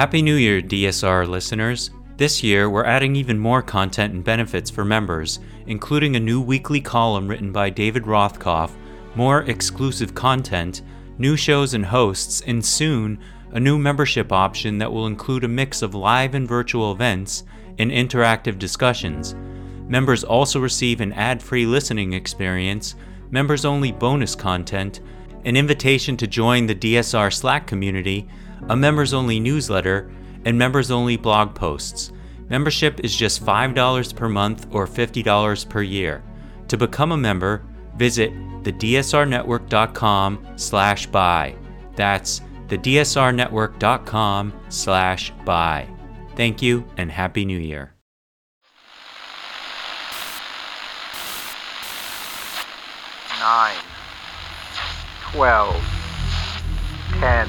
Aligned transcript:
Happy 0.00 0.22
New 0.22 0.36
Year, 0.36 0.62
DSR 0.62 1.28
listeners. 1.28 1.90
This 2.16 2.42
year, 2.42 2.70
we're 2.70 2.86
adding 2.86 3.14
even 3.16 3.38
more 3.38 3.60
content 3.60 4.14
and 4.14 4.24
benefits 4.24 4.70
for 4.70 4.82
members, 4.82 5.40
including 5.66 6.16
a 6.16 6.20
new 6.20 6.40
weekly 6.40 6.80
column 6.80 7.28
written 7.28 7.52
by 7.52 7.68
David 7.68 8.04
Rothkopf, 8.04 8.70
more 9.14 9.42
exclusive 9.42 10.14
content, 10.14 10.80
new 11.18 11.36
shows 11.36 11.74
and 11.74 11.84
hosts, 11.84 12.40
and 12.46 12.64
soon, 12.64 13.18
a 13.52 13.60
new 13.60 13.78
membership 13.78 14.32
option 14.32 14.78
that 14.78 14.90
will 14.90 15.06
include 15.06 15.44
a 15.44 15.48
mix 15.48 15.82
of 15.82 15.94
live 15.94 16.34
and 16.34 16.48
virtual 16.48 16.92
events 16.92 17.44
and 17.78 17.90
interactive 17.90 18.58
discussions. 18.58 19.34
Members 19.86 20.24
also 20.24 20.60
receive 20.60 21.02
an 21.02 21.12
ad 21.12 21.42
free 21.42 21.66
listening 21.66 22.14
experience, 22.14 22.94
members 23.30 23.66
only 23.66 23.92
bonus 23.92 24.34
content, 24.34 25.00
an 25.44 25.58
invitation 25.58 26.16
to 26.16 26.26
join 26.26 26.64
the 26.64 26.74
DSR 26.74 27.30
Slack 27.30 27.66
community, 27.66 28.26
a 28.68 28.76
members 28.76 29.12
only 29.14 29.40
newsletter, 29.40 30.10
and 30.44 30.58
members 30.58 30.90
only 30.90 31.16
blog 31.16 31.54
posts. 31.54 32.12
Membership 32.48 33.00
is 33.00 33.14
just 33.14 33.44
$5 33.44 34.16
per 34.16 34.28
month 34.28 34.66
or 34.72 34.86
$50 34.86 35.68
per 35.68 35.82
year. 35.82 36.22
To 36.68 36.76
become 36.76 37.12
a 37.12 37.16
member, 37.16 37.64
visit 37.96 38.32
thedsrnetwork.com 38.64 40.46
slash 40.56 41.06
buy. 41.06 41.56
That's 41.96 42.40
thedsrnetwork.com 42.68 44.52
slash 44.68 45.32
buy. 45.44 45.88
Thank 46.36 46.62
you 46.62 46.84
and 46.96 47.10
Happy 47.10 47.44
New 47.44 47.58
Year. 47.58 47.94
Nine, 53.38 53.76
twelve, 55.32 55.74
ten, 57.18 57.48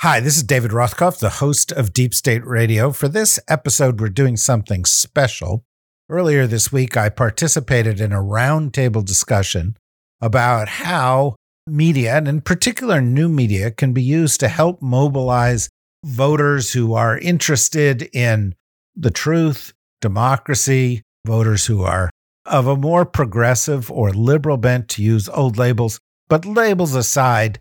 Hi, 0.00 0.20
this 0.20 0.36
is 0.36 0.42
David 0.42 0.72
Rothkopf, 0.72 1.20
the 1.20 1.30
host 1.30 1.72
of 1.72 1.94
Deep 1.94 2.12
State 2.12 2.44
Radio. 2.46 2.92
For 2.92 3.08
this 3.08 3.40
episode, 3.48 3.98
we're 3.98 4.10
doing 4.10 4.36
something 4.36 4.84
special. 4.84 5.64
Earlier 6.10 6.46
this 6.46 6.70
week, 6.70 6.98
I 6.98 7.08
participated 7.08 7.98
in 7.98 8.12
a 8.12 8.22
roundtable 8.22 9.02
discussion 9.02 9.74
about 10.20 10.68
how 10.68 11.36
media, 11.66 12.14
and 12.14 12.28
in 12.28 12.42
particular 12.42 13.00
new 13.00 13.26
media, 13.26 13.70
can 13.70 13.94
be 13.94 14.02
used 14.02 14.38
to 14.40 14.48
help 14.48 14.82
mobilize 14.82 15.70
voters 16.04 16.74
who 16.74 16.92
are 16.92 17.16
interested 17.16 18.02
in 18.12 18.54
the 18.94 19.10
truth, 19.10 19.72
democracy, 20.02 21.00
voters 21.26 21.64
who 21.64 21.82
are 21.82 22.10
of 22.44 22.66
a 22.66 22.76
more 22.76 23.06
progressive 23.06 23.90
or 23.90 24.10
liberal 24.10 24.58
bent, 24.58 24.90
to 24.90 25.02
use 25.02 25.26
old 25.30 25.56
labels. 25.56 25.98
But 26.28 26.44
labels 26.44 26.94
aside, 26.94 27.58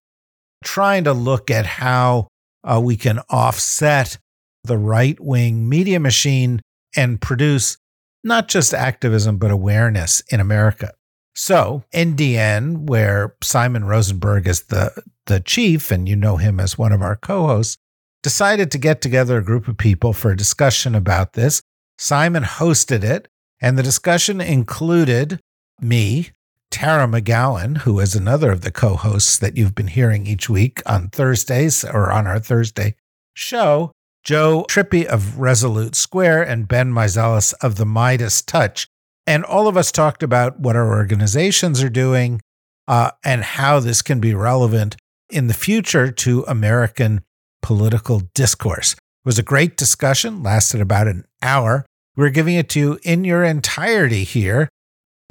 trying 0.64 1.04
to 1.06 1.14
look 1.14 1.52
at 1.52 1.66
how 1.66 2.28
uh, 2.64 2.82
we 2.84 2.98
can 2.98 3.20
offset 3.30 4.18
the 4.64 4.78
right 4.78 5.20
wing 5.20 5.70
media 5.70 6.00
machine 6.00 6.62
and 6.96 7.22
produce 7.22 7.78
not 8.24 8.48
just 8.48 8.74
activism, 8.74 9.38
but 9.38 9.52
awareness 9.52 10.22
in 10.30 10.40
America. 10.40 10.92
So, 11.36 11.84
NDN, 11.94 12.88
where 12.88 13.36
Simon 13.44 13.86
Rosenberg 13.86 14.48
is 14.48 14.64
the, 14.64 15.04
the 15.26 15.42
chief, 15.42 15.92
and 15.92 16.08
you 16.08 16.16
know 16.16 16.38
him 16.38 16.60
as 16.60 16.78
one 16.78 16.92
of 16.92 17.02
our 17.02 17.16
co 17.16 17.48
hosts, 17.48 17.78
decided 18.24 18.72
to 18.72 18.78
get 18.78 19.02
together 19.02 19.38
a 19.38 19.44
group 19.44 19.68
of 19.68 19.78
people 19.78 20.14
for 20.14 20.32
a 20.32 20.38
discussion 20.38 20.96
about 20.96 21.34
this. 21.34 21.62
Simon 22.00 22.44
hosted 22.44 23.04
it, 23.04 23.28
and 23.62 23.78
the 23.78 23.84
discussion 23.84 24.42
included 24.42 25.40
me, 25.80 26.32
Tara 26.76 27.08
McGowan, 27.08 27.78
who 27.78 28.02
is 28.02 28.16
another 28.16 28.52
of 28.52 28.60
the 28.60 28.70
co 28.70 28.98
hosts 28.98 29.38
that 29.38 29.56
you've 29.56 29.76
been 29.76 29.88
hearing 29.88 30.28
each 30.28 30.50
week 30.50 30.82
on 30.86 31.08
Thursdays 31.08 31.86
or 31.86 32.12
on 32.12 32.28
our 32.28 32.38
Thursday 32.38 32.96
show, 33.34 33.94
Joe 34.26 34.66
Trippi 34.68 35.06
of 35.06 35.40
Resolute 35.40 35.96
Square, 35.96 36.44
and 36.44 36.68
Ben 36.68 36.92
Meiselas 36.92 37.54
of 37.62 37.78
the 37.78 37.86
MeidasTouch. 37.86 38.88
And 39.26 39.46
all 39.46 39.70
of 39.70 39.78
us 39.78 39.90
talked 39.90 40.22
about 40.22 40.60
what 40.60 40.76
our 40.76 40.90
organizations 40.90 41.82
are 41.82 41.90
doing 41.90 42.42
uh, 42.90 43.12
and 43.24 43.46
how 43.46 43.80
this 43.80 44.02
can 44.02 44.20
be 44.20 44.34
relevant 44.34 44.98
in 45.30 45.48
the 45.48 45.54
future 45.54 46.12
to 46.12 46.44
American 46.46 47.24
political 47.62 48.24
discourse. 48.34 48.96
It 48.96 49.00
was 49.24 49.40
a 49.40 49.44
great 49.44 49.78
discussion, 49.78 50.44
lasted 50.44 50.82
about 50.82 51.08
an 51.08 51.24
hour. 51.42 51.86
We're 52.18 52.32
giving 52.32 52.56
it 52.56 52.68
to 52.72 52.80
you 52.82 53.00
in 53.04 53.24
your 53.24 53.46
entirety 53.46 54.26
here 54.26 54.68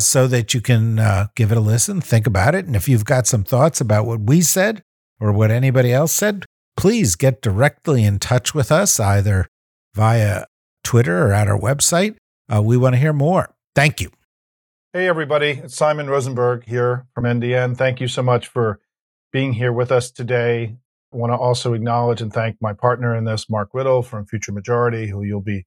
so 0.01 0.27
that 0.27 0.55
you 0.55 0.61
can 0.61 0.99
uh, 0.99 1.29
give 1.37 1.53
it 1.53 1.59
a 1.59 1.61
listen, 1.61 2.01
think 2.01 2.27
about 2.27 2.55
it. 2.55 2.67
And 2.67 2.75
if 2.75 2.89
you've 2.89 3.05
got 3.05 3.27
some 3.27 3.45
thoughts 3.45 3.81
about 3.81 4.07
what 4.07 4.21
we 4.21 4.41
said 4.41 4.83
or 5.21 5.33
what 5.33 5.51
anybody 5.51 5.93
else 5.93 6.13
said, 6.13 6.45
please 6.77 7.17
get 7.17 7.41
directly 7.41 8.05
in 8.05 8.19
touch 8.19 8.55
with 8.55 8.73
us 8.73 8.99
either 8.99 9.47
via 9.95 10.47
Twitter 10.83 11.29
or 11.29 11.33
at 11.33 11.49
our 11.49 11.59
website. 11.59 12.17
Uh, 12.53 12.63
we 12.63 12.77
want 12.77 12.95
to 12.95 12.99
hear 12.99 13.13
more. 13.13 13.55
Thank 13.75 14.01
you. 14.01 14.11
Hey, 14.93 15.09
everybody. 15.09 15.61
It's 15.65 15.77
Simon 15.77 16.09
Rosenberg 16.09 16.65
here 16.67 17.07
from 17.15 17.25
NDN. 17.25 17.77
Thank 17.77 18.01
you 18.01 18.09
so 18.09 18.23
much 18.23 18.47
for 18.47 18.81
being 19.33 19.53
here 19.53 19.73
with 19.73 19.91
us 19.91 20.11
today. 20.11 20.77
I 21.13 21.17
want 21.17 21.33
to 21.33 21.37
also 21.37 21.75
acknowledge 21.75 22.21
and 22.21 22.33
thank 22.33 22.57
my 22.61 22.73
partner 22.73 23.17
in 23.17 23.25
this, 23.25 23.49
Mark 23.49 23.71
Riddle 23.73 24.03
from 24.03 24.27
Future 24.27 24.53
Majority, 24.53 25.09
who 25.09 25.23
you'll 25.23 25.41
be 25.41 25.67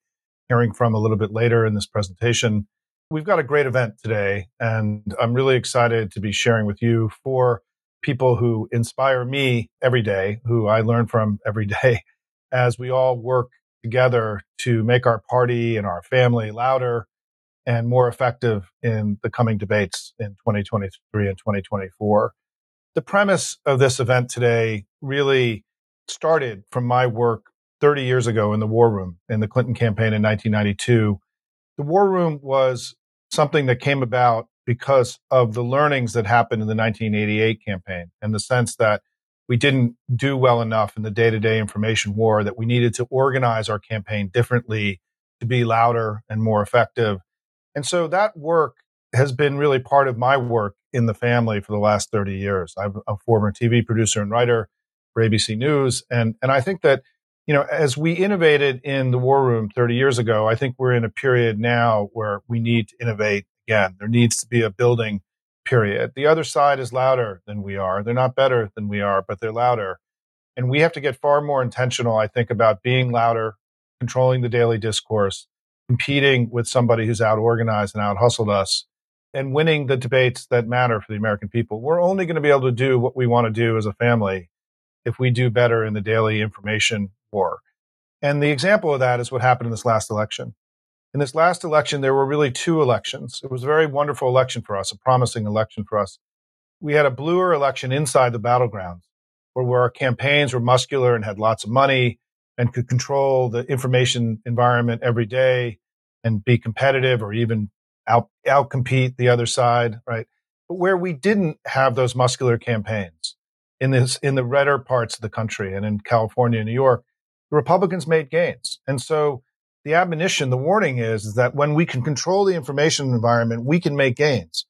hearing 0.50 0.74
from 0.74 0.94
a 0.94 1.00
little 1.00 1.18
bit 1.18 1.32
later 1.32 1.66
in 1.66 1.74
this 1.74 1.86
presentation. 1.86 2.68
We've 3.10 3.24
got 3.24 3.40
a 3.40 3.44
great 3.44 3.66
event 3.66 4.00
today, 4.04 4.48
and 4.60 5.16
I'm 5.18 5.34
really 5.34 5.56
excited 5.56 6.12
to 6.12 6.20
be 6.20 6.34
sharing 6.34 6.66
with 6.66 6.82
you 6.82 7.10
four 7.24 7.62
people 8.02 8.36
who 8.36 8.68
inspire 8.70 9.24
me 9.24 9.70
every 9.82 10.02
day, 10.02 10.42
who 10.44 10.68
I 10.68 10.82
learn 10.82 11.08
from 11.08 11.40
every 11.46 11.66
day 11.84 12.04
as 12.52 12.78
we 12.78 12.90
all 12.90 13.18
work 13.18 13.48
together 13.82 14.42
to 14.60 14.84
make 14.84 15.06
our 15.06 15.22
party 15.30 15.78
and 15.78 15.88
our 15.88 16.04
family 16.04 16.52
louder 16.52 17.08
and 17.66 17.88
more 17.88 18.10
effective 18.10 18.70
in 18.84 19.20
the 19.24 19.30
coming 19.30 19.58
debates 19.58 20.14
in 20.20 20.32
2023 20.32 21.30
and 21.30 21.38
2024. 21.38 22.34
The 22.94 23.02
premise 23.02 23.58
of 23.66 23.80
this 23.80 24.02
event 24.02 24.30
today 24.30 24.84
really 25.02 25.64
started 26.10 26.64
from 26.72 26.84
my 26.84 27.08
work 27.08 27.46
30 27.80 28.04
years 28.04 28.28
ago 28.28 28.52
in 28.52 28.60
the 28.60 28.68
war 28.68 28.92
room 28.92 29.20
in 29.30 29.40
the 29.40 29.48
Clinton 29.48 29.76
campaign 29.76 30.12
in 30.12 30.22
1992 30.22 31.22
the 31.78 31.84
war 31.84 32.10
room 32.10 32.40
was 32.42 32.96
something 33.32 33.66
that 33.68 33.80
came 33.80 34.02
about 34.02 34.48
because 34.66 35.20
of 35.32 35.54
the 35.54 35.64
learnings 35.64 36.14
that 36.14 36.26
happened 36.26 36.62
in 36.62 36.68
the 36.68 36.76
1988 36.76 37.64
campaign 37.66 38.12
and 38.22 38.34
the 38.34 38.40
sense 38.40 38.76
that 38.76 39.02
we 39.48 39.56
didn't 39.56 39.96
do 40.14 40.36
well 40.36 40.62
enough 40.62 40.98
in 40.98 41.04
the 41.04 41.12
day 41.12 41.30
to 41.30 41.40
day 41.40 41.60
information 41.60 42.16
war, 42.16 42.44
that 42.44 42.58
we 42.58 42.66
needed 42.66 42.94
to 42.96 43.06
organize 43.10 43.70
our 43.70 43.80
campaign 43.80 44.28
differently 44.28 45.02
to 45.40 45.46
be 45.46 45.64
louder 45.64 46.22
and 46.30 46.44
more 46.44 46.62
effective. 46.62 47.22
And 47.74 47.86
so 47.86 48.08
that 48.08 48.36
work 48.36 48.78
has 49.14 49.32
been 49.32 49.58
really 49.58 49.80
part 49.80 50.08
of 50.08 50.18
my 50.18 50.36
work 50.36 50.76
in 50.92 51.06
the 51.06 51.14
family 51.14 51.62
for 51.62 51.72
the 51.72 51.80
last 51.80 52.12
30 52.12 52.36
years. 52.36 52.74
I'm 52.78 53.02
a 53.08 53.18
former 53.18 53.54
TV 53.54 53.86
producer 53.86 54.22
and 54.22 54.32
writer 54.32 54.68
for 55.14 55.24
ABC 55.24 55.58
News. 55.58 56.04
And, 56.10 56.36
and 56.42 56.52
I 56.52 56.60
think 56.60 56.82
that 56.82 57.04
you 57.48 57.54
know, 57.54 57.64
as 57.64 57.98
we 57.98 58.12
innovated 58.12 58.82
in 58.84 59.12
the 59.12 59.18
war 59.18 59.44
room 59.46 59.70
30 59.70 59.96
years 59.96 60.20
ago, 60.20 60.48
I 60.48 60.56
think 60.56 60.76
we're 60.78 60.94
in 60.94 61.06
a 61.06 61.10
period 61.10 61.58
now 61.58 62.10
where 62.12 62.42
we 62.48 62.60
need 62.60 62.90
to 62.90 62.96
innovate 63.02 63.46
again. 63.68 63.96
There 64.00 64.10
needs 64.10 64.36
to 64.42 64.48
be 64.48 64.62
a 64.62 64.70
building 64.70 65.22
period. 65.66 66.12
The 66.14 66.28
other 66.28 66.44
side 66.44 66.80
is 66.80 66.92
louder 66.92 67.42
than 67.48 67.64
we 67.64 67.78
are. 67.78 68.04
They're 68.04 68.14
not 68.14 68.36
better 68.36 68.70
than 68.76 68.90
we 68.90 69.00
are, 69.00 69.24
but 69.26 69.40
they're 69.40 69.54
louder. 69.54 70.00
And 70.58 70.70
we 70.70 70.82
have 70.82 70.92
to 70.94 71.00
get 71.00 71.22
far 71.22 71.40
more 71.40 71.62
intentional, 71.62 72.18
I 72.18 72.28
think, 72.28 72.50
about 72.50 72.84
being 72.84 73.12
louder, 73.12 73.56
controlling 74.02 74.42
the 74.42 74.50
daily 74.50 74.78
discourse, 74.78 75.48
competing 75.88 76.50
with 76.50 76.68
somebody 76.68 77.06
who's 77.06 77.22
out 77.22 77.40
organized 77.40 77.96
and 77.96 78.04
out 78.04 78.18
hustled 78.18 78.50
us, 78.50 78.86
and 79.34 79.54
winning 79.54 79.88
the 79.88 79.96
debates 79.96 80.48
that 80.48 80.68
matter 80.68 81.00
for 81.00 81.14
the 81.14 81.18
American 81.18 81.48
people. 81.48 81.80
We're 81.80 82.02
only 82.02 82.26
going 82.26 82.36
to 82.36 82.42
be 82.42 82.50
able 82.50 82.62
to 82.62 82.72
do 82.72 83.00
what 83.00 83.16
we 83.16 83.26
want 83.26 83.46
to 83.46 83.52
do 83.52 83.78
as 83.78 83.86
a 83.86 83.94
family 83.94 84.50
if 85.06 85.18
we 85.18 85.30
do 85.30 85.50
better 85.50 85.86
in 85.86 85.94
the 85.94 86.02
daily 86.02 86.42
information 86.42 87.12
war. 87.32 87.60
And 88.22 88.44
the 88.44 88.52
example 88.52 88.94
of 88.94 89.02
that 89.02 89.20
is 89.20 89.32
what 89.32 89.42
happened 89.42 89.68
in 89.68 89.72
this 89.72 89.86
last 89.86 90.12
election. 90.12 90.56
In 91.14 91.20
this 91.22 91.36
last 91.36 91.64
election, 91.64 92.02
there 92.02 92.14
were 92.14 92.26
really 92.26 92.52
two 92.52 92.82
elections. 92.82 93.42
It 93.44 93.52
was 93.52 93.64
a 93.64 93.68
very 93.68 93.88
wonderful 93.88 94.30
election 94.30 94.62
for 94.64 94.78
us, 94.78 94.92
a 94.92 94.98
promising 94.98 95.46
election 95.48 95.86
for 95.88 96.00
us. 96.00 96.20
We 96.82 96.94
had 96.94 97.06
a 97.08 97.12
bluer 97.12 97.54
election 97.54 97.92
inside 97.92 98.34
the 98.34 98.40
battlegrounds 98.40 99.02
where, 99.54 99.66
where 99.66 99.82
our 99.82 99.90
campaigns 99.92 100.54
were 100.54 100.60
muscular 100.62 101.16
and 101.16 101.26
had 101.26 101.40
lots 101.40 101.64
of 101.64 101.72
money 101.72 102.20
and 102.58 102.74
could 102.74 102.88
control 102.90 103.50
the 103.50 103.64
information 103.66 104.42
environment 104.46 105.04
every 105.04 105.26
day. 105.28 105.80
and 106.24 106.46
be 106.46 106.60
competitive 106.60 107.24
or 107.24 107.34
even 107.34 107.72
out 108.08 108.30
outcompete 108.48 109.18
the 109.18 109.30
other 109.30 109.48
side, 109.48 110.00
right? 110.08 110.28
But 110.70 110.76
where 110.78 110.98
we 110.98 111.14
didn't 111.14 111.60
have 111.68 111.96
those 111.96 112.16
muscular 112.16 112.60
campaigns 112.60 113.38
in 113.82 113.92
this 113.92 114.18
in 114.20 114.36
the 114.36 114.46
redder 114.46 114.80
parts 114.80 115.16
of 115.18 115.22
the 115.24 115.30
country 115.32 115.76
and 115.76 115.86
in 115.86 116.02
California 116.02 116.62
and 116.62 116.68
New 116.68 116.74
York, 116.74 117.06
the 117.50 117.56
Republicans 117.56 118.08
made 118.08 118.30
gains. 118.30 118.80
And 118.88 119.02
so 119.02 119.44
the 119.86 119.94
admonition, 119.94 120.50
the 120.50 120.58
warning 120.58 120.98
is, 120.98 121.26
is 121.26 121.36
that 121.36 121.56
when 121.56 121.74
we 121.74 121.86
can 121.86 122.02
control 122.02 122.46
the 122.46 122.56
information 122.56 123.14
environment, 123.14 123.66
we 123.66 123.80
can 123.80 123.96
make 123.96 124.18
gains. 124.18 124.66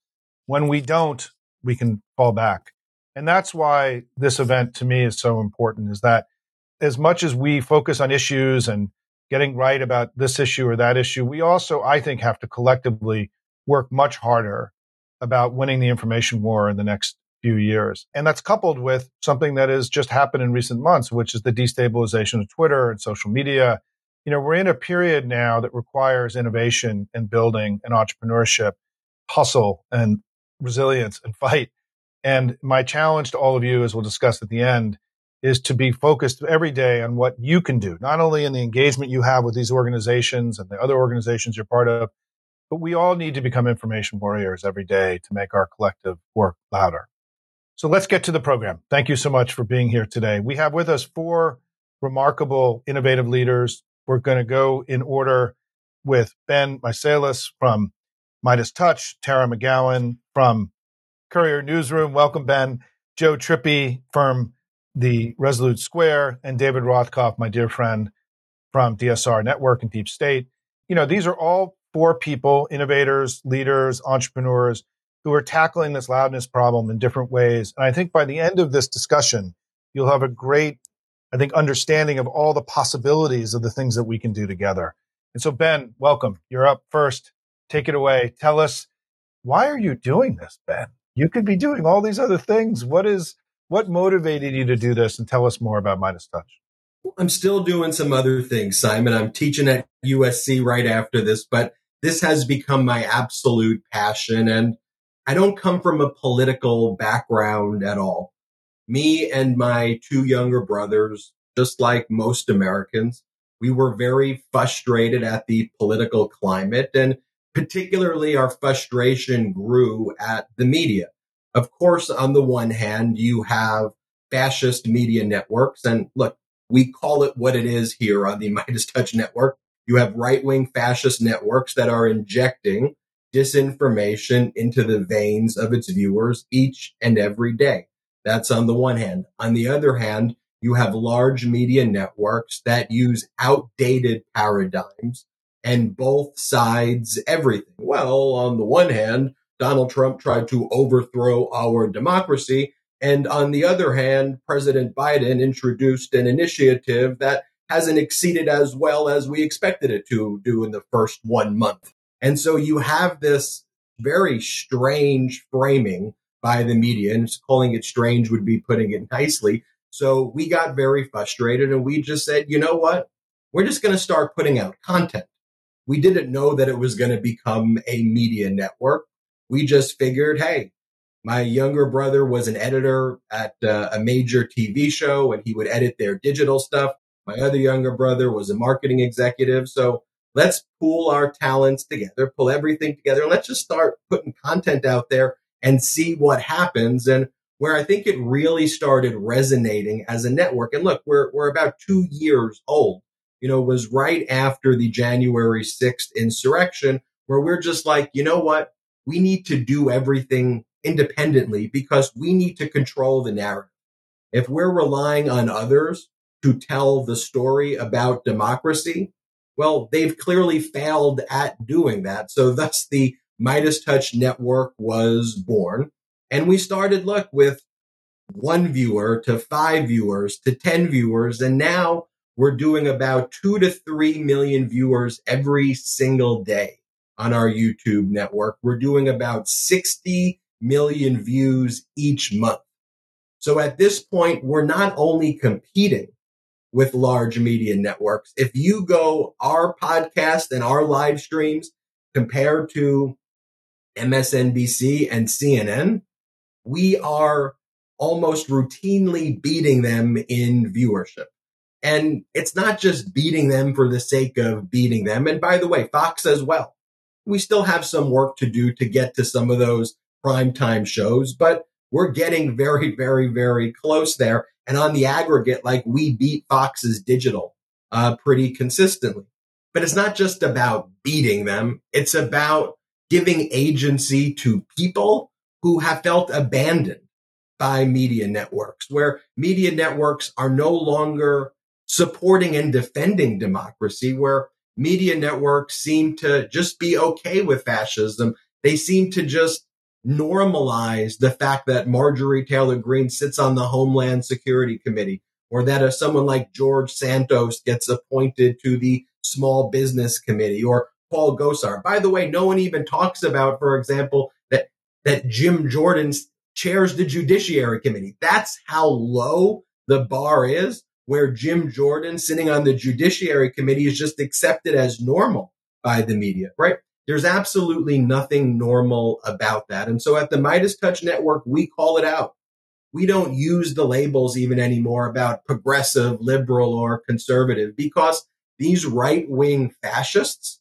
When 0.46 0.68
we 0.68 0.82
don't, 0.82 1.30
we 1.64 1.76
can 1.76 2.02
fall 2.16 2.32
back. 2.32 2.72
And 3.16 3.28
that's 3.28 3.54
why 3.54 4.04
this 4.16 4.40
event 4.40 4.76
to 4.76 4.86
me 4.86 5.04
is 5.04 5.20
so 5.20 5.40
important 5.40 5.92
is 5.92 6.02
that 6.02 6.28
as 6.80 6.98
much 6.98 7.24
as 7.24 7.34
we 7.34 7.62
focus 7.62 8.00
on 8.00 8.12
issues 8.12 8.68
and 8.68 8.90
getting 9.32 9.56
right 9.56 9.82
about 9.82 10.16
this 10.16 10.40
issue 10.40 10.68
or 10.70 10.76
that 10.76 10.98
issue, 10.98 11.26
we 11.26 11.42
also, 11.42 11.82
I 11.82 12.00
think, 12.00 12.22
have 12.22 12.40
to 12.40 12.48
collectively 12.48 13.32
work 13.66 13.92
much 13.92 14.18
harder 14.18 14.72
about 15.20 15.54
winning 15.54 15.80
the 15.80 15.90
information 15.90 16.42
war 16.44 16.70
in 16.70 16.78
the 16.78 16.84
next 16.84 17.18
few 17.42 17.56
years. 17.56 18.08
And 18.14 18.26
that's 18.26 18.42
coupled 18.42 18.80
with 18.80 19.10
something 19.22 19.56
that 19.56 19.70
has 19.70 19.90
just 19.90 20.10
happened 20.10 20.44
in 20.44 20.52
recent 20.52 20.82
months, 20.82 21.12
which 21.12 21.36
is 21.36 21.42
the 21.42 21.54
destabilization 21.54 22.42
of 22.42 22.50
Twitter 22.50 22.92
and 22.92 23.00
social 23.00 23.30
media. 23.30 23.82
You 24.26 24.32
know, 24.32 24.42
we're 24.42 24.56
in 24.56 24.68
a 24.68 24.74
period 24.74 25.28
now 25.28 25.60
that 25.62 25.74
requires 25.74 26.36
innovation 26.36 27.08
and 27.14 27.30
building 27.30 27.80
and 27.84 27.94
entrepreneurship, 27.94 28.74
hustle 29.30 29.86
and 29.92 30.20
resilience 30.60 31.22
and 31.24 31.36
fight. 31.36 31.70
And 32.24 32.58
my 32.62 32.84
challenge 32.84 33.32
to 33.32 33.38
all 33.38 33.56
of 33.56 33.64
you, 33.64 33.84
as 33.84 33.94
we'll 33.94 34.04
discuss 34.04 34.42
at 34.42 34.50
the 34.50 34.62
end, 34.62 34.98
is 35.44 35.62
to 35.62 35.74
be 35.74 35.92
focused 35.92 36.44
every 36.44 36.72
day 36.72 37.02
on 37.02 37.16
what 37.16 37.36
you 37.40 37.62
can 37.62 37.80
do, 37.80 37.98
not 38.02 38.20
only 38.20 38.44
in 38.44 38.54
the 38.54 38.62
engagement 38.62 39.12
you 39.12 39.22
have 39.22 39.44
with 39.44 39.54
these 39.54 39.72
organizations 39.72 40.58
and 40.60 40.70
the 40.70 40.82
other 40.82 40.98
organizations 40.98 41.56
you're 41.56 41.66
part 41.66 41.88
of, 41.88 42.10
but 42.70 42.82
we 42.82 42.94
all 42.94 43.16
need 43.16 43.36
to 43.36 43.42
become 43.42 43.68
information 43.68 44.20
warriors 44.20 44.66
every 44.66 44.84
day 44.84 45.20
to 45.24 45.34
make 45.34 45.54
our 45.54 45.70
collective 45.76 46.18
work 46.36 46.56
louder. 46.72 47.08
So 47.78 47.88
let's 47.88 48.08
get 48.08 48.24
to 48.24 48.32
the 48.32 48.40
program. 48.40 48.80
Thank 48.90 49.08
you 49.08 49.16
so 49.16 49.30
much 49.30 49.54
for 49.54 49.64
being 49.64 49.90
here 49.90 50.08
today. 50.08 50.40
We 50.40 50.56
have 50.56 50.74
with 50.74 50.90
us 50.90 51.04
four 51.04 51.60
remarkable, 52.02 52.82
innovative 52.88 53.28
leaders. 53.28 53.84
We're 54.08 54.18
going 54.18 54.40
to 54.40 54.44
go 54.44 54.84
in 54.88 55.04
order 55.04 55.56
with 56.04 56.34
Ben 56.48 56.80
Meiselas 56.80 57.52
from 57.60 57.94
MeidasTouch, 58.44 59.18
Tara 59.22 59.48
McGowan 59.48 60.18
from 60.34 60.72
Courier 61.30 61.62
Newsroom. 61.62 62.14
Welcome, 62.14 62.48
Ben. 62.48 62.80
Joe 63.16 63.38
Trippi 63.38 64.02
from 64.12 64.54
the 64.96 65.36
Resolute 65.38 65.78
Square, 65.78 66.40
and 66.44 66.58
David 66.58 66.82
Rothkopf, 66.82 67.38
my 67.38 67.48
dear 67.48 67.70
friend 67.70 68.10
from 68.74 68.98
DSR 68.98 69.44
Network 69.44 69.84
and 69.84 69.92
Deep 69.92 70.08
State. 70.08 70.48
You 70.90 70.96
know, 70.96 71.06
these 71.06 71.28
are 71.28 71.38
all 71.38 71.78
four 71.94 72.16
people, 72.18 72.68
innovators, 72.72 73.40
leaders, 73.46 74.02
entrepreneurs 74.04 74.84
who 75.28 75.34
are 75.34 75.42
tackling 75.42 75.92
this 75.92 76.08
loudness 76.08 76.48
problem 76.48 76.90
in 76.90 76.98
different 76.98 77.30
ways. 77.30 77.74
And 77.76 77.86
I 77.86 77.92
think 77.92 78.14
by 78.14 78.24
the 78.24 78.40
end 78.40 78.60
of 78.60 78.72
this 78.72 78.88
discussion, 78.88 79.56
you'll 79.94 80.10
have 80.10 80.24
a 80.24 80.30
great, 80.30 80.78
I 81.34 81.38
think, 81.38 81.52
understanding 81.52 82.18
of 82.18 82.28
all 82.28 82.54
the 82.54 82.62
possibilities 82.62 83.54
of 83.54 83.62
the 83.62 83.70
things 83.70 83.96
that 83.96 84.06
we 84.06 84.20
can 84.20 84.32
do 84.32 84.48
together. 84.48 84.96
And 85.34 85.42
so, 85.42 85.52
Ben, 85.52 85.96
welcome. 86.00 86.40
You're 86.50 86.66
up 86.66 86.84
first. 86.92 87.34
Take 87.68 87.90
it 87.90 87.94
away. 87.94 88.36
Tell 88.40 88.58
us 88.58 88.88
why 89.44 89.68
are 89.68 89.78
you 89.78 89.96
doing 89.96 90.38
this, 90.38 90.60
Ben? 90.66 90.88
You 91.14 91.28
could 91.28 91.44
be 91.44 91.58
doing 91.58 91.86
all 91.86 92.00
these 92.00 92.20
other 92.20 92.38
things. 92.38 92.86
What 92.86 93.06
is 93.06 93.36
what 93.68 93.90
motivated 93.90 94.54
you 94.54 94.64
to 94.64 94.78
do 94.78 94.94
this? 94.94 95.20
And 95.20 95.28
tell 95.28 95.46
us 95.46 95.60
more 95.60 95.78
about 95.78 96.00
Minus 96.00 96.30
MeidasTouch. 96.34 97.12
I'm 97.18 97.28
still 97.28 97.66
doing 97.66 97.92
some 97.92 98.14
other 98.14 98.42
things, 98.42 98.80
Simon. 98.80 99.14
I'm 99.14 99.34
teaching 99.34 99.68
at 99.68 99.88
USC 100.06 100.64
right 100.64 100.86
after 100.86 101.20
this, 101.20 101.44
but 101.44 101.74
this 102.02 102.22
has 102.22 102.46
become 102.46 102.86
my 102.86 103.04
absolute 103.04 103.84
passion. 103.92 104.48
And 104.48 104.78
I 105.28 105.34
don't 105.34 105.58
come 105.58 105.82
from 105.82 106.00
a 106.00 106.10
political 106.10 106.96
background 106.96 107.84
at 107.84 107.98
all. 107.98 108.34
Me 108.88 109.30
and 109.30 109.58
my 109.58 110.00
two 110.02 110.24
younger 110.24 110.62
brothers, 110.62 111.34
just 111.58 111.82
like 111.82 112.10
most 112.10 112.50
Americans, 112.50 113.24
we 113.60 113.70
were 113.70 113.94
very 113.94 114.46
frustrated 114.54 115.24
at 115.24 115.46
the 115.48 115.70
political 115.78 116.30
climate 116.30 116.92
and 116.94 117.18
particularly 117.54 118.38
our 118.38 118.50
frustration 118.50 119.52
grew 119.52 120.16
at 120.18 120.48
the 120.56 120.66
media. 120.66 121.08
Of 121.54 121.72
course, 121.72 122.10
on 122.10 122.32
the 122.32 122.44
one 122.44 122.70
hand, 122.70 123.18
you 123.18 123.44
have 123.44 123.92
fascist 124.32 124.88
media 124.88 125.26
networks. 125.26 125.84
And 125.84 126.10
look, 126.16 126.38
we 126.70 126.90
call 126.90 127.24
it 127.24 127.36
what 127.36 127.56
it 127.56 127.66
is 127.66 127.94
here 127.94 128.26
on 128.28 128.40
the 128.40 128.52
MeidasTouch 128.56 129.14
network. 129.14 129.58
You 129.88 129.98
have 129.98 130.16
right 130.16 130.44
wing 130.44 130.68
fascist 130.68 131.22
networks 131.22 131.74
that 131.74 131.90
are 131.90 132.08
injecting 132.08 132.96
disinformation 133.34 134.52
into 134.56 134.84
the 134.84 135.00
veins 135.00 135.58
of 135.58 135.74
its 135.74 135.92
viewers 135.92 136.46
each 136.52 136.96
and 137.02 137.18
every 137.18 137.54
day. 137.54 137.88
That's 138.26 138.52
on 138.52 138.68
the 138.68 138.74
one 138.74 138.98
hand. 138.98 139.26
On 139.40 139.54
the 139.54 139.68
other 139.68 139.98
hand, 139.98 140.36
you 140.62 140.74
have 140.74 140.94
large 140.96 141.46
media 141.46 141.86
networks 141.86 142.62
that 142.66 142.92
use 142.92 143.28
outdated 143.40 144.24
paradigms 144.36 145.26
and 145.64 145.96
both 145.96 146.40
sides 146.40 147.22
everything. 147.28 147.74
Well, 147.78 148.34
on 148.34 148.58
the 148.58 148.66
one 148.66 148.90
hand, 148.90 149.36
Donald 149.60 149.90
Trump 149.90 150.20
tried 150.20 150.48
to 150.50 150.68
overthrow 150.72 151.50
our 151.54 151.88
democracy. 151.88 152.74
And 153.02 153.28
on 153.28 153.52
the 153.52 153.64
other 153.64 153.94
hand, 153.94 154.40
President 154.48 154.96
Biden 154.96 155.42
introduced 155.42 156.14
an 156.14 156.28
initiative 156.28 157.20
that 157.20 157.44
hasn't 157.70 157.98
exceeded 157.98 158.48
as 158.48 158.76
well 158.76 159.10
as 159.10 159.28
we 159.28 159.44
expected 159.44 159.92
it 159.92 160.08
to 160.08 160.42
do 160.44 160.64
in 160.64 160.72
the 160.72 160.84
first 160.92 161.20
one 161.24 161.58
month. 161.58 161.94
And 162.22 162.40
so 162.40 162.56
you 162.56 162.80
have 162.80 163.20
this 163.20 163.64
very 164.00 164.40
strange 164.42 165.46
framing 165.52 166.14
by 166.42 166.64
the 166.64 166.76
media, 166.76 167.14
and 167.14 167.30
calling 167.48 167.74
it 167.74 167.84
strange 167.84 168.30
would 168.30 168.46
be 168.46 168.60
putting 168.60 168.92
it 168.92 169.08
nicely. 169.12 169.64
So 169.90 170.32
we 170.36 170.48
got 170.48 170.76
very 170.76 171.06
frustrated 171.06 171.72
and 171.72 171.84
we 171.84 172.02
just 172.02 172.26
said, 172.26 172.46
you 172.48 172.60
know 172.60 172.76
what? 172.76 173.10
We're 173.52 173.66
just 173.66 173.82
going 173.82 173.94
to 173.94 174.00
start 174.00 174.36
putting 174.36 174.60
out 174.60 174.76
content. 174.86 175.26
We 175.88 176.00
didn't 176.00 176.32
know 176.32 176.54
that 176.54 176.70
it 176.70 176.78
was 176.78 176.96
going 176.96 177.12
to 177.12 177.22
become 177.22 177.80
a 177.88 178.04
media 178.04 178.50
network 178.50 179.06
we 179.50 179.66
just 179.66 179.98
figured, 179.98 180.40
hey, 180.40 180.72
my 181.24 181.42
younger 181.42 181.86
brother 181.86 182.26
was 182.26 182.48
an 182.48 182.56
editor 182.56 183.20
at 183.32 183.56
uh, 183.64 183.90
a 183.92 184.00
major 184.00 184.46
TV 184.46 184.92
show 184.92 185.34
and 185.34 185.44
he 185.46 185.54
would 185.54 185.68
edit 185.68 185.96
their 186.00 186.16
digital 186.16 186.60
stuff. 186.60 186.94
My 187.26 187.36
other 187.36 187.58
younger 187.58 187.92
brother 187.92 188.32
was 188.32 188.50
a 188.50 188.56
marketing 188.56 189.00
executive. 189.00 189.68
So 189.68 190.04
let's 190.38 190.64
pool 190.80 191.10
our 191.10 191.30
talents 191.30 191.84
together, 191.84 192.32
pull 192.38 192.50
everything 192.50 192.96
together, 192.96 193.24
and 193.24 193.32
let's 193.32 193.48
just 193.48 193.64
start 193.64 194.00
putting 194.10 194.34
content 194.46 194.86
out 194.86 195.10
there 195.10 195.36
and 195.62 195.84
see 195.84 196.16
what 196.16 196.42
happens. 196.42 197.08
And 197.08 197.28
where 197.58 197.76
I 197.76 197.84
think 197.84 198.08
it 198.08 198.20
really 198.20 198.68
started 198.68 199.16
resonating 199.16 200.06
as 200.08 200.24
a 200.24 200.30
network. 200.30 200.74
And 200.74 200.84
look, 200.84 201.02
we're, 201.06 201.32
we're 201.34 201.50
about 201.50 201.80
two 201.80 202.06
years 202.10 202.62
old, 202.68 203.02
you 203.42 203.50
know, 203.50 203.62
was 203.62 203.92
right 203.92 204.26
after 204.30 204.76
the 204.76 204.90
January 204.90 205.64
6th 205.64 206.16
insurrection 206.16 207.02
where 207.26 207.42
we're 207.42 207.60
just 207.60 207.86
like, 207.86 208.12
you 208.14 208.24
know 208.24 208.40
what? 208.40 208.74
we 209.08 209.20
need 209.20 209.46
to 209.46 209.58
do 209.58 209.90
everything 209.90 210.66
independently 210.84 211.68
because 211.68 212.12
we 212.16 212.34
need 212.34 212.58
to 212.58 212.70
control 212.70 213.24
the 213.24 213.32
narrative. 213.32 213.72
If 214.34 214.50
we're 214.50 214.72
relying 214.72 215.30
on 215.30 215.50
others 215.50 216.10
to 216.44 216.60
tell 216.60 217.06
the 217.06 217.16
story 217.16 217.76
about 217.76 218.26
democracy, 218.26 219.14
well, 219.58 219.90
they've 219.92 220.18
clearly 220.18 220.60
failed 220.60 221.22
at 221.30 221.66
doing 221.66 222.04
that. 222.04 222.32
So 222.32 222.54
thus 222.54 222.88
the 222.90 223.18
MeidasTouch 223.42 224.16
network 224.16 224.74
was 224.78 225.34
born. 225.34 225.92
And 226.30 226.48
we 226.48 226.58
started, 226.58 227.06
look, 227.06 227.30
with 227.32 227.62
one 228.34 228.68
viewer 228.72 229.22
to 229.26 229.40
five 229.40 229.88
viewers 229.88 230.38
to 230.40 230.54
10 230.54 230.90
viewers. 230.90 231.42
And 231.42 231.58
now 231.58 232.08
we're 232.36 232.56
doing 232.56 232.88
about 232.88 233.32
two 233.32 233.58
to 233.60 233.72
three 233.72 234.22
million 234.22 234.70
viewers 234.70 235.22
every 235.26 235.74
single 235.74 236.44
day 236.44 236.80
on 237.18 237.34
our 237.34 237.50
YouTube 237.50 238.10
network. 238.10 238.58
We're 238.62 238.78
doing 238.78 239.10
about 239.10 239.48
60 239.48 240.40
million 240.62 241.24
views 241.24 241.86
each 241.96 242.34
month. 242.34 242.60
So 243.40 243.60
at 243.60 243.78
this 243.78 244.02
point, 244.02 244.44
we're 244.44 244.66
not 244.66 244.94
only 244.98 245.34
competing 245.34 246.10
with 246.78 246.94
large 246.94 247.40
media 247.40 247.76
networks. 247.76 248.32
If 248.38 248.52
you 248.54 248.86
go 248.86 249.34
our 249.40 249.76
podcast 249.82 250.52
and 250.52 250.64
our 250.64 250.84
live 250.84 251.20
streams 251.20 251.72
compared 252.14 252.70
to 252.76 253.18
MSNBC 253.98 255.08
and 255.12 255.28
CNN, 255.28 256.04
we 256.64 257.00
are 257.00 257.56
almost 257.98 258.48
routinely 258.48 259.42
beating 259.42 259.82
them 259.82 260.18
in 260.30 260.72
viewership. 260.72 261.26
And 261.82 262.26
it's 262.36 262.56
not 262.56 262.80
just 262.80 263.12
beating 263.12 263.50
them 263.50 263.74
for 263.74 263.90
the 263.90 264.00
sake 264.00 264.38
of 264.38 264.70
beating 264.70 265.06
them. 265.06 265.26
And 265.26 265.42
by 265.42 265.58
the 265.58 265.68
way, 265.68 265.88
Fox 265.88 266.28
as 266.28 266.44
well 266.44 266.76
we 267.28 267.38
still 267.38 267.64
have 267.64 267.86
some 267.86 268.10
work 268.10 268.38
to 268.38 268.46
do 268.46 268.74
to 268.74 268.86
get 268.88 269.14
to 269.16 269.26
some 269.26 269.52
of 269.52 269.60
those 269.60 269.96
primetime 270.26 270.88
shows, 270.88 271.34
but 271.34 271.66
we're 271.92 272.12
getting 272.12 272.56
very, 272.56 272.96
very, 272.96 273.28
very 273.28 273.74
close 273.74 274.16
there. 274.16 274.48
And 274.68 274.78
on 274.78 274.94
the 274.94 275.06
aggregate, 275.06 275.64
like 275.64 275.84
we 275.86 276.14
beat 276.14 276.46
Fox's 276.50 277.02
digital 277.02 277.56
uh, 277.92 278.18
pretty 278.18 278.52
consistently. 278.52 279.26
But 279.74 279.84
it's 279.84 279.96
not 279.96 280.16
just 280.16 280.44
about 280.44 280.90
beating 281.04 281.46
them. 281.46 281.82
It's 281.94 282.14
about 282.14 282.78
giving 283.10 283.50
agency 283.52 284.34
to 284.34 284.66
people 284.78 285.32
who 285.62 285.80
have 285.80 286.04
felt 286.04 286.30
abandoned 286.32 287.02
by 287.60 287.86
media 287.86 288.28
networks, 288.28 288.88
where 288.90 289.22
media 289.36 289.72
networks 289.72 290.32
are 290.38 290.50
no 290.50 290.72
longer 290.72 291.54
supporting 291.88 292.56
and 292.56 292.74
defending 292.74 293.40
democracy, 293.40 294.14
where 294.14 294.50
media 294.76 295.18
networks 295.18 295.76
seem 295.76 296.16
to 296.18 296.48
just 296.50 296.80
be 296.80 296.98
okay 296.98 297.42
with 297.42 297.64
fascism. 297.64 298.36
They 298.64 298.76
seem 298.76 299.12
to 299.12 299.24
just 299.24 299.67
normalize 300.08 301.18
the 301.18 301.32
fact 301.32 301.66
that 301.68 301.88
Marjorie 301.88 302.46
Taylor 302.46 302.78
Greene 302.78 303.10
sits 303.10 303.38
on 303.38 303.56
the 303.56 303.68
Homeland 303.68 304.26
Security 304.26 304.78
Committee, 304.78 305.22
or 305.50 305.64
that 305.64 305.84
if 305.84 305.94
someone 305.94 306.26
like 306.26 306.54
George 306.54 306.92
Santos 306.94 307.62
gets 307.62 307.90
appointed 307.90 308.58
to 308.64 308.78
the 308.78 309.06
Small 309.22 309.70
Business 309.70 310.20
Committee, 310.20 310.64
or 310.64 310.90
Paul 311.12 311.38
Gosar. 311.38 311.82
By 311.84 312.00
the 312.00 312.10
way, 312.10 312.30
no 312.30 312.46
one 312.46 312.60
even 312.60 312.86
talks 312.86 313.24
about, 313.24 313.60
for 313.60 313.78
example, 313.78 314.32
that 314.52 314.70
that 315.06 315.28
Jim 315.28 315.70
Jordan 315.70 316.12
chairs 316.56 316.96
the 316.96 317.06
Judiciary 317.06 317.80
Committee. 317.80 318.16
That's 318.20 318.60
how 318.66 318.88
low 318.88 319.64
the 319.88 320.02
bar 320.02 320.46
is, 320.46 320.84
where 321.06 321.32
Jim 321.32 321.72
Jordan 321.72 322.18
sitting 322.18 322.50
on 322.50 322.64
the 322.64 322.74
Judiciary 322.74 323.52
Committee 323.52 323.86
is 323.86 323.98
just 323.98 324.20
accepted 324.20 324.76
as 324.76 325.00
normal 325.00 325.54
by 325.84 326.02
the 326.02 326.16
media, 326.16 326.50
right? 326.58 326.78
There's 327.08 327.26
absolutely 327.26 328.00
nothing 328.00 328.58
normal 328.58 329.22
about 329.24 329.70
that. 329.70 329.88
And 329.88 330.02
so 330.02 330.18
at 330.18 330.30
the 330.30 330.38
MeidasTouch 330.38 331.04
Network, 331.04 331.44
we 331.46 331.68
call 331.68 331.98
it 331.98 332.04
out. 332.04 332.34
We 332.92 333.06
don't 333.06 333.34
use 333.34 333.74
the 333.74 333.86
labels 333.86 334.38
even 334.38 334.60
anymore 334.60 335.08
about 335.08 335.46
progressive, 335.46 336.20
liberal, 336.20 336.74
or 336.74 337.00
conservative 337.00 337.78
because 337.78 338.28
these 338.60 338.86
right 338.86 339.30
wing 339.30 339.74
fascists, 339.82 340.60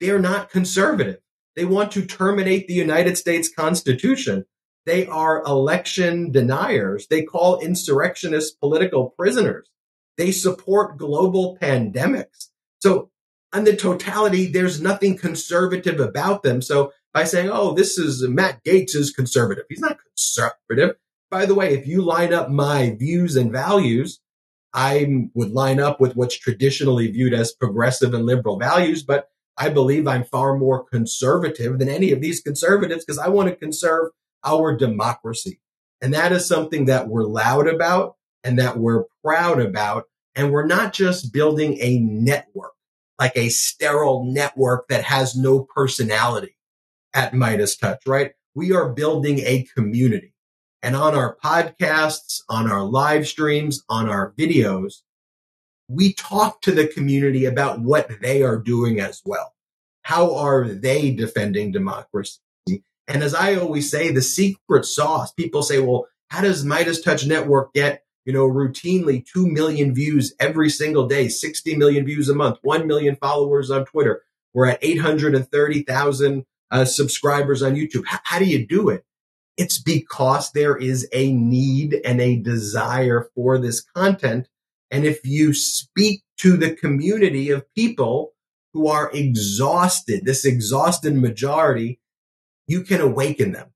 they're 0.00 0.18
not 0.18 0.50
conservative. 0.50 1.20
They 1.54 1.64
want 1.64 1.92
to 1.92 2.06
terminate 2.06 2.66
the 2.66 2.74
United 2.74 3.16
States 3.16 3.48
Constitution. 3.48 4.46
They 4.84 5.06
are 5.06 5.44
election 5.44 6.32
deniers. 6.32 7.06
They 7.06 7.22
call 7.22 7.60
insurrectionists 7.60 8.50
political 8.50 9.10
prisoners. 9.10 9.68
They 10.16 10.32
support 10.32 10.96
global 10.96 11.56
pandemics. 11.60 12.48
So 12.80 13.11
on 13.52 13.64
the 13.64 13.76
totality, 13.76 14.46
there's 14.46 14.80
nothing 14.80 15.16
conservative 15.16 16.00
about 16.00 16.42
them. 16.42 16.62
So 16.62 16.92
by 17.12 17.24
saying, 17.24 17.50
oh, 17.52 17.74
this 17.74 17.98
is 17.98 18.26
Matt 18.26 18.64
Gaetz 18.64 18.94
is 18.94 19.10
conservative. 19.10 19.64
He's 19.68 19.80
not 19.80 19.98
conservative. 20.02 20.96
By 21.30 21.46
the 21.46 21.54
way, 21.54 21.74
if 21.74 21.86
you 21.86 22.02
line 22.02 22.32
up 22.32 22.50
my 22.50 22.96
views 22.98 23.36
and 23.36 23.52
values, 23.52 24.20
I 24.74 25.28
would 25.34 25.50
line 25.50 25.80
up 25.80 26.00
with 26.00 26.16
what's 26.16 26.38
traditionally 26.38 27.10
viewed 27.10 27.34
as 27.34 27.52
progressive 27.52 28.14
and 28.14 28.24
liberal 28.24 28.58
values, 28.58 29.02
but 29.02 29.28
I 29.58 29.68
believe 29.68 30.08
I'm 30.08 30.24
far 30.24 30.56
more 30.56 30.82
conservative 30.82 31.78
than 31.78 31.88
any 31.88 32.10
of 32.12 32.20
these 32.20 32.40
conservatives 32.40 33.04
because 33.04 33.18
I 33.18 33.28
want 33.28 33.50
to 33.50 33.56
conserve 33.56 34.10
our 34.44 34.76
democracy. 34.76 35.60
And 36.00 36.14
that 36.14 36.32
is 36.32 36.46
something 36.46 36.86
that 36.86 37.08
we're 37.08 37.24
loud 37.24 37.68
about 37.68 38.16
and 38.42 38.58
that 38.58 38.78
we're 38.78 39.04
proud 39.22 39.60
about. 39.60 40.04
And 40.34 40.50
we're 40.50 40.66
not 40.66 40.94
just 40.94 41.32
building 41.32 41.76
a 41.80 41.98
network, 41.98 42.72
like 43.18 43.36
a 43.36 43.48
sterile 43.48 44.24
network 44.24 44.88
that 44.88 45.04
has 45.04 45.36
no 45.36 45.64
personality 45.74 46.56
at 47.14 47.32
MeidasTouch, 47.32 48.00
right? 48.06 48.32
We 48.54 48.72
are 48.72 48.88
building 48.88 49.40
a 49.40 49.66
community. 49.74 50.34
And 50.82 50.96
on 50.96 51.14
our 51.14 51.36
podcasts, 51.42 52.40
on 52.48 52.70
our 52.70 52.82
live 52.82 53.28
streams, 53.28 53.82
on 53.88 54.08
our 54.08 54.32
videos, 54.38 55.02
we 55.88 56.14
talk 56.14 56.60
to 56.62 56.72
the 56.72 56.88
community 56.88 57.44
about 57.44 57.80
what 57.80 58.10
they 58.20 58.42
are 58.42 58.56
doing 58.56 58.98
as 58.98 59.22
well. 59.24 59.54
How 60.02 60.34
are 60.34 60.68
they 60.68 61.12
defending 61.12 61.70
democracy? 61.70 62.40
And 63.06 63.22
as 63.22 63.34
I 63.34 63.56
always 63.56 63.90
say, 63.90 64.10
the 64.10 64.22
secret 64.22 64.84
sauce, 64.84 65.32
people 65.32 65.62
say, 65.62 65.78
well, 65.80 66.06
how 66.28 66.40
does 66.40 66.64
MeidasTouch 66.64 67.26
Network 67.26 67.74
get, 67.74 68.04
you 68.24 68.32
know, 68.32 68.46
routinely 68.46 69.24
2 69.26 69.46
million 69.46 69.94
views 69.94 70.34
every 70.38 70.70
single 70.70 71.06
day, 71.06 71.28
60 71.28 71.76
million 71.76 72.04
views 72.04 72.28
a 72.28 72.34
month, 72.34 72.58
1 72.62 72.86
million 72.86 73.16
followers 73.16 73.70
on 73.70 73.84
Twitter? 73.84 74.22
We're 74.54 74.66
at 74.66 74.78
830,000 74.82 76.44
uh, 76.70 76.84
subscribers 76.84 77.62
on 77.62 77.74
YouTube. 77.74 78.04
H- 78.12 78.20
how 78.24 78.38
do 78.38 78.44
you 78.44 78.66
do 78.66 78.88
it? 78.88 79.04
It's 79.56 79.78
because 79.78 80.52
there 80.52 80.76
is 80.76 81.08
a 81.12 81.32
need 81.32 82.00
and 82.04 82.20
a 82.20 82.36
desire 82.36 83.28
for 83.34 83.58
this 83.58 83.80
content. 83.80 84.48
And 84.90 85.04
if 85.04 85.24
you 85.24 85.52
speak 85.54 86.22
to 86.38 86.56
the 86.56 86.74
community 86.74 87.50
of 87.50 87.72
people 87.74 88.32
who 88.72 88.88
are 88.88 89.10
exhausted, 89.12 90.24
this 90.24 90.44
exhausted 90.44 91.14
majority, 91.14 92.00
you 92.66 92.82
can 92.82 93.00
awaken 93.00 93.52
them. 93.52 93.68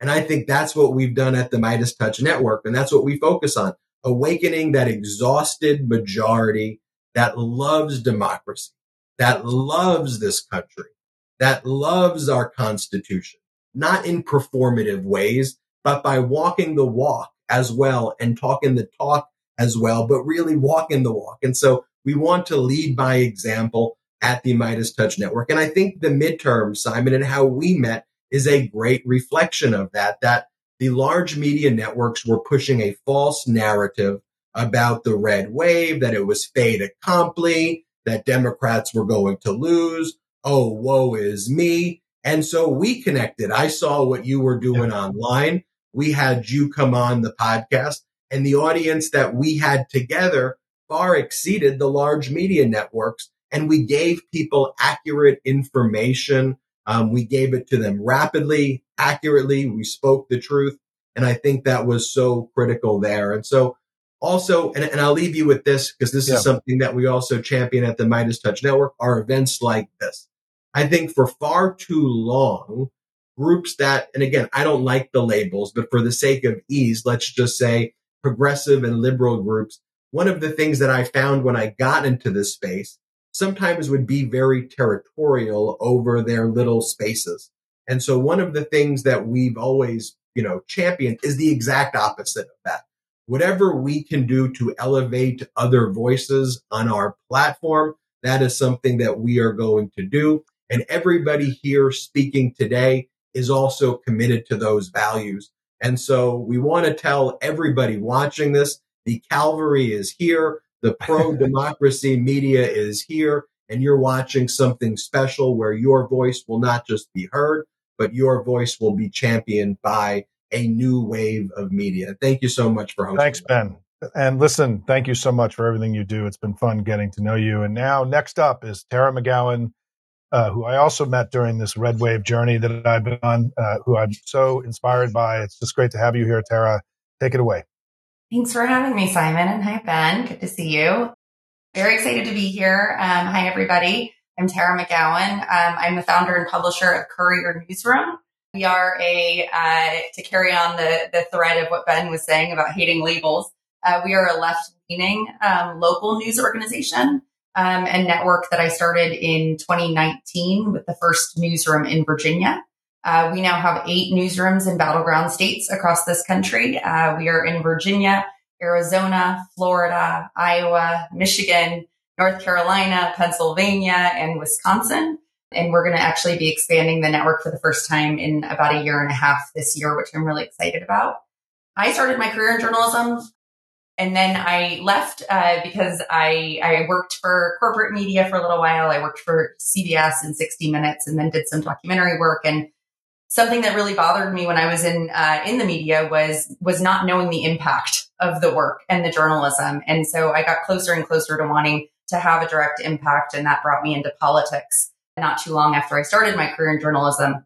And 0.00 0.10
I 0.10 0.22
think 0.22 0.46
that's 0.46 0.74
what 0.74 0.94
we've 0.94 1.14
done 1.14 1.34
at 1.34 1.50
the 1.50 1.58
MeidasTouch 1.58 2.22
Network. 2.22 2.62
And 2.64 2.74
that's 2.74 2.92
what 2.92 3.04
we 3.04 3.18
focus 3.18 3.56
on 3.56 3.74
awakening 4.04 4.72
that 4.72 4.88
exhausted 4.88 5.88
majority 5.88 6.80
that 7.14 7.38
loves 7.38 8.02
democracy, 8.02 8.72
that 9.18 9.44
loves 9.44 10.20
this 10.20 10.40
country, 10.40 10.90
that 11.38 11.66
loves 11.66 12.28
our 12.28 12.48
constitution, 12.48 13.40
not 13.74 14.06
in 14.06 14.22
performative 14.22 15.02
ways, 15.02 15.58
but 15.84 16.02
by 16.02 16.18
walking 16.18 16.76
the 16.76 16.86
walk 16.86 17.32
as 17.48 17.72
well 17.72 18.14
and 18.20 18.38
talking 18.38 18.74
the 18.74 18.88
talk 18.98 19.28
as 19.58 19.76
well, 19.76 20.06
but 20.06 20.22
really 20.22 20.56
walking 20.56 21.02
the 21.02 21.12
walk. 21.12 21.38
And 21.42 21.56
so 21.56 21.84
we 22.04 22.14
want 22.14 22.46
to 22.46 22.56
lead 22.56 22.96
by 22.96 23.16
example 23.16 23.98
at 24.22 24.42
the 24.42 24.54
MeidasTouch 24.54 25.18
Network. 25.18 25.50
And 25.50 25.58
I 25.58 25.68
think 25.68 26.00
the 26.00 26.08
midterm, 26.08 26.76
Simon, 26.76 27.14
and 27.14 27.24
how 27.24 27.44
we 27.44 27.74
met 27.74 28.06
is 28.30 28.46
a 28.46 28.68
great 28.68 29.02
reflection 29.04 29.74
of 29.74 29.90
that, 29.92 30.20
that 30.20 30.46
the 30.80 30.90
large 30.90 31.36
media 31.36 31.70
networks 31.70 32.26
were 32.26 32.40
pushing 32.40 32.80
a 32.80 32.96
false 33.06 33.46
narrative 33.46 34.20
about 34.54 35.04
the 35.04 35.14
red 35.14 35.52
wave, 35.52 36.00
that 36.00 36.14
it 36.14 36.26
was 36.26 36.46
fait 36.46 36.80
accompli, 36.80 37.84
that 38.06 38.24
Democrats 38.24 38.92
were 38.94 39.04
going 39.04 39.36
to 39.42 39.52
lose. 39.52 40.18
Oh, 40.42 40.68
woe 40.68 41.14
is 41.14 41.50
me. 41.50 42.02
And 42.24 42.44
so 42.44 42.68
we 42.68 43.02
connected. 43.02 43.50
I 43.50 43.68
saw 43.68 44.02
what 44.02 44.24
you 44.24 44.40
were 44.40 44.58
doing 44.58 44.90
online. 44.90 45.64
We 45.92 46.12
had 46.12 46.48
you 46.48 46.70
come 46.70 46.94
on 46.94 47.20
the 47.20 47.34
podcast 47.38 48.00
and 48.30 48.44
the 48.44 48.54
audience 48.54 49.10
that 49.10 49.34
we 49.34 49.58
had 49.58 49.88
together 49.90 50.56
far 50.88 51.14
exceeded 51.14 51.78
the 51.78 51.90
large 51.90 52.30
media 52.30 52.66
networks. 52.66 53.30
And 53.52 53.68
we 53.68 53.84
gave 53.84 54.22
people 54.32 54.74
accurate 54.78 55.40
information 55.44 56.56
um, 56.86 57.12
we 57.12 57.24
gave 57.24 57.54
it 57.54 57.66
to 57.68 57.76
them 57.76 58.02
rapidly, 58.02 58.84
accurately. 58.98 59.66
We 59.66 59.84
spoke 59.84 60.28
the 60.28 60.40
truth. 60.40 60.78
And 61.16 61.24
I 61.24 61.34
think 61.34 61.64
that 61.64 61.86
was 61.86 62.12
so 62.12 62.50
critical 62.54 63.00
there. 63.00 63.32
And 63.32 63.44
so 63.44 63.76
also, 64.20 64.72
and, 64.72 64.84
and 64.84 65.00
I'll 65.00 65.12
leave 65.12 65.34
you 65.34 65.46
with 65.46 65.64
this 65.64 65.92
because 65.92 66.12
this 66.12 66.28
yeah. 66.28 66.36
is 66.36 66.42
something 66.42 66.78
that 66.78 66.94
we 66.94 67.06
also 67.06 67.40
champion 67.40 67.84
at 67.84 67.96
the 67.96 68.04
MeidasTouch 68.04 68.62
Network 68.62 68.94
are 69.00 69.18
events 69.18 69.62
like 69.62 69.88
this. 70.00 70.28
I 70.74 70.86
think 70.86 71.12
for 71.12 71.26
far 71.26 71.74
too 71.74 72.06
long, 72.06 72.90
groups 73.36 73.76
that, 73.76 74.08
and 74.14 74.22
again, 74.22 74.48
I 74.52 74.64
don't 74.64 74.84
like 74.84 75.12
the 75.12 75.22
labels, 75.22 75.72
but 75.72 75.90
for 75.90 76.02
the 76.02 76.12
sake 76.12 76.44
of 76.44 76.60
ease, 76.68 77.02
let's 77.06 77.32
just 77.32 77.56
say 77.56 77.94
progressive 78.22 78.84
and 78.84 79.00
liberal 79.00 79.42
groups. 79.42 79.80
One 80.10 80.28
of 80.28 80.40
the 80.40 80.50
things 80.50 80.78
that 80.80 80.90
I 80.90 81.04
found 81.04 81.42
when 81.42 81.56
I 81.56 81.74
got 81.78 82.04
into 82.04 82.30
this 82.30 82.52
space 82.52 82.98
sometimes 83.32 83.90
would 83.90 84.06
be 84.06 84.24
very 84.24 84.66
territorial 84.66 85.76
over 85.80 86.22
their 86.22 86.48
little 86.48 86.80
spaces. 86.80 87.50
And 87.88 88.02
so 88.02 88.18
one 88.18 88.40
of 88.40 88.52
the 88.52 88.64
things 88.64 89.02
that 89.04 89.26
we've 89.26 89.56
always, 89.56 90.16
you 90.34 90.42
know, 90.42 90.62
championed 90.68 91.18
is 91.22 91.36
the 91.36 91.50
exact 91.50 91.96
opposite 91.96 92.46
of 92.46 92.56
that. 92.64 92.82
Whatever 93.26 93.76
we 93.76 94.02
can 94.02 94.26
do 94.26 94.52
to 94.54 94.74
elevate 94.78 95.46
other 95.56 95.90
voices 95.90 96.62
on 96.70 96.88
our 96.88 97.16
platform, 97.28 97.94
that 98.22 98.42
is 98.42 98.56
something 98.56 98.98
that 98.98 99.20
we 99.20 99.38
are 99.38 99.52
going 99.52 99.90
to 99.96 100.04
do. 100.04 100.44
And 100.68 100.84
everybody 100.88 101.50
here 101.50 101.90
speaking 101.90 102.54
today 102.54 103.08
is 103.34 103.50
also 103.50 103.96
committed 103.96 104.46
to 104.46 104.56
those 104.56 104.88
values. 104.88 105.50
And 105.80 105.98
so 105.98 106.36
we 106.36 106.58
want 106.58 106.86
to 106.86 106.94
tell 106.94 107.38
everybody 107.40 107.96
watching 107.96 108.52
this, 108.52 108.80
the 109.06 109.22
Calvary 109.30 109.92
is 109.92 110.10
here. 110.10 110.62
The 110.82 110.94
pro 110.94 111.36
democracy 111.36 112.18
media 112.18 112.66
is 112.66 113.02
here 113.02 113.46
and 113.68 113.82
you're 113.82 113.98
watching 113.98 114.48
something 114.48 114.96
special 114.96 115.56
where 115.56 115.72
your 115.72 116.08
voice 116.08 116.44
will 116.48 116.58
not 116.58 116.86
just 116.86 117.12
be 117.14 117.28
heard, 117.32 117.64
but 117.98 118.14
your 118.14 118.42
voice 118.42 118.78
will 118.80 118.96
be 118.96 119.08
championed 119.08 119.80
by 119.82 120.24
a 120.52 120.66
new 120.66 121.00
wave 121.00 121.50
of 121.56 121.70
media. 121.70 122.16
Thank 122.20 122.42
you 122.42 122.48
so 122.48 122.70
much 122.70 122.94
for 122.94 123.06
hosting. 123.06 123.20
Thanks, 123.20 123.40
Ben. 123.40 123.76
And 124.14 124.40
listen, 124.40 124.82
thank 124.86 125.06
you 125.06 125.14
so 125.14 125.30
much 125.30 125.54
for 125.54 125.66
everything 125.66 125.94
you 125.94 126.04
do. 126.04 126.26
It's 126.26 126.38
been 126.38 126.54
fun 126.54 126.78
getting 126.78 127.10
to 127.12 127.22
know 127.22 127.36
you. 127.36 127.62
And 127.62 127.74
now, 127.74 128.02
next 128.02 128.38
up 128.38 128.64
is 128.64 128.84
Tara 128.90 129.12
McGowan, 129.12 129.72
uh, 130.32 130.50
who 130.50 130.64
I 130.64 130.76
also 130.76 131.04
met 131.04 131.30
during 131.30 131.58
this 131.58 131.76
Red 131.76 132.00
Wave 132.00 132.24
journey 132.24 132.56
that 132.56 132.86
I've 132.86 133.04
been 133.04 133.18
on, 133.22 133.52
uh, 133.56 133.76
who 133.84 133.96
I'm 133.96 134.12
so 134.24 134.60
inspired 134.60 135.12
by. 135.12 135.42
It's 135.42 135.58
just 135.58 135.74
great 135.74 135.90
to 135.92 135.98
have 135.98 136.16
you 136.16 136.24
here, 136.24 136.42
Tara. 136.48 136.80
Take 137.20 137.34
it 137.34 137.40
away. 137.40 137.64
Thanks 138.32 138.52
for 138.52 138.64
having 138.64 138.94
me, 138.94 139.12
Simon. 139.12 139.48
And 139.48 139.62
hi, 139.62 139.82
Ben. 139.84 140.26
Good 140.26 140.40
to 140.40 140.48
see 140.48 140.68
you. 140.68 141.12
Very 141.74 141.94
excited 141.96 142.26
to 142.26 142.32
be 142.32 142.48
here. 142.48 142.96
Um, 143.00 143.26
hi, 143.26 143.48
everybody. 143.48 144.14
I'm 144.38 144.46
Tara 144.46 144.78
McGowan. 144.78 145.40
Um, 145.40 145.76
I'm 145.78 145.96
the 145.96 146.02
founder 146.02 146.36
and 146.36 146.48
publisher 146.48 146.90
of 146.90 147.08
Courier 147.08 147.64
Newsroom. 147.68 148.18
We 148.54 148.64
are 148.64 148.96
a, 149.00 149.48
uh, 149.52 150.00
to 150.14 150.22
carry 150.22 150.52
on 150.52 150.76
the, 150.76 151.10
the 151.12 151.26
thread 151.32 151.62
of 151.62 151.70
what 151.70 151.86
Ben 151.86 152.08
was 152.08 152.24
saying 152.24 152.52
about 152.52 152.72
hating 152.72 153.04
labels, 153.04 153.52
uh, 153.82 154.02
we 154.04 154.14
are 154.14 154.28
a 154.28 154.38
left 154.38 154.72
leaning 154.88 155.26
um, 155.42 155.80
local 155.80 156.18
news 156.18 156.38
organization 156.38 157.22
um, 157.54 157.86
and 157.86 158.06
network 158.06 158.46
that 158.50 158.60
I 158.60 158.68
started 158.68 159.12
in 159.12 159.56
2019 159.56 160.72
with 160.72 160.86
the 160.86 160.96
first 161.00 161.38
newsroom 161.38 161.86
in 161.86 162.04
Virginia. 162.04 162.62
Uh, 163.04 163.30
we 163.32 163.40
now 163.40 163.58
have 163.58 163.82
eight 163.86 164.12
newsrooms 164.12 164.70
in 164.70 164.76
battleground 164.76 165.32
states 165.32 165.70
across 165.70 166.04
this 166.04 166.22
country. 166.26 166.78
Uh, 166.78 167.16
we 167.16 167.28
are 167.28 167.44
in 167.44 167.62
Virginia, 167.62 168.26
Arizona, 168.62 169.46
Florida, 169.56 170.30
Iowa, 170.36 171.08
Michigan, 171.12 171.86
North 172.18 172.42
Carolina, 172.42 173.12
Pennsylvania, 173.16 174.12
and 174.14 174.38
Wisconsin. 174.38 175.18
And 175.52 175.72
we're 175.72 175.82
going 175.82 175.96
to 175.96 176.02
actually 176.02 176.38
be 176.38 176.50
expanding 176.50 177.00
the 177.00 177.08
network 177.08 177.42
for 177.42 177.50
the 177.50 177.58
first 177.58 177.88
time 177.88 178.18
in 178.18 178.44
about 178.44 178.76
a 178.76 178.84
year 178.84 179.02
and 179.02 179.10
a 179.10 179.14
half 179.14 179.50
this 179.54 179.76
year, 179.76 179.96
which 179.96 180.08
I'm 180.14 180.24
really 180.24 180.44
excited 180.44 180.82
about. 180.82 181.16
I 181.76 181.92
started 181.92 182.18
my 182.18 182.28
career 182.28 182.54
in 182.54 182.60
journalism 182.60 183.20
and 184.00 184.16
then 184.16 184.34
I 184.34 184.80
left 184.82 185.22
uh, 185.28 185.60
because 185.62 186.02
I, 186.08 186.58
I 186.62 186.86
worked 186.88 187.18
for 187.20 187.56
corporate 187.60 187.92
media 187.92 188.28
for 188.28 188.36
a 188.36 188.40
little 188.42 188.58
while. 188.58 188.90
I 188.90 189.02
worked 189.02 189.18
for 189.18 189.54
CBS 189.60 190.22
and 190.22 190.34
60 190.34 190.70
Minutes 190.70 191.06
and 191.06 191.18
then 191.18 191.28
did 191.28 191.48
some 191.48 191.60
documentary 191.60 192.18
work. 192.18 192.40
And 192.44 192.68
something 193.30 193.62
that 193.62 193.74
really 193.74 193.94
bothered 193.94 194.34
me 194.34 194.46
when 194.46 194.58
I 194.58 194.70
was 194.70 194.84
in 194.84 195.08
uh, 195.10 195.42
in 195.46 195.58
the 195.58 195.64
media 195.64 196.08
was 196.10 196.54
was 196.60 196.82
not 196.82 197.06
knowing 197.06 197.30
the 197.30 197.44
impact 197.44 198.08
of 198.20 198.42
the 198.42 198.52
work 198.52 198.82
and 198.88 199.04
the 199.04 199.10
journalism. 199.10 199.82
And 199.86 200.06
so 200.06 200.32
I 200.32 200.42
got 200.42 200.64
closer 200.64 200.92
and 200.92 201.06
closer 201.06 201.38
to 201.38 201.48
wanting 201.48 201.88
to 202.08 202.16
have 202.18 202.42
a 202.42 202.48
direct 202.48 202.80
impact, 202.80 203.34
and 203.34 203.46
that 203.46 203.62
brought 203.62 203.82
me 203.82 203.94
into 203.94 204.12
politics. 204.20 204.90
Not 205.16 205.38
too 205.38 205.52
long 205.52 205.74
after 205.74 205.98
I 205.98 206.02
started 206.02 206.36
my 206.36 206.48
career 206.48 206.72
in 206.72 206.80
journalism, 206.80 207.44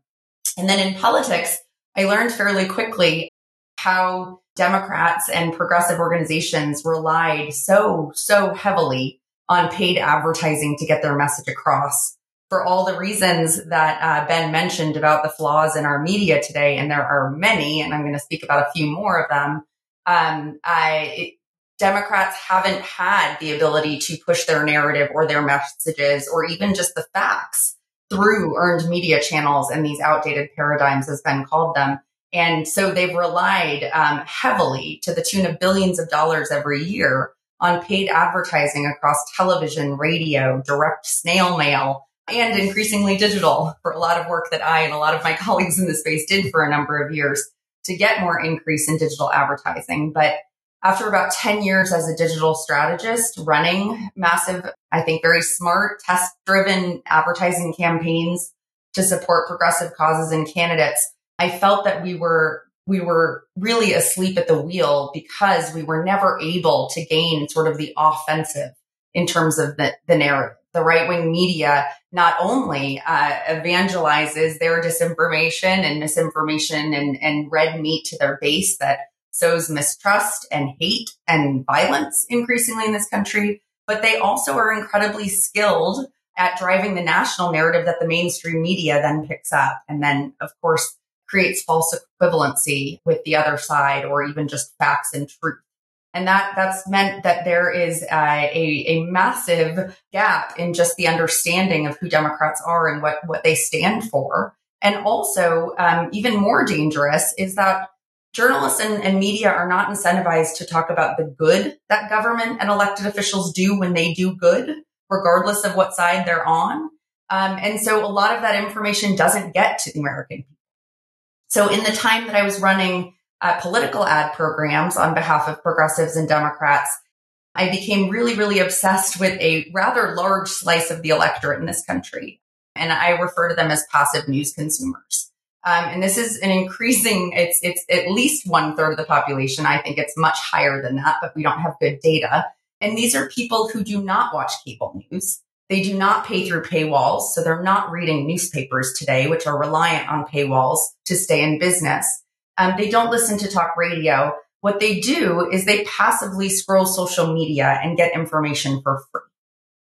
and 0.58 0.68
then 0.68 0.86
in 0.86 0.94
politics, 0.94 1.58
I 1.96 2.04
learned 2.04 2.32
fairly 2.32 2.66
quickly 2.66 3.30
how 3.78 4.40
Democrats 4.56 5.28
and 5.28 5.52
progressive 5.52 5.98
organizations 5.98 6.82
relied 6.84 7.52
so 7.52 8.12
so 8.14 8.54
heavily 8.54 9.20
on 9.48 9.70
paid 9.70 9.98
advertising 9.98 10.76
to 10.78 10.86
get 10.86 11.02
their 11.02 11.16
message 11.16 11.48
across 11.48 12.16
for 12.48 12.64
all 12.64 12.84
the 12.84 12.98
reasons 12.98 13.64
that 13.66 13.98
uh, 14.02 14.26
Ben 14.26 14.52
mentioned 14.52 14.96
about 14.96 15.22
the 15.22 15.30
flaws 15.30 15.76
in 15.76 15.84
our 15.84 16.02
media 16.02 16.42
today, 16.42 16.76
and 16.76 16.90
there 16.90 17.04
are 17.04 17.30
many, 17.30 17.80
and 17.80 17.92
I'm 17.92 18.02
going 18.02 18.14
to 18.14 18.20
speak 18.20 18.44
about 18.44 18.66
a 18.66 18.70
few 18.72 18.86
more 18.86 19.22
of 19.22 19.28
them. 19.28 19.64
Um, 20.06 20.60
I, 20.62 21.14
it, 21.16 21.34
Democrats 21.78 22.36
haven't 22.36 22.80
had 22.82 23.36
the 23.38 23.54
ability 23.54 23.98
to 23.98 24.16
push 24.24 24.44
their 24.44 24.64
narrative 24.64 25.10
or 25.12 25.26
their 25.26 25.42
messages 25.42 26.28
or 26.32 26.44
even 26.44 26.74
just 26.74 26.94
the 26.94 27.04
facts 27.12 27.76
through 28.10 28.56
earned 28.56 28.88
media 28.88 29.20
channels 29.20 29.70
and 29.70 29.84
these 29.84 30.00
outdated 30.00 30.50
paradigms, 30.54 31.08
as 31.08 31.22
Ben 31.22 31.44
called 31.44 31.74
them. 31.74 31.98
And 32.32 32.66
so 32.66 32.90
they've 32.90 33.14
relied 33.14 33.90
um, 33.92 34.22
heavily 34.26 35.00
to 35.04 35.14
the 35.14 35.22
tune 35.22 35.46
of 35.46 35.58
billions 35.58 35.98
of 35.98 36.10
dollars 36.10 36.50
every 36.50 36.82
year 36.84 37.32
on 37.60 37.82
paid 37.82 38.08
advertising 38.08 38.86
across 38.86 39.16
television, 39.36 39.96
radio, 39.96 40.62
direct 40.66 41.06
snail 41.06 41.56
mail, 41.56 42.08
and 42.28 42.58
increasingly 42.58 43.16
digital 43.16 43.74
for 43.82 43.92
a 43.92 43.98
lot 43.98 44.20
of 44.20 44.28
work 44.28 44.50
that 44.50 44.64
I 44.64 44.82
and 44.82 44.92
a 44.92 44.98
lot 44.98 45.14
of 45.14 45.24
my 45.24 45.34
colleagues 45.38 45.78
in 45.78 45.86
the 45.86 45.94
space 45.94 46.26
did 46.26 46.50
for 46.50 46.64
a 46.64 46.70
number 46.70 47.02
of 47.02 47.14
years 47.14 47.50
to 47.84 47.96
get 47.96 48.20
more 48.20 48.40
increase 48.40 48.88
in 48.88 48.96
digital 48.96 49.30
advertising. 49.30 50.12
But 50.12 50.34
after 50.82 51.08
about 51.08 51.32
10 51.32 51.62
years 51.62 51.92
as 51.92 52.08
a 52.08 52.16
digital 52.16 52.54
strategist 52.54 53.38
running 53.38 54.10
massive, 54.16 54.70
I 54.92 55.02
think 55.02 55.22
very 55.22 55.42
smart 55.42 56.00
test 56.00 56.32
driven 56.46 57.02
advertising 57.06 57.74
campaigns 57.74 58.52
to 58.94 59.02
support 59.02 59.48
progressive 59.48 59.94
causes 59.94 60.32
and 60.32 60.46
candidates, 60.46 61.12
I 61.38 61.50
felt 61.50 61.84
that 61.84 62.02
we 62.02 62.14
were 62.14 62.62
we 62.86 63.00
were 63.00 63.44
really 63.56 63.94
asleep 63.94 64.36
at 64.36 64.46
the 64.46 64.60
wheel 64.60 65.10
because 65.14 65.72
we 65.74 65.82
were 65.82 66.04
never 66.04 66.38
able 66.42 66.90
to 66.92 67.04
gain 67.04 67.48
sort 67.48 67.66
of 67.66 67.78
the 67.78 67.94
offensive 67.96 68.72
in 69.14 69.26
terms 69.26 69.58
of 69.58 69.78
the, 69.78 69.94
the 70.06 70.18
narrative 70.18 70.58
the 70.74 70.82
right 70.82 71.08
wing 71.08 71.32
media 71.32 71.86
not 72.12 72.34
only 72.40 73.00
uh, 73.06 73.30
evangelizes 73.48 74.58
their 74.58 74.82
disinformation 74.82 75.64
and 75.64 76.00
misinformation 76.00 76.92
and, 76.92 77.16
and 77.22 77.50
red 77.50 77.80
meat 77.80 78.04
to 78.06 78.18
their 78.18 78.38
base 78.40 78.76
that 78.78 78.98
sows 79.30 79.70
mistrust 79.70 80.46
and 80.52 80.70
hate 80.78 81.10
and 81.26 81.64
violence 81.64 82.26
increasingly 82.28 82.84
in 82.84 82.92
this 82.92 83.08
country, 83.08 83.62
but 83.86 84.02
they 84.02 84.18
also 84.18 84.52
are 84.52 84.72
incredibly 84.72 85.28
skilled 85.28 86.06
at 86.36 86.58
driving 86.58 86.94
the 86.94 87.02
national 87.02 87.52
narrative 87.52 87.86
that 87.86 88.00
the 88.00 88.06
mainstream 88.06 88.60
media 88.60 89.00
then 89.00 89.26
picks 89.26 89.52
up 89.52 89.82
and 89.88 90.02
then, 90.02 90.34
of 90.40 90.50
course, 90.60 90.96
creates 91.28 91.62
false 91.62 91.96
equivalency 92.20 92.98
with 93.04 93.22
the 93.24 93.36
other 93.36 93.56
side 93.56 94.04
or 94.04 94.22
even 94.22 94.48
just 94.48 94.74
facts 94.78 95.12
and 95.14 95.28
truth. 95.28 95.58
And 96.14 96.28
that, 96.28 96.52
that's 96.54 96.88
meant 96.88 97.24
that 97.24 97.44
there 97.44 97.70
is 97.70 98.02
a, 98.04 98.06
a, 98.54 98.84
a, 98.86 99.04
massive 99.04 99.98
gap 100.12 100.56
in 100.58 100.72
just 100.72 100.94
the 100.94 101.08
understanding 101.08 101.88
of 101.88 101.98
who 101.98 102.08
Democrats 102.08 102.62
are 102.64 102.88
and 102.88 103.02
what, 103.02 103.26
what 103.26 103.42
they 103.42 103.56
stand 103.56 104.08
for. 104.08 104.56
And 104.80 105.04
also, 105.04 105.74
um, 105.76 106.10
even 106.12 106.36
more 106.36 106.64
dangerous 106.64 107.34
is 107.36 107.56
that 107.56 107.88
journalists 108.32 108.80
and, 108.80 109.02
and 109.02 109.18
media 109.18 109.50
are 109.50 109.68
not 109.68 109.88
incentivized 109.88 110.58
to 110.58 110.66
talk 110.66 110.88
about 110.88 111.16
the 111.16 111.24
good 111.24 111.78
that 111.88 112.10
government 112.10 112.58
and 112.60 112.70
elected 112.70 113.06
officials 113.06 113.52
do 113.52 113.76
when 113.76 113.92
they 113.92 114.14
do 114.14 114.36
good, 114.36 114.82
regardless 115.10 115.64
of 115.64 115.74
what 115.74 115.94
side 115.94 116.26
they're 116.26 116.46
on. 116.46 116.90
Um, 117.30 117.58
and 117.60 117.80
so 117.80 118.04
a 118.04 118.08
lot 118.08 118.36
of 118.36 118.42
that 118.42 118.62
information 118.62 119.16
doesn't 119.16 119.54
get 119.54 119.78
to 119.80 119.92
the 119.92 119.98
American 119.98 120.38
people. 120.38 120.56
So 121.48 121.68
in 121.70 121.82
the 121.82 121.92
time 121.92 122.26
that 122.26 122.36
I 122.36 122.44
was 122.44 122.60
running 122.60 123.14
uh, 123.44 123.60
political 123.60 124.06
ad 124.06 124.32
programs 124.32 124.96
on 124.96 125.12
behalf 125.12 125.48
of 125.48 125.62
progressives 125.62 126.16
and 126.16 126.26
Democrats, 126.26 126.90
I 127.54 127.68
became 127.70 128.08
really, 128.08 128.34
really 128.36 128.58
obsessed 128.58 129.20
with 129.20 129.38
a 129.38 129.70
rather 129.72 130.14
large 130.16 130.48
slice 130.48 130.90
of 130.90 131.02
the 131.02 131.10
electorate 131.10 131.60
in 131.60 131.66
this 131.66 131.84
country. 131.84 132.40
And 132.74 132.90
I 132.90 133.10
refer 133.10 133.50
to 133.50 133.54
them 133.54 133.70
as 133.70 133.84
passive 133.92 134.28
news 134.28 134.54
consumers. 134.54 135.30
Um, 135.62 135.84
and 135.84 136.02
this 136.02 136.16
is 136.16 136.38
an 136.38 136.50
increasing, 136.50 137.32
it's, 137.34 137.60
it's 137.62 137.84
at 137.90 138.10
least 138.10 138.48
one 138.48 138.76
third 138.76 138.92
of 138.92 138.96
the 138.96 139.04
population. 139.04 139.66
I 139.66 139.80
think 139.80 139.98
it's 139.98 140.16
much 140.16 140.38
higher 140.38 140.82
than 140.82 140.96
that, 140.96 141.16
but 141.20 141.36
we 141.36 141.42
don't 141.42 141.60
have 141.60 141.78
good 141.78 142.00
data. 142.02 142.46
And 142.80 142.96
these 142.96 143.14
are 143.14 143.28
people 143.28 143.68
who 143.68 143.84
do 143.84 144.02
not 144.02 144.34
watch 144.34 144.52
cable 144.64 145.04
news. 145.10 145.42
They 145.68 145.82
do 145.82 145.96
not 145.96 146.26
pay 146.26 146.48
through 146.48 146.62
paywalls. 146.62 147.32
So 147.32 147.42
they're 147.42 147.62
not 147.62 147.90
reading 147.90 148.26
newspapers 148.26 148.94
today, 148.98 149.28
which 149.28 149.46
are 149.46 149.58
reliant 149.58 150.08
on 150.08 150.24
paywalls 150.24 150.78
to 151.06 151.14
stay 151.14 151.42
in 151.42 151.58
business. 151.58 152.23
Um, 152.58 152.74
they 152.76 152.90
don't 152.90 153.10
listen 153.10 153.38
to 153.38 153.48
talk 153.48 153.76
radio. 153.76 154.36
What 154.60 154.80
they 154.80 155.00
do 155.00 155.50
is 155.50 155.64
they 155.64 155.84
passively 155.84 156.48
scroll 156.48 156.86
social 156.86 157.34
media 157.34 157.78
and 157.82 157.96
get 157.96 158.14
information 158.14 158.80
for 158.82 159.04
free. 159.12 159.20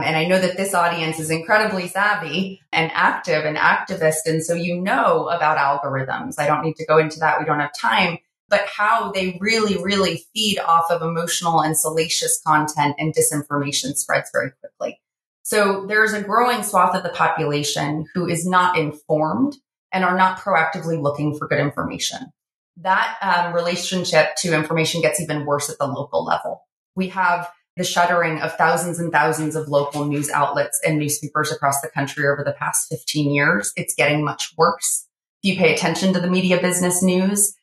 And 0.00 0.16
I 0.16 0.26
know 0.26 0.38
that 0.38 0.58
this 0.58 0.74
audience 0.74 1.18
is 1.18 1.30
incredibly 1.30 1.88
savvy 1.88 2.60
and 2.70 2.90
active 2.92 3.46
and 3.46 3.56
activist. 3.56 4.26
And 4.26 4.44
so 4.44 4.52
you 4.52 4.78
know 4.80 5.28
about 5.28 5.56
algorithms. 5.56 6.34
I 6.38 6.46
don't 6.46 6.62
need 6.62 6.76
to 6.76 6.84
go 6.84 6.98
into 6.98 7.18
that. 7.20 7.38
We 7.38 7.46
don't 7.46 7.60
have 7.60 7.72
time, 7.74 8.18
but 8.50 8.66
how 8.66 9.12
they 9.12 9.38
really, 9.40 9.82
really 9.82 10.26
feed 10.34 10.58
off 10.58 10.90
of 10.90 11.00
emotional 11.00 11.62
and 11.62 11.78
salacious 11.78 12.40
content 12.46 12.96
and 12.98 13.14
disinformation 13.14 13.96
spreads 13.96 14.30
very 14.32 14.50
quickly. 14.60 15.00
So 15.42 15.86
there's 15.86 16.12
a 16.12 16.22
growing 16.22 16.62
swath 16.62 16.94
of 16.94 17.02
the 17.02 17.08
population 17.08 18.04
who 18.12 18.28
is 18.28 18.46
not 18.46 18.76
informed 18.76 19.56
and 19.92 20.04
are 20.04 20.16
not 20.16 20.40
proactively 20.40 21.00
looking 21.00 21.38
for 21.38 21.48
good 21.48 21.60
information 21.60 22.32
that 22.78 23.16
um, 23.22 23.54
relationship 23.54 24.36
to 24.38 24.54
information 24.54 25.00
gets 25.00 25.20
even 25.20 25.46
worse 25.46 25.70
at 25.70 25.78
the 25.78 25.86
local 25.86 26.24
level. 26.24 26.62
We 26.94 27.08
have 27.08 27.50
the 27.76 27.84
shuttering 27.84 28.40
of 28.40 28.56
thousands 28.56 28.98
and 28.98 29.12
thousands 29.12 29.54
of 29.54 29.68
local 29.68 30.06
news 30.06 30.30
outlets 30.30 30.80
and 30.86 30.98
newspapers 30.98 31.52
across 31.52 31.80
the 31.80 31.88
country 31.88 32.26
over 32.26 32.42
the 32.42 32.52
past 32.52 32.88
15 32.88 33.34
years. 33.34 33.72
It's 33.76 33.94
getting 33.94 34.24
much 34.24 34.54
worse. 34.56 35.06
If 35.42 35.50
you 35.50 35.58
pay 35.58 35.74
attention 35.74 36.12
to 36.14 36.20
the 36.20 36.30
media 36.30 36.60
business 36.60 37.02
news, 37.02 37.54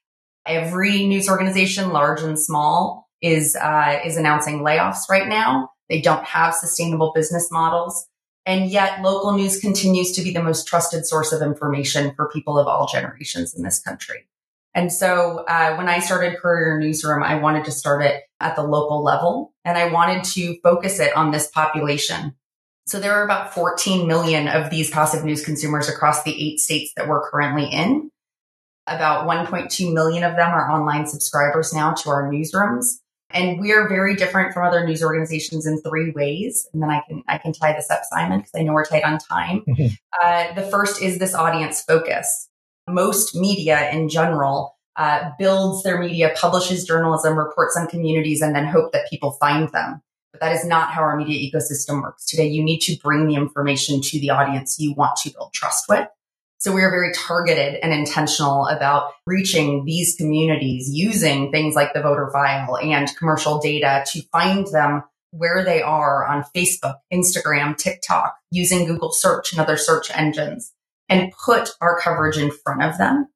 every 0.46 1.08
news 1.08 1.28
organization, 1.28 1.92
large 1.92 2.22
and 2.22 2.40
small, 2.40 3.10
is 3.22 3.56
uh, 3.56 4.00
is 4.06 4.18
announcing 4.18 4.60
layoffs 4.60 5.10
right 5.10 5.28
now. 5.28 5.70
They 5.90 6.02
don't 6.02 6.26
have 6.26 6.54
sustainable 6.54 7.12
business 7.16 7.50
models. 7.52 8.08
And 8.46 8.70
yet 8.70 9.02
local 9.02 9.32
news 9.32 9.60
continues 9.60 10.12
to 10.14 10.22
be 10.22 10.32
the 10.32 10.44
most 10.44 10.68
trusted 10.68 11.06
source 11.06 11.32
of 11.32 11.42
information 11.42 12.14
for 12.16 12.30
people 12.30 12.60
of 12.60 12.68
all 12.68 12.88
generations 12.88 13.54
in 13.54 13.64
this 13.64 13.80
country. 13.80 14.28
And 14.76 14.92
so 14.92 15.46
uh, 15.48 15.76
when 15.76 15.88
I 15.88 16.00
started 16.00 16.40
Courier 16.40 16.80
Newsroom, 16.80 17.24
I 17.24 17.36
wanted 17.36 17.66
to 17.66 17.72
start 17.72 18.04
it 18.04 18.24
at 18.40 18.56
the 18.56 18.64
local 18.64 19.04
level 19.04 19.54
and 19.64 19.78
I 19.78 19.92
wanted 19.92 20.24
to 20.26 20.58
focus 20.62 21.00
it 21.00 21.16
on 21.16 21.32
this 21.32 21.48
population. 21.48 22.36
So 22.86 23.00
there 23.00 23.14
are 23.14 23.24
about 23.24 23.54
14 23.54 24.08
million 24.08 24.48
of 24.48 24.70
these 24.70 24.90
passive 24.90 25.24
news 25.24 25.44
consumers 25.44 25.88
across 25.88 26.24
the 26.24 26.36
eight 26.36 26.60
states 26.60 26.92
that 26.98 27.08
we're 27.08 27.30
currently 27.30 27.66
in. 27.66 28.10
About 28.88 29.28
1.2 29.28 29.94
million 29.94 30.24
of 30.24 30.36
them 30.36 30.50
are 30.50 30.70
online 30.70 31.06
subscribers 31.06 31.74
now 31.74 31.94
to 31.94 32.10
our 32.10 32.30
newsrooms. 32.30 33.00
And 33.30 33.60
we 33.60 33.72
are 33.72 33.88
very 33.88 34.16
different 34.16 34.54
from 34.54 34.68
other 34.68 34.86
news 34.86 35.02
organizations 35.02 35.66
in 35.66 35.82
three 35.82 36.12
ways. 36.12 36.68
And 36.74 36.84
then 36.84 36.90
I 36.92 37.02
can 37.08 37.24
I 37.28 37.38
can 37.38 37.54
tie 37.54 37.74
this 37.74 37.90
up, 37.90 38.02
Simon, 38.04 38.40
because 38.40 38.52
I 38.56 38.62
know 38.62 38.74
we're 38.74 38.86
tight 38.86 39.04
on 39.04 39.18
time. 39.18 39.64
uh, 40.22 40.54
the 40.54 40.62
first 40.64 41.02
is 41.02 41.18
this 41.18 41.34
audience 41.34 41.82
focus. 41.82 42.50
Most 42.90 43.36
media 43.36 43.90
in 43.92 44.10
general 44.10 44.78
uh, 44.96 45.32
builds 45.40 45.84
their 45.84 46.00
media, 46.00 46.34
publishes 46.36 46.86
journalism, 46.86 47.38
reports 47.38 47.78
on 47.78 47.88
communities, 47.88 48.42
and 48.42 48.56
then 48.56 48.66
hope 48.66 48.92
that 48.92 49.10
people 49.10 49.32
find 49.32 49.70
them. 49.70 50.02
But 50.32 50.42
that 50.42 50.54
is 50.54 50.66
not 50.66 50.92
how 50.92 51.02
our 51.02 51.16
media 51.16 51.50
ecosystem 51.50 52.02
works 52.02 52.26
today. 52.26 52.48
You 52.48 52.64
need 52.64 52.80
to 52.82 52.98
bring 52.98 53.28
the 53.28 53.36
information 53.36 54.02
to 54.02 54.20
the 54.20 54.32
audience 54.32 54.80
you 54.80 54.94
want 54.94 55.16
to 55.18 55.32
build 55.32 55.54
trust 55.54 55.86
with. 55.88 56.08
So 56.58 56.72
we 56.72 56.82
are 56.82 56.92
very 56.92 57.14
targeted 57.14 57.80
and 57.84 57.94
intentional 57.94 58.68
about 58.68 59.12
reaching 59.28 59.84
these 59.86 60.16
communities 60.16 60.90
using 60.90 61.52
things 61.52 61.76
like 61.76 61.94
the 61.94 62.02
voter 62.02 62.30
file 62.32 62.78
and 62.78 63.10
commercial 63.18 63.60
data 63.60 64.06
to 64.12 64.22
find 64.32 64.66
them 64.68 65.04
where 65.32 65.66
they 65.66 65.82
are 65.82 66.26
on 66.26 66.46
Facebook, 66.56 66.96
Instagram, 67.12 67.76
TikTok, 67.76 68.36
using 68.50 68.86
Google 68.86 69.12
search 69.12 69.52
and 69.52 69.60
other 69.60 69.78
search 69.78 70.10
engines 70.16 70.72
and 71.10 71.32
put 71.46 71.70
our 71.82 72.00
coverage 72.00 72.38
in 72.38 72.52
front 72.52 72.84
of 72.84 72.98
them. 72.98 73.28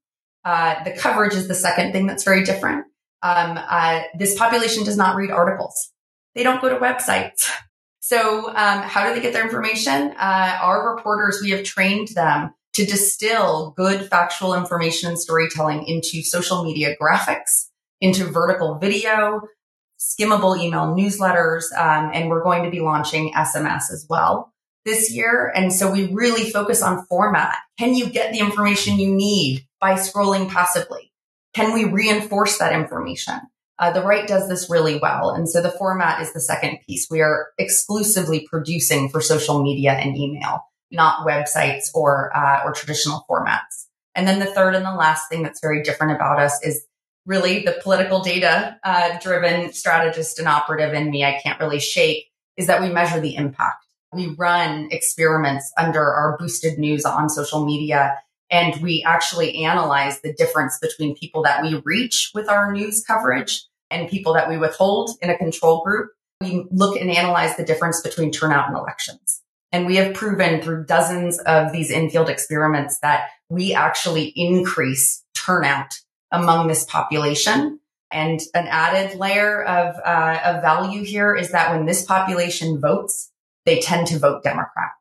Uh, 0.43 0.84
the 0.84 0.91
coverage 0.91 1.34
is 1.34 1.47
the 1.47 1.53
second 1.56 1.91
thing 1.91 2.08
that's 2.08 2.23
very 2.23 2.43
different. 2.43 2.86
Um, 3.21 3.58
uh, 3.58 4.03
this 4.17 4.38
population 4.38 4.84
does 4.84 4.97
not 4.97 5.15
read 5.15 5.32
articles. 5.32 5.91
They 6.36 6.43
don't 6.43 6.62
go 6.62 6.69
to 6.69 6.77
websites. 6.77 7.49
So 7.99 8.47
um, 8.49 8.84
how 8.84 9.08
do 9.08 9.15
they 9.15 9.21
get 9.21 9.34
their 9.34 9.43
information? 9.43 10.13
Uh, 10.17 10.58
our 10.62 10.95
reporters, 10.95 11.41
we 11.41 11.49
have 11.49 11.65
trained 11.65 12.10
them 12.10 12.53
to 12.75 12.86
distill 12.86 13.73
good 13.75 14.08
factual 14.08 14.53
information 14.53 15.10
and 15.10 15.19
storytelling 15.19 15.84
into 15.88 16.21
social 16.21 16.63
media 16.63 16.95
graphics, 17.01 17.67
into 17.99 18.23
vertical 18.23 18.77
video, 18.77 19.41
skimmable 19.99 20.58
email 20.58 20.95
newsletters, 20.95 21.63
um, 21.75 22.12
and 22.13 22.30
we're 22.30 22.43
going 22.43 22.63
to 22.63 22.69
be 22.69 22.80
launching 22.80 23.34
SMS 23.34 23.91
as 23.91 24.06
well 24.10 24.53
this 24.88 25.12
year. 25.12 25.52
And 25.54 25.71
so 25.71 25.91
we 25.91 26.12
really 26.12 26.50
focus 26.50 26.82
on 26.82 27.06
format. 27.06 27.58
Can 27.78 27.93
you 27.93 28.10
get 28.10 28.32
the 28.32 28.39
information 28.39 29.00
you 29.00 29.13
need 29.13 29.67
by 29.80 29.93
scrolling 29.93 30.50
passively? 30.50 31.12
Can 31.54 31.73
we 31.73 31.86
reinforce 31.86 32.58
that 32.58 32.73
information? 32.73 33.39
Uh, 33.78 33.91
the 33.91 34.02
right 34.02 34.28
does 34.28 34.50
this 34.50 34.69
really 34.71 34.97
well. 34.97 35.30
And 35.30 35.47
so 35.47 35.62
the 35.62 35.69
format 35.69 36.21
is 36.21 36.34
the 36.34 36.41
second 36.41 36.80
piece. 36.88 37.08
We 37.12 37.21
are 37.21 37.50
exclusively 37.60 38.47
producing 38.50 39.10
for 39.10 39.21
social 39.21 39.62
media 39.62 39.91
and 39.91 40.17
email 40.17 40.63
not 40.91 41.28
websites 41.28 41.89
or 41.93 42.36
uh, 42.36 42.62
or 42.63 42.73
traditional 42.73 43.26
formats. 43.30 43.88
And 44.15 44.28
then 44.28 44.39
the 44.39 44.45
third 44.45 44.73
and 44.73 44.86
the 44.86 44.95
last 44.95 45.30
thing 45.30 45.43
that's 45.43 45.60
very 45.60 45.84
different 45.84 46.13
about 46.13 46.39
us 46.39 46.60
is 46.63 46.86
really 47.26 47.63
the 47.63 47.78
political 47.84 48.21
data 48.21 48.78
uh, 48.84 49.19
driven 49.19 49.73
strategist 49.73 50.39
and 50.39 50.47
operative 50.47 50.93
in 50.93 51.12
me. 51.12 51.23
I 51.23 51.39
can't 51.43 51.60
really 51.60 51.80
shake 51.80 52.26
is 52.56 52.67
that 52.67 52.82
we 52.82 52.89
measure 52.89 53.19
the 53.19 53.36
impact. 53.36 53.84
We 54.13 54.28
run 54.38 54.88
experiments 54.91 55.72
under 55.78 56.04
our 56.04 56.38
boosted 56.38 56.80
news 56.80 57.06
on 57.06 57.30
social 57.30 57.65
media 57.65 58.17
and 58.50 58.82
we 58.82 59.04
actually 59.06 59.63
analyze 59.63 60.22
the 60.22 60.34
difference 60.34 60.80
between 60.80 61.15
people 61.15 61.43
that 61.43 61.62
we 61.62 61.82
reach 61.84 62.32
with 62.34 62.50
our 62.50 62.72
news 62.72 63.04
coverage 63.06 63.63
and 63.91 64.10
people 64.10 64.34
that 64.34 64.50
we 64.50 64.58
withhold 64.58 65.12
in 65.22 65.30
a 65.30 65.38
control 65.38 65.84
group. 65.84 66.12
We 66.41 66.65
look 66.72 67.00
and 67.00 67.10
analyze 67.10 67.58
the 67.58 67.65
difference 67.65 68.02
between 68.02 68.32
turnout 68.32 68.70
and 68.70 68.78
elections. 68.78 69.41
And 69.72 69.86
we 69.86 69.98
have 69.98 70.13
proven 70.13 70.62
through 70.62 70.86
dozens 70.86 71.39
of 71.39 71.74
these 71.74 71.91
infield 71.91 72.30
experiments 72.30 73.00
that 73.00 73.30
we 73.50 73.74
actually 73.74 74.32
increase 74.36 75.24
turnout 75.36 75.93
among 76.32 76.67
this 76.67 76.86
population. 76.86 77.80
And 78.12 78.39
an 78.54 78.67
added 78.67 79.17
layer 79.17 79.62
of, 79.63 79.96
uh, 80.06 80.39
of 80.46 80.62
value 80.62 81.04
here 81.04 81.36
is 81.36 81.52
that 81.52 81.72
when 81.72 81.86
this 81.86 82.06
population 82.06 82.80
votes, 82.80 83.32
they 83.67 83.80
tend 83.80 84.08
to 84.08 84.17
vote 84.17 84.43
Democrat. 84.43 84.91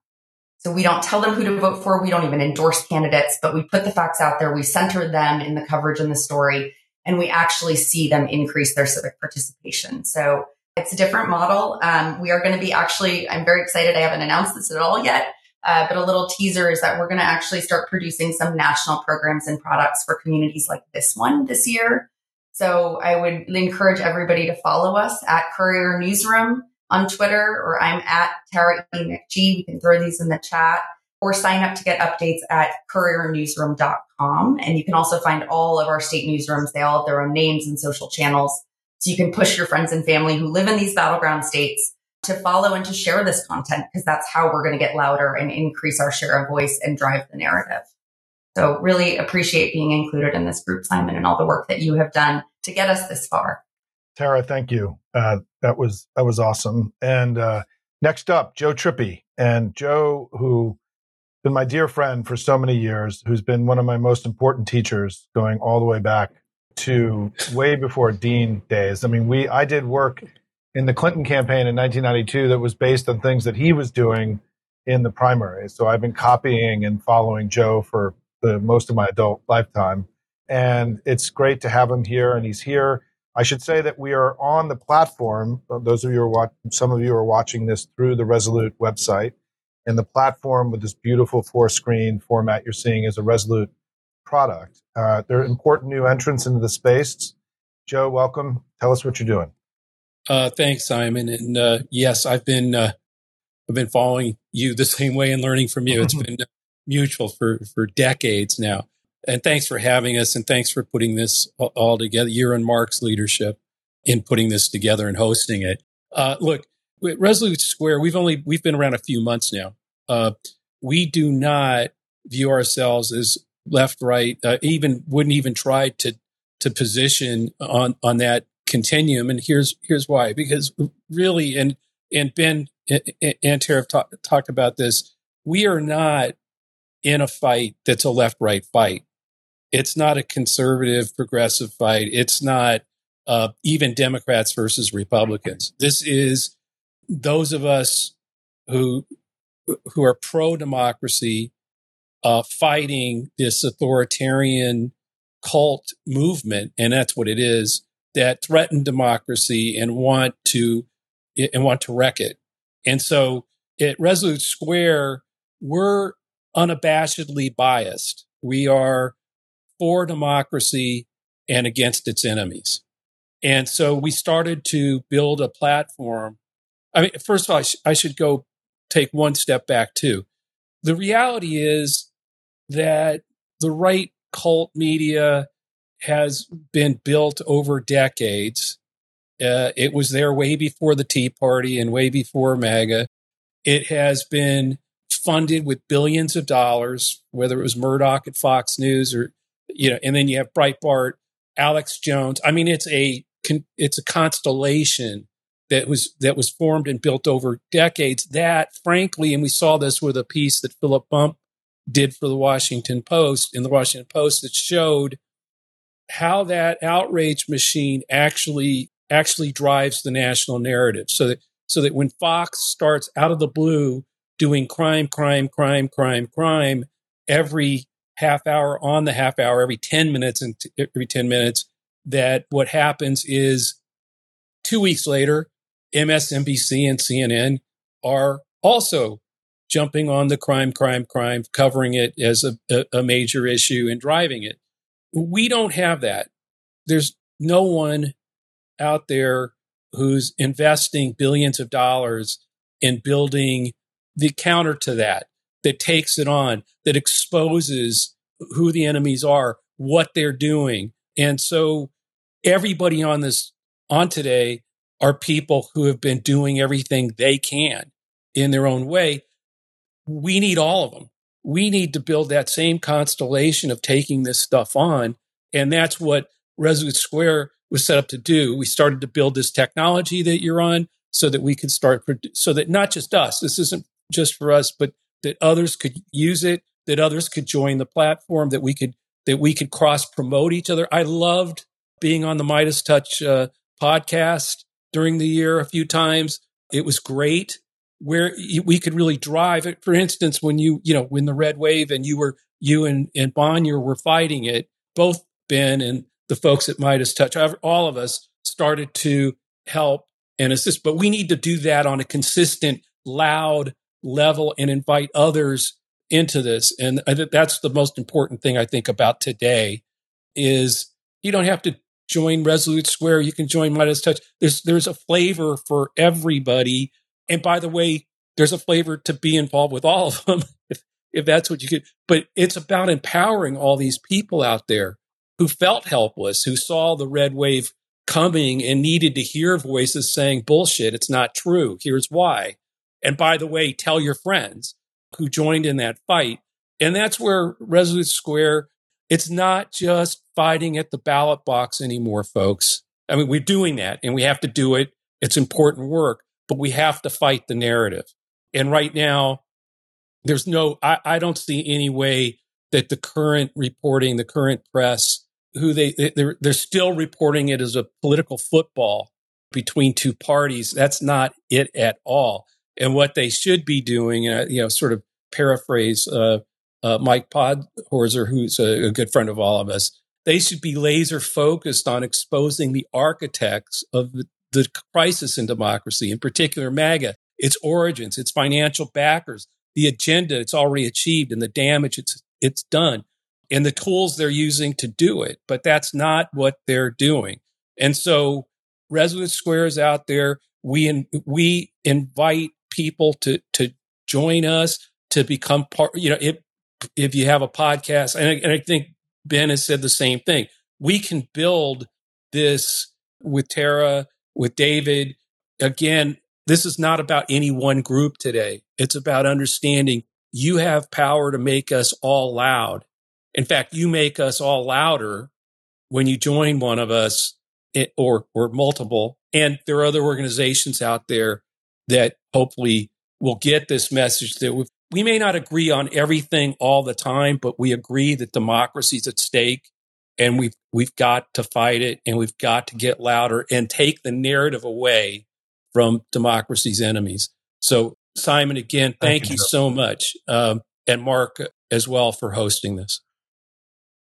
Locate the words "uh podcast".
293.27-294.65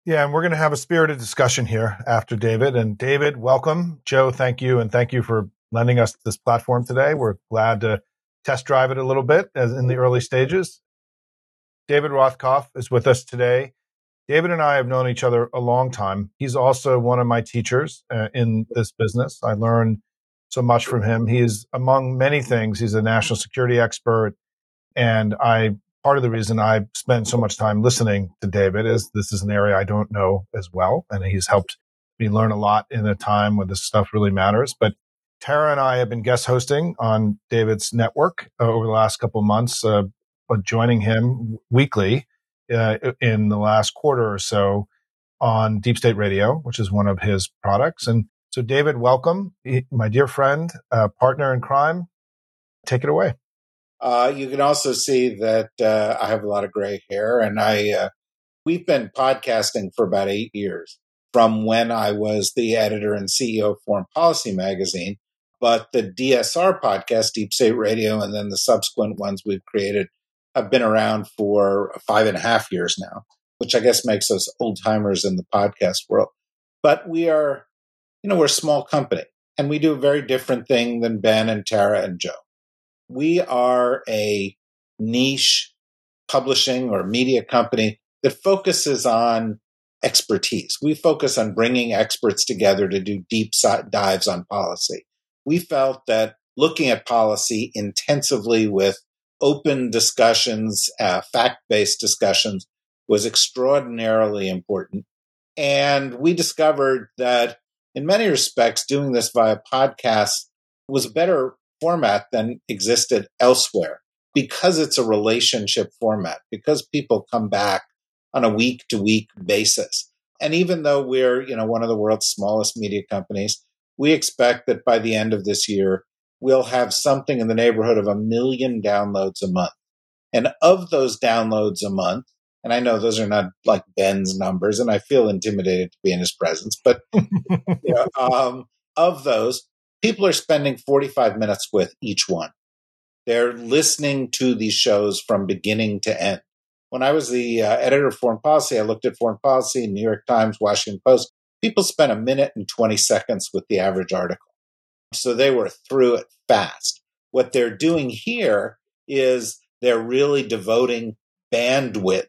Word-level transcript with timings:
Yeah, 0.03 0.23
and 0.23 0.33
we're 0.33 0.41
going 0.41 0.51
to 0.51 0.57
have 0.57 0.73
a 0.73 0.77
spirited 0.77 1.17
discussion 1.17 1.65
here 1.65 1.97
after 2.05 2.35
David. 2.35 2.75
And 2.75 2.97
David, 2.97 3.37
welcome. 3.37 4.01
Joe, 4.05 4.29
thank 4.29 4.61
you. 4.61 4.79
And 4.79 4.91
thank 4.91 5.13
you 5.13 5.23
for 5.23 5.49
lending 5.71 5.99
us 5.99 6.15
this 6.23 6.37
platform 6.37 6.85
today. 6.85 7.13
We're 7.15 7.35
glad 7.49 7.81
to 7.81 8.01
test 8.45 8.65
drive 8.65 8.91
it 8.91 8.97
a 8.97 9.03
little 9.03 9.23
bit 9.23 9.49
as 9.55 9.71
in 9.71 9.87
the 9.87 9.95
early 9.95 10.21
stages. 10.21 10.81
David 11.87 12.11
Rothkopf 12.11 12.67
is 12.75 12.89
with 12.89 13.07
us 13.07 13.23
today. 13.23 13.73
David 14.27 14.51
and 14.51 14.61
I 14.61 14.75
have 14.75 14.87
known 14.87 15.07
each 15.07 15.23
other 15.23 15.49
a 15.53 15.59
long 15.59 15.91
time. 15.91 16.31
He's 16.37 16.55
also 16.55 16.97
one 16.97 17.19
of 17.19 17.27
my 17.27 17.41
teachers 17.41 18.03
uh, 18.09 18.29
in 18.33 18.65
this 18.71 18.91
business. 18.91 19.39
I 19.43 19.53
learned 19.53 19.99
so 20.49 20.61
much 20.61 20.87
from 20.87 21.03
him. 21.03 21.27
He 21.27 21.39
is, 21.39 21.67
among 21.73 22.17
many 22.17 22.41
things, 22.41 22.79
he's 22.79 22.95
a 22.95 23.01
national 23.01 23.37
security 23.37 23.79
expert. 23.79 24.35
And 24.95 25.35
I, 25.39 25.75
part 26.03 26.17
of 26.17 26.23
the 26.23 26.31
reason 26.31 26.59
I 26.59 26.81
spend 26.95 27.27
so 27.27 27.37
much 27.37 27.57
time 27.57 27.83
listening 27.83 28.29
to 28.41 28.47
David 28.47 28.87
is 28.87 29.11
this 29.13 29.31
is 29.31 29.43
an 29.43 29.51
area 29.51 29.77
I 29.77 29.83
don't 29.83 30.11
know 30.11 30.47
as 30.55 30.69
well. 30.71 31.05
And 31.11 31.23
he's 31.23 31.47
helped 31.47 31.77
me 32.17 32.29
learn 32.29 32.51
a 32.51 32.57
lot 32.57 32.85
in 32.89 33.05
a 33.05 33.15
time 33.15 33.57
when 33.57 33.67
this 33.67 33.83
stuff 33.83 34.09
really 34.13 34.31
matters. 34.31 34.73
But 34.79 34.93
Tara 35.41 35.71
and 35.71 35.79
I 35.79 35.97
have 35.97 36.09
been 36.09 36.21
guest 36.21 36.45
hosting 36.45 36.95
on 36.99 37.39
David's 37.49 37.93
network 37.93 38.49
uh, 38.59 38.67
over 38.67 38.85
the 38.85 38.91
last 38.91 39.17
couple 39.17 39.41
months, 39.41 39.83
uh, 39.83 40.03
joining 40.63 41.01
him 41.01 41.57
weekly 41.69 42.27
uh, 42.73 42.97
in 43.21 43.49
the 43.49 43.57
last 43.57 43.93
quarter 43.93 44.31
or 44.31 44.39
so 44.39 44.87
on 45.41 45.79
Deep 45.79 45.97
State 45.97 46.17
Radio, 46.17 46.55
which 46.59 46.79
is 46.79 46.91
one 46.91 47.07
of 47.07 47.19
his 47.19 47.51
products. 47.61 48.07
And 48.07 48.25
so, 48.51 48.61
David, 48.61 48.97
welcome, 48.97 49.53
my 49.91 50.07
dear 50.07 50.27
friend, 50.27 50.71
uh, 50.91 51.09
partner 51.19 51.53
in 51.53 51.61
crime. 51.61 52.07
Take 52.85 53.03
it 53.03 53.09
away. 53.09 53.33
Uh, 53.99 54.31
you 54.35 54.47
can 54.49 54.61
also 54.61 54.93
see 54.93 55.35
that 55.35 55.69
I 55.81 56.27
have 56.27 56.43
a 56.43 56.47
lot 56.47 56.63
of 56.63 56.71
gray 56.71 57.01
hair, 57.09 57.39
and 57.39 57.59
I 57.59 58.09
we've 58.65 58.85
been 58.85 59.11
podcasting 59.15 59.89
for 59.95 60.05
about 60.05 60.29
eight 60.29 60.51
years 60.53 60.99
from 61.35 61.65
when 61.65 61.91
I 61.91 62.13
was 62.13 62.53
the 62.55 62.77
editor 62.77 63.13
and 63.13 63.27
CEO 63.27 63.71
of 63.71 63.77
Foreign 63.85 64.05
Policy 64.13 64.55
Magazine. 64.55 65.17
But 65.65 65.87
the 65.93 66.03
DSR 66.03 66.79
podcast, 66.79 67.31
Deep 67.33 67.51
State 67.51 67.71
Radio, 67.71 68.21
and 68.21 68.35
then 68.35 68.49
the 68.49 68.55
subsequent 68.57 69.17
ones 69.17 69.41
we've 69.43 69.65
created 69.65 70.09
have 70.53 70.69
been 70.69 70.83
around 70.83 71.25
for 71.35 71.91
five 72.07 72.27
and 72.27 72.37
a 72.37 72.39
half 72.39 72.71
years 72.71 72.97
now, 72.99 73.23
which 73.57 73.73
I 73.73 73.79
guess 73.79 74.05
makes 74.05 74.29
us 74.29 74.47
old 74.59 74.77
timers 74.85 75.25
in 75.25 75.37
the 75.37 75.45
podcast 75.51 76.01
world. 76.07 76.27
But 76.83 77.09
we 77.09 77.29
are, 77.29 77.65
you 78.21 78.29
know, 78.29 78.35
we're 78.35 78.45
a 78.45 78.49
small 78.49 78.85
company 78.85 79.23
and 79.57 79.67
we 79.67 79.79
do 79.79 79.93
a 79.93 79.99
very 79.99 80.21
different 80.21 80.67
thing 80.67 80.99
than 80.99 81.19
Ben 81.19 81.49
and 81.49 81.65
Tara 81.65 82.03
and 82.03 82.19
Joe. 82.19 82.29
We 83.09 83.41
are 83.41 84.03
a 84.07 84.55
niche 84.99 85.73
publishing 86.27 86.91
or 86.91 87.07
media 87.07 87.43
company 87.43 87.99
that 88.21 88.37
focuses 88.43 89.07
on 89.07 89.59
expertise. 90.03 90.77
We 90.79 90.93
focus 90.93 91.39
on 91.39 91.55
bringing 91.55 91.91
experts 91.91 92.45
together 92.45 92.87
to 92.87 92.99
do 92.99 93.23
deep 93.31 93.53
dives 93.89 94.27
on 94.27 94.45
policy. 94.45 95.07
We 95.45 95.59
felt 95.59 96.05
that 96.07 96.35
looking 96.57 96.89
at 96.89 97.05
policy 97.05 97.71
intensively 97.75 98.67
with 98.67 98.97
open 99.41 99.91
discussions, 99.91 100.89
uh, 100.99 101.21
fact 101.21 101.57
based 101.69 101.99
discussions 101.99 102.67
was 103.07 103.25
extraordinarily 103.25 104.49
important. 104.49 105.05
And 105.57 106.15
we 106.15 106.33
discovered 106.33 107.09
that 107.17 107.57
in 107.93 108.05
many 108.05 108.27
respects, 108.27 108.85
doing 108.85 109.13
this 109.13 109.31
via 109.33 109.57
podcast 109.71 110.47
was 110.87 111.05
a 111.05 111.11
better 111.11 111.55
format 111.79 112.25
than 112.31 112.59
existed 112.67 113.27
elsewhere 113.39 114.01
because 114.33 114.77
it's 114.79 114.97
a 114.97 115.07
relationship 115.07 115.91
format, 115.99 116.39
because 116.51 116.85
people 116.85 117.25
come 117.31 117.47
back 117.47 117.83
on 118.33 118.43
a 118.43 118.49
week 118.49 118.83
to 118.89 119.01
week 119.01 119.29
basis. 119.45 120.11
And 120.41 120.53
even 120.53 120.83
though 120.83 121.01
we're, 121.01 121.41
you 121.41 121.55
know, 121.55 121.65
one 121.65 121.83
of 121.83 121.87
the 121.87 121.95
world's 121.95 122.27
smallest 122.27 122.75
media 122.75 123.01
companies, 123.09 123.64
we 123.97 124.11
expect 124.11 124.67
that 124.67 124.85
by 124.85 124.99
the 124.99 125.15
end 125.15 125.33
of 125.33 125.45
this 125.45 125.69
year, 125.69 126.03
we'll 126.39 126.63
have 126.63 126.93
something 126.93 127.39
in 127.39 127.47
the 127.47 127.55
neighborhood 127.55 127.97
of 127.97 128.07
a 128.07 128.15
million 128.15 128.81
downloads 128.81 129.41
a 129.41 129.47
month. 129.47 129.71
And 130.33 130.49
of 130.61 130.89
those 130.89 131.19
downloads 131.19 131.81
a 131.85 131.89
month, 131.89 132.25
and 132.63 132.73
I 132.73 132.79
know 132.79 132.99
those 132.99 133.19
are 133.19 133.27
not 133.27 133.51
like 133.65 133.83
Ben's 133.95 134.37
numbers, 134.37 134.79
and 134.79 134.91
I 134.91 134.99
feel 134.99 135.29
intimidated 135.29 135.91
to 135.91 135.97
be 136.03 136.11
in 136.11 136.19
his 136.19 136.33
presence, 136.33 136.79
but 136.83 137.01
you 137.13 137.25
know, 137.85 138.07
um, 138.19 138.65
of 138.97 139.23
those, 139.23 139.67
people 140.01 140.25
are 140.25 140.33
spending 140.33 140.77
45 140.77 141.37
minutes 141.37 141.69
with 141.71 141.93
each 142.01 142.27
one. 142.27 142.49
They're 143.25 143.53
listening 143.53 144.29
to 144.33 144.55
these 144.55 144.73
shows 144.73 145.21
from 145.21 145.45
beginning 145.45 146.01
to 146.01 146.21
end. 146.21 146.41
When 146.89 147.01
I 147.01 147.11
was 147.11 147.29
the 147.29 147.61
uh, 147.61 147.77
editor 147.77 148.07
of 148.07 148.15
foreign 148.15 148.39
policy, 148.39 148.77
I 148.77 148.83
looked 148.83 149.05
at 149.05 149.17
foreign 149.17 149.39
policy, 149.43 149.87
New 149.87 150.03
York 150.03 150.25
Times, 150.27 150.57
Washington 150.61 151.01
Post. 151.05 151.31
People 151.65 151.81
spent 151.83 152.11
a 152.11 152.15
minute 152.15 152.51
and 152.55 152.67
20 152.67 152.95
seconds 152.95 153.49
with 153.51 153.65
the 153.69 153.79
average 153.79 154.13
article. 154.13 154.51
So 155.15 155.33
they 155.33 155.49
were 155.49 155.69
through 155.89 156.17
it 156.17 156.27
fast. 156.47 157.01
What 157.31 157.53
they're 157.53 157.75
doing 157.75 158.11
here 158.11 158.77
is 159.07 159.57
they're 159.81 159.97
really 159.97 160.47
devoting 160.47 161.15
bandwidth 161.51 162.27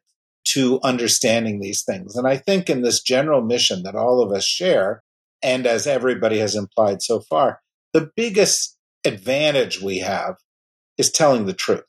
to 0.54 0.80
understanding 0.82 1.60
these 1.60 1.84
things. 1.84 2.16
And 2.16 2.26
I 2.26 2.38
think 2.38 2.70
in 2.70 2.80
this 2.80 3.02
general 3.02 3.42
mission 3.42 3.82
that 3.82 3.94
all 3.94 4.22
of 4.22 4.32
us 4.32 4.46
share, 4.46 5.02
and 5.42 5.66
as 5.66 5.86
everybody 5.86 6.38
has 6.38 6.56
implied 6.56 7.02
so 7.02 7.20
far, 7.20 7.60
the 7.92 8.10
biggest 8.16 8.78
advantage 9.04 9.82
we 9.82 9.98
have 9.98 10.36
is 10.96 11.12
telling 11.12 11.44
the 11.44 11.52
truth. 11.52 11.84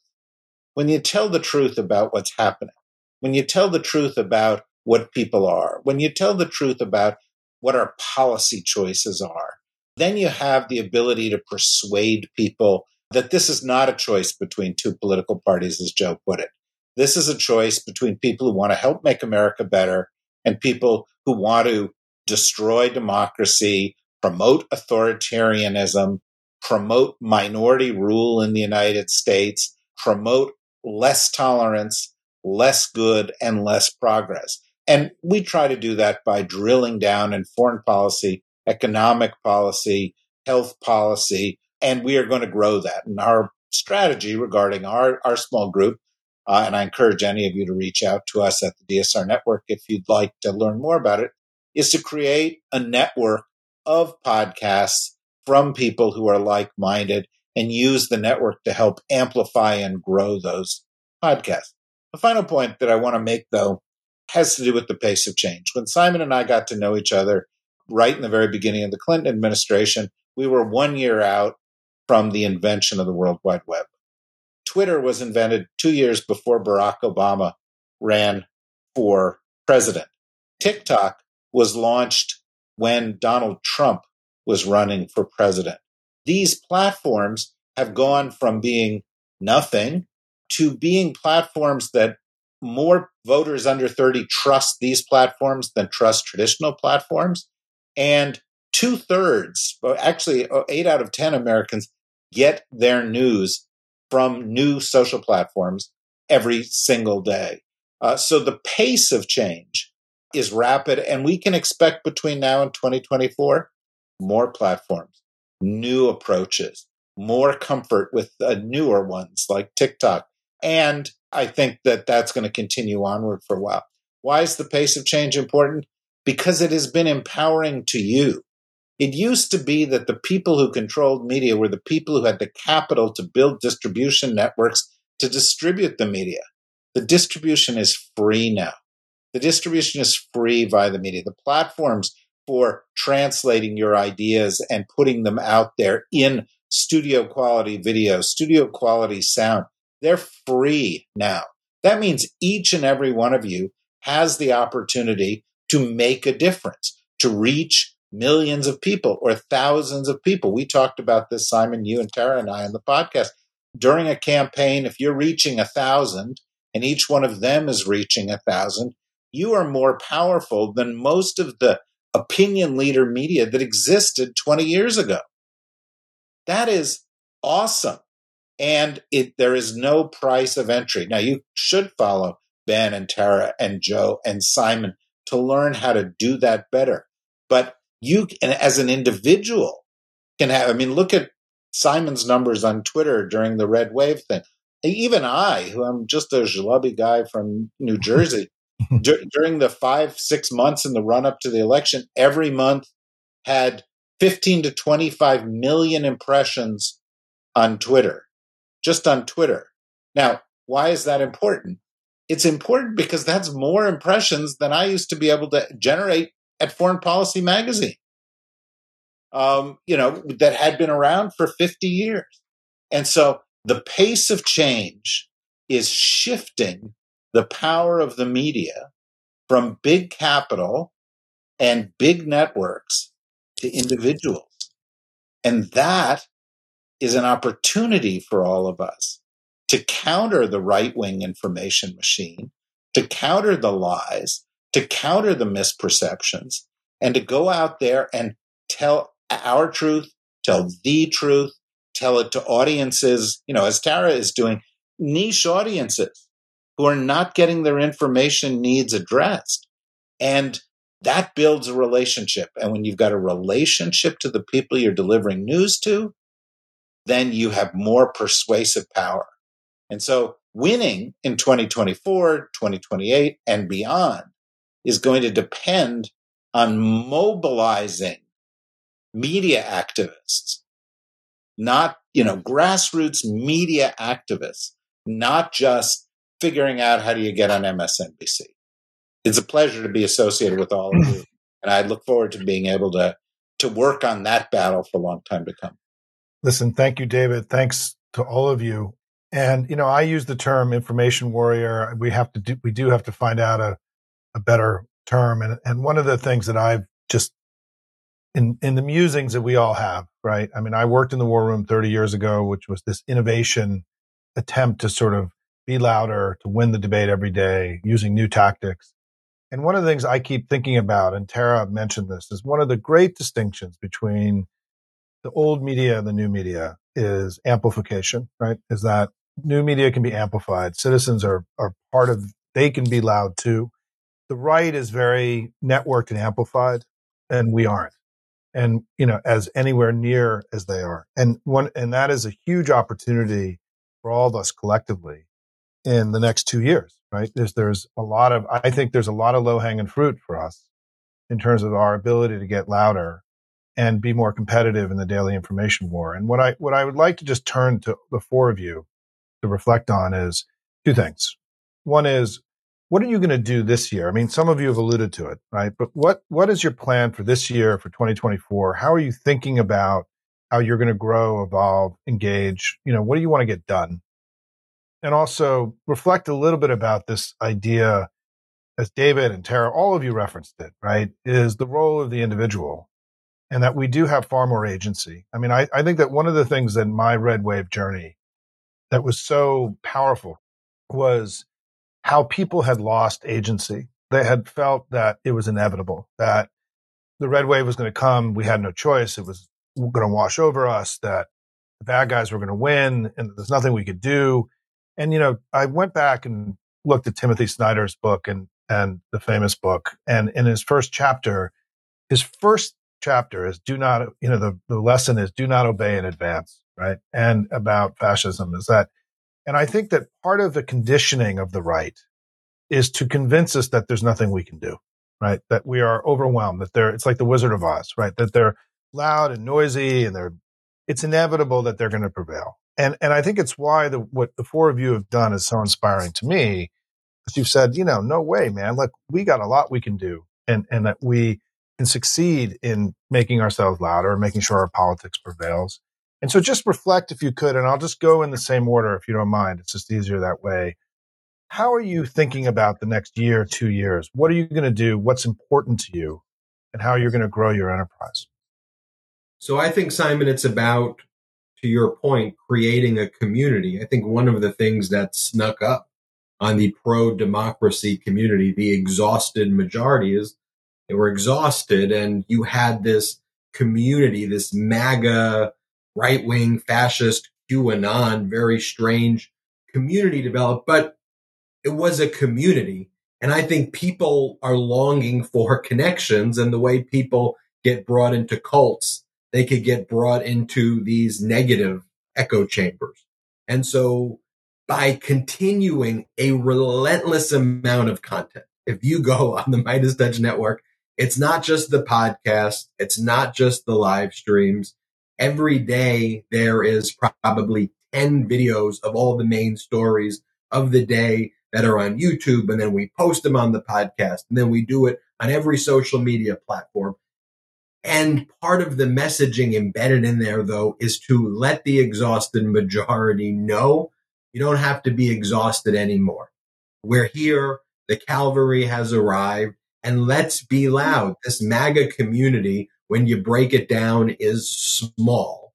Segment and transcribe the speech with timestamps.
[0.74, 2.76] When you tell the truth about what's happening,
[3.22, 7.16] when you tell the truth about what people are, when you tell the truth about
[7.62, 9.56] what our policy choices are,
[9.98, 14.76] then you have the ability to persuade people that this is not a choice between
[14.76, 16.50] two political parties, as Joe put it.
[16.98, 20.10] This is a choice between people who want to help make America better
[20.44, 21.92] and people who want to
[22.26, 26.20] destroy democracy, promote authoritarianism,
[26.62, 34.60] promote minority rule in the United States, promote less tolerance, less good, and less progress.
[34.88, 40.14] And we try to do that by drilling down in foreign policy economic policy,
[40.46, 43.06] health policy, and we are going to grow that.
[43.06, 45.98] And our strategy regarding our, our small group,
[46.46, 49.26] uh, and I encourage any of you to reach out to us at the DSR
[49.26, 51.32] network if you'd like to learn more about it,
[51.74, 53.46] is to create a network
[53.86, 55.12] of podcasts
[55.46, 60.40] from people who are like minded and use the network to help amplify and grow
[60.40, 60.84] those
[61.24, 61.74] podcasts.
[62.12, 63.82] The final point that I want to make, though,
[64.32, 65.72] has to do with the pace of change.
[65.74, 67.48] When Simon and I got to know each other
[67.90, 71.56] right in the very beginning of the Clinton administration, we were one year out
[72.08, 73.86] from the invention of the World Wide Web.
[74.66, 77.54] Twitter was invented two years before Barack Obama
[78.00, 78.46] ran
[78.96, 80.08] for president.
[80.60, 81.22] TikTok
[81.54, 82.42] was launched
[82.76, 84.02] when Donald Trump
[84.46, 85.78] was running for president.
[86.26, 89.04] These platforms have gone from being
[89.40, 90.08] nothing
[90.50, 92.18] to being platforms that
[92.62, 97.48] more voters under 30 trust these platforms than trust traditional platforms.
[97.96, 98.40] And
[98.74, 101.90] two thirds, actually, uh, eight out of 10 Americans
[102.34, 103.68] get their news
[104.10, 105.92] from new social platforms
[106.30, 107.62] every single day.
[108.02, 109.92] Uh, so the pace of change
[110.34, 113.72] is rapid, and we can expect between now and 2024
[114.20, 115.22] more platforms,
[115.62, 116.88] new approaches,
[117.18, 120.28] more comfort with uh, newer ones like TikTok.
[120.62, 123.86] And I think that that's going to continue onward for a while.
[124.22, 125.86] Why is the pace of change important?
[126.28, 128.42] because it has been empowering to you.
[129.00, 132.40] It used to be that the people who controlled media were the people who had
[132.40, 136.42] the capital to build distribution networks to distribute the media.
[136.96, 138.74] The distribution is free now.
[139.34, 141.22] The distribution is free via the media.
[141.24, 142.14] The platforms
[142.46, 149.22] for translating your ideas and putting them out there in studio quality video, studio quality
[149.22, 149.64] sound,
[150.02, 151.44] they're free now.
[151.84, 153.72] That means each and every one of you
[154.02, 160.24] has the opportunity to make a difference, to reach millions of people or thousands of
[160.24, 160.54] people.
[160.54, 163.30] We talked about this, Simon, you and Tara and I on the podcast.
[163.78, 166.42] During a campaign, if you're reaching a thousand
[166.74, 168.94] and each one of them is reaching a thousand,
[169.32, 171.80] you are more powerful than most of the
[172.14, 175.20] opinion leader media that existed 20 years ago.
[176.48, 177.02] That is
[177.44, 178.00] awesome.
[178.60, 181.06] And it, there is no price of entry.
[181.06, 184.94] Now, you should follow Ben and Tara and Joe and Simon
[185.28, 187.06] to learn how to do that better.
[187.50, 189.86] But you, as an individual,
[190.40, 191.32] can have, I mean, look at
[191.72, 194.42] Simon's numbers on Twitter during the red wave thing.
[194.84, 198.50] Even I, who I'm just a jalopy guy from New Jersey,
[199.02, 202.86] d- during the five, six months in the run up to the election, every month
[203.46, 203.84] had
[204.20, 207.00] 15 to 25 million impressions
[207.56, 208.26] on Twitter,
[208.88, 209.68] just on Twitter.
[210.16, 211.80] Now, why is that important?
[212.30, 216.32] It's important because that's more impressions than I used to be able to generate
[216.62, 217.98] at Foreign Policy Magazine,
[219.34, 222.24] um, you know, that had been around for 50 years.
[222.90, 225.28] And so the pace of change
[225.68, 226.94] is shifting
[227.34, 228.92] the power of the media
[229.50, 230.94] from big capital
[231.60, 233.12] and big networks
[233.58, 234.72] to individuals.
[235.44, 236.26] And that
[237.00, 239.20] is an opportunity for all of us
[239.68, 242.52] to counter the right wing information machine,
[242.94, 246.64] to counter the lies, to counter the misperceptions,
[247.02, 248.36] and to go out there and
[248.70, 250.12] tell our truth,
[250.44, 251.52] tell the truth,
[251.94, 254.62] tell it to audiences, you know, as Tara is doing,
[255.00, 256.28] niche audiences
[256.78, 259.68] who are not getting their information needs addressed.
[260.20, 260.60] And
[261.02, 262.50] that builds a relationship.
[262.56, 266.14] And when you've got a relationship to the people you're delivering news to,
[267.08, 269.28] then you have more persuasive power.
[269.90, 274.24] And so winning in 2024, 2028, and beyond
[274.86, 276.12] is going to depend
[276.54, 278.18] on mobilizing
[279.14, 280.60] media activists,
[281.58, 284.72] not, you know, grassroots media activists,
[285.06, 286.08] not just
[286.42, 288.42] figuring out how do you get on MSNBC
[289.28, 291.24] it's a pleasure to be associated with all of you.
[291.64, 293.18] And I look forward to being able to
[293.60, 295.76] to work on that battle for a long time to come.
[296.44, 297.50] Listen, thank you, David.
[297.50, 298.94] Thanks to all of you.
[299.32, 301.96] And you know, I use the term information warrior.
[301.98, 303.78] We have to do we do have to find out a,
[304.36, 305.42] a better term.
[305.42, 307.34] And and one of the things that I've just
[308.34, 310.50] in in the musings that we all have, right?
[310.56, 313.84] I mean, I worked in the war room 30 years ago, which was this innovation
[314.36, 315.32] attempt to sort of
[315.66, 318.94] be louder, to win the debate every day using new tactics.
[319.52, 322.62] And one of the things I keep thinking about, and Tara mentioned this, is one
[322.62, 324.46] of the great distinctions between
[325.24, 328.58] the old media and the new media is amplification, right?
[328.70, 329.10] Is that
[329.44, 330.76] new media can be amplified.
[330.76, 333.70] Citizens are, are part of, they can be loud too.
[334.30, 336.84] The right is very networked and amplified,
[337.30, 337.94] and we aren't.
[338.54, 341.06] And, you know, as anywhere near as they are.
[341.16, 343.60] And one, and that is a huge opportunity
[344.02, 345.28] for all of us collectively
[345.86, 347.30] in the next two years, right?
[347.36, 350.42] There's, there's a lot of, I think there's a lot of low hanging fruit for
[350.42, 350.68] us
[351.30, 353.22] in terms of our ability to get louder
[353.78, 356.14] and be more competitive in the daily information war.
[356.14, 358.86] And what I, what I would like to just turn to the four of you
[359.42, 360.46] to reflect on is
[360.84, 361.38] two things.
[361.84, 362.42] One is,
[362.90, 364.10] what are you going to do this year?
[364.10, 365.72] I mean, some of you have alluded to it, right?
[365.78, 368.74] But what, what is your plan for this year, for 2024?
[368.74, 370.08] How are you thinking about
[370.50, 372.80] how you're going to grow, evolve, engage?
[372.84, 374.02] You know, what do you want to get done?
[375.04, 378.10] and also reflect a little bit about this idea
[378.78, 381.12] as David and Tara, all of you referenced it, right?
[381.26, 382.90] Is the role of the individual
[383.50, 385.26] and that we do have far more agency.
[385.34, 388.18] I mean, I, I think that one of the things in my red wave journey
[388.92, 390.42] that was so powerful
[390.90, 391.46] was
[392.04, 393.90] how people had lost agency.
[394.12, 396.50] They had felt that it was inevitable, that
[397.20, 398.34] the red wave was going to come.
[398.34, 399.18] We had no choice.
[399.18, 401.28] It was going to wash over us, that
[401.80, 404.50] the bad guys were going to win and there's nothing we could do.
[404.98, 409.20] And, you know, I went back and looked at Timothy Snyder's book and, and the
[409.20, 409.98] famous book.
[410.08, 411.52] And in his first chapter,
[412.10, 415.98] his first chapter is do not, you know, the, the lesson is do not obey
[415.98, 416.98] in advance, right?
[417.14, 418.90] And about fascism is that,
[419.46, 421.98] and I think that part of the conditioning of the right
[422.70, 424.78] is to convince us that there's nothing we can do,
[425.22, 425.40] right?
[425.50, 428.16] That we are overwhelmed, that they're, it's like the Wizard of Oz, right?
[428.18, 428.56] That they're
[428.94, 430.34] loud and noisy and they're,
[430.88, 434.36] it's inevitable that they're going to prevail and and I think it's why the what
[434.38, 436.72] the four of you have done is so inspiring to me.
[437.26, 438.76] Because you've said, you know, no way, man.
[438.76, 441.42] Look, we got a lot we can do and, and that we
[441.78, 445.80] can succeed in making ourselves louder making sure our politics prevails.
[446.22, 448.96] And so just reflect if you could, and I'll just go in the same order
[448.96, 449.60] if you don't mind.
[449.60, 450.76] It's just easier that way.
[451.50, 454.10] How are you thinking about the next year, two years?
[454.14, 454.98] What are you going to do?
[454.98, 456.24] What's important to you?
[456.74, 458.28] And how you're going to grow your enterprise?
[459.40, 461.02] So I think, Simon, it's about,
[461.62, 463.80] to your point, creating a community.
[463.82, 465.88] I think one of the things that snuck up
[466.40, 470.36] on the pro democracy community, the exhausted majority, is
[470.88, 473.20] they were exhausted, and you had this
[473.54, 475.54] community, this MAGA
[475.96, 479.32] right wing fascist QAnon, very strange
[479.72, 480.98] community developed, but
[481.64, 482.90] it was a community.
[483.22, 488.40] And I think people are longing for connections and the way people get brought into
[488.40, 491.84] cults, they could get brought into these negative
[492.16, 493.06] echo chambers.
[493.48, 494.20] And so
[494.68, 500.64] by continuing a relentless amount of content, if you go on the MeidasTouch network,
[500.98, 502.66] it's not just the podcast.
[502.80, 504.76] It's not just the live streams
[505.20, 510.22] every day there is probably 10 videos of all the main stories
[510.52, 512.50] of the day that are on YouTube.
[512.50, 514.24] And then we post them on the podcast.
[514.30, 516.96] And then we do it on every social media platform.
[517.84, 523.32] And part of the messaging embedded in there, though, is to let the exhausted majority
[523.32, 523.92] know
[524.34, 526.32] you don't have to be exhausted anymore.
[526.84, 527.60] We're here.
[527.88, 529.56] The cavalry has arrived.
[529.88, 531.16] And let's be loud.
[531.24, 535.54] This MAGA community when you break it down is small,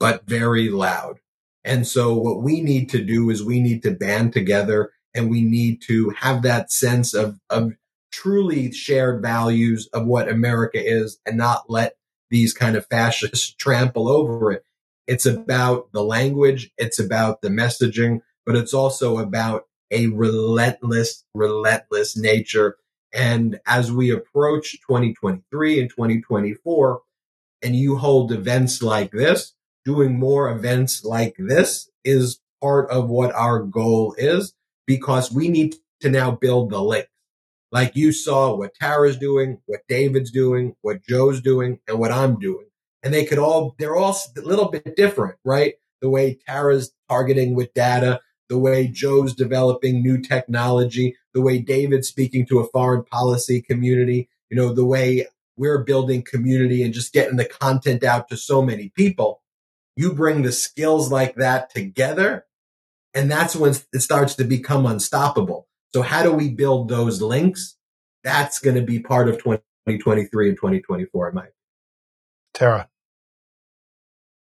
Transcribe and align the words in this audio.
but 0.00 0.26
very 0.26 0.68
loud. 0.68 1.20
And 1.62 1.86
so 1.86 2.12
what 2.12 2.42
we 2.42 2.60
need 2.60 2.90
to 2.90 3.04
do 3.04 3.30
is 3.30 3.44
we 3.44 3.60
need 3.60 3.84
to 3.84 3.92
band 3.92 4.32
together 4.32 4.90
and 5.14 5.30
we 5.30 5.42
need 5.42 5.80
to 5.82 6.10
have 6.10 6.42
that 6.42 6.72
sense 6.72 7.14
of, 7.14 7.38
of 7.50 7.74
truly 8.10 8.72
shared 8.72 9.22
values 9.22 9.88
of 9.92 10.06
what 10.06 10.28
America 10.28 10.84
is 10.84 11.20
and 11.24 11.36
not 11.36 11.70
let 11.70 11.94
these 12.30 12.52
kind 12.52 12.74
of 12.74 12.84
fascists 12.86 13.54
trample 13.58 14.08
over 14.08 14.50
it. 14.50 14.64
It's 15.06 15.24
about 15.24 15.92
the 15.92 16.02
language. 16.02 16.72
It's 16.78 16.98
about 16.98 17.42
the 17.42 17.48
messaging, 17.48 18.22
but 18.44 18.56
it's 18.56 18.74
also 18.74 19.18
about 19.18 19.66
a 19.92 20.08
relentless, 20.08 21.24
relentless 21.32 22.16
nature 22.16 22.76
and 23.12 23.58
as 23.66 23.90
we 23.90 24.10
approach 24.10 24.72
2023 24.86 25.80
and 25.80 25.90
2024, 25.90 27.00
and 27.62 27.74
you 27.74 27.96
hold 27.96 28.32
events 28.32 28.82
like 28.82 29.10
this, 29.10 29.54
doing 29.84 30.18
more 30.18 30.50
events 30.50 31.04
like 31.04 31.34
this 31.38 31.90
is 32.04 32.40
part 32.60 32.90
of 32.90 33.08
what 33.08 33.34
our 33.34 33.60
goal 33.60 34.14
is 34.18 34.54
because 34.86 35.32
we 35.32 35.48
need 35.48 35.74
to 36.00 36.10
now 36.10 36.30
build 36.30 36.70
the 36.70 36.82
links. 36.82 37.08
Like 37.70 37.96
you 37.96 38.12
saw 38.12 38.54
what 38.54 38.74
Tara's 38.74 39.18
doing, 39.18 39.58
what 39.66 39.80
David's 39.88 40.30
doing, 40.30 40.74
what 40.80 41.02
Joe's 41.02 41.40
doing, 41.40 41.80
and 41.86 41.98
what 41.98 42.12
I'm 42.12 42.38
doing. 42.38 42.66
And 43.02 43.12
they 43.12 43.24
could 43.24 43.38
all, 43.38 43.74
they're 43.78 43.96
all 43.96 44.16
a 44.36 44.40
little 44.40 44.70
bit 44.70 44.96
different, 44.96 45.36
right? 45.44 45.74
The 46.00 46.08
way 46.08 46.38
Tara's 46.46 46.92
targeting 47.08 47.54
with 47.54 47.72
data, 47.74 48.20
the 48.48 48.58
way 48.58 48.88
Joe's 48.88 49.34
developing 49.34 50.02
new 50.02 50.20
technology, 50.20 51.16
the 51.38 51.42
way 51.42 51.58
David's 51.60 52.08
speaking 52.08 52.44
to 52.46 52.58
a 52.58 52.66
foreign 52.66 53.04
policy 53.04 53.62
community, 53.62 54.28
you 54.50 54.56
know, 54.56 54.74
the 54.74 54.84
way 54.84 55.24
we're 55.56 55.84
building 55.84 56.20
community 56.20 56.82
and 56.82 56.92
just 56.92 57.12
getting 57.12 57.36
the 57.36 57.44
content 57.44 58.02
out 58.02 58.28
to 58.28 58.36
so 58.36 58.60
many 58.60 58.88
people. 58.88 59.40
You 59.94 60.14
bring 60.14 60.42
the 60.42 60.50
skills 60.50 61.12
like 61.12 61.36
that 61.36 61.70
together, 61.70 62.44
and 63.14 63.30
that's 63.30 63.54
when 63.54 63.76
it 63.92 64.00
starts 64.00 64.34
to 64.34 64.44
become 64.44 64.84
unstoppable. 64.84 65.68
So 65.94 66.02
how 66.02 66.24
do 66.24 66.32
we 66.32 66.48
build 66.48 66.88
those 66.88 67.22
links? 67.22 67.76
That's 68.24 68.58
going 68.58 68.76
to 68.76 68.82
be 68.82 68.98
part 68.98 69.28
of 69.28 69.36
2023 69.36 70.48
and 70.48 70.56
2024, 70.56 71.30
Mike. 71.30 71.54
Tara. 72.52 72.87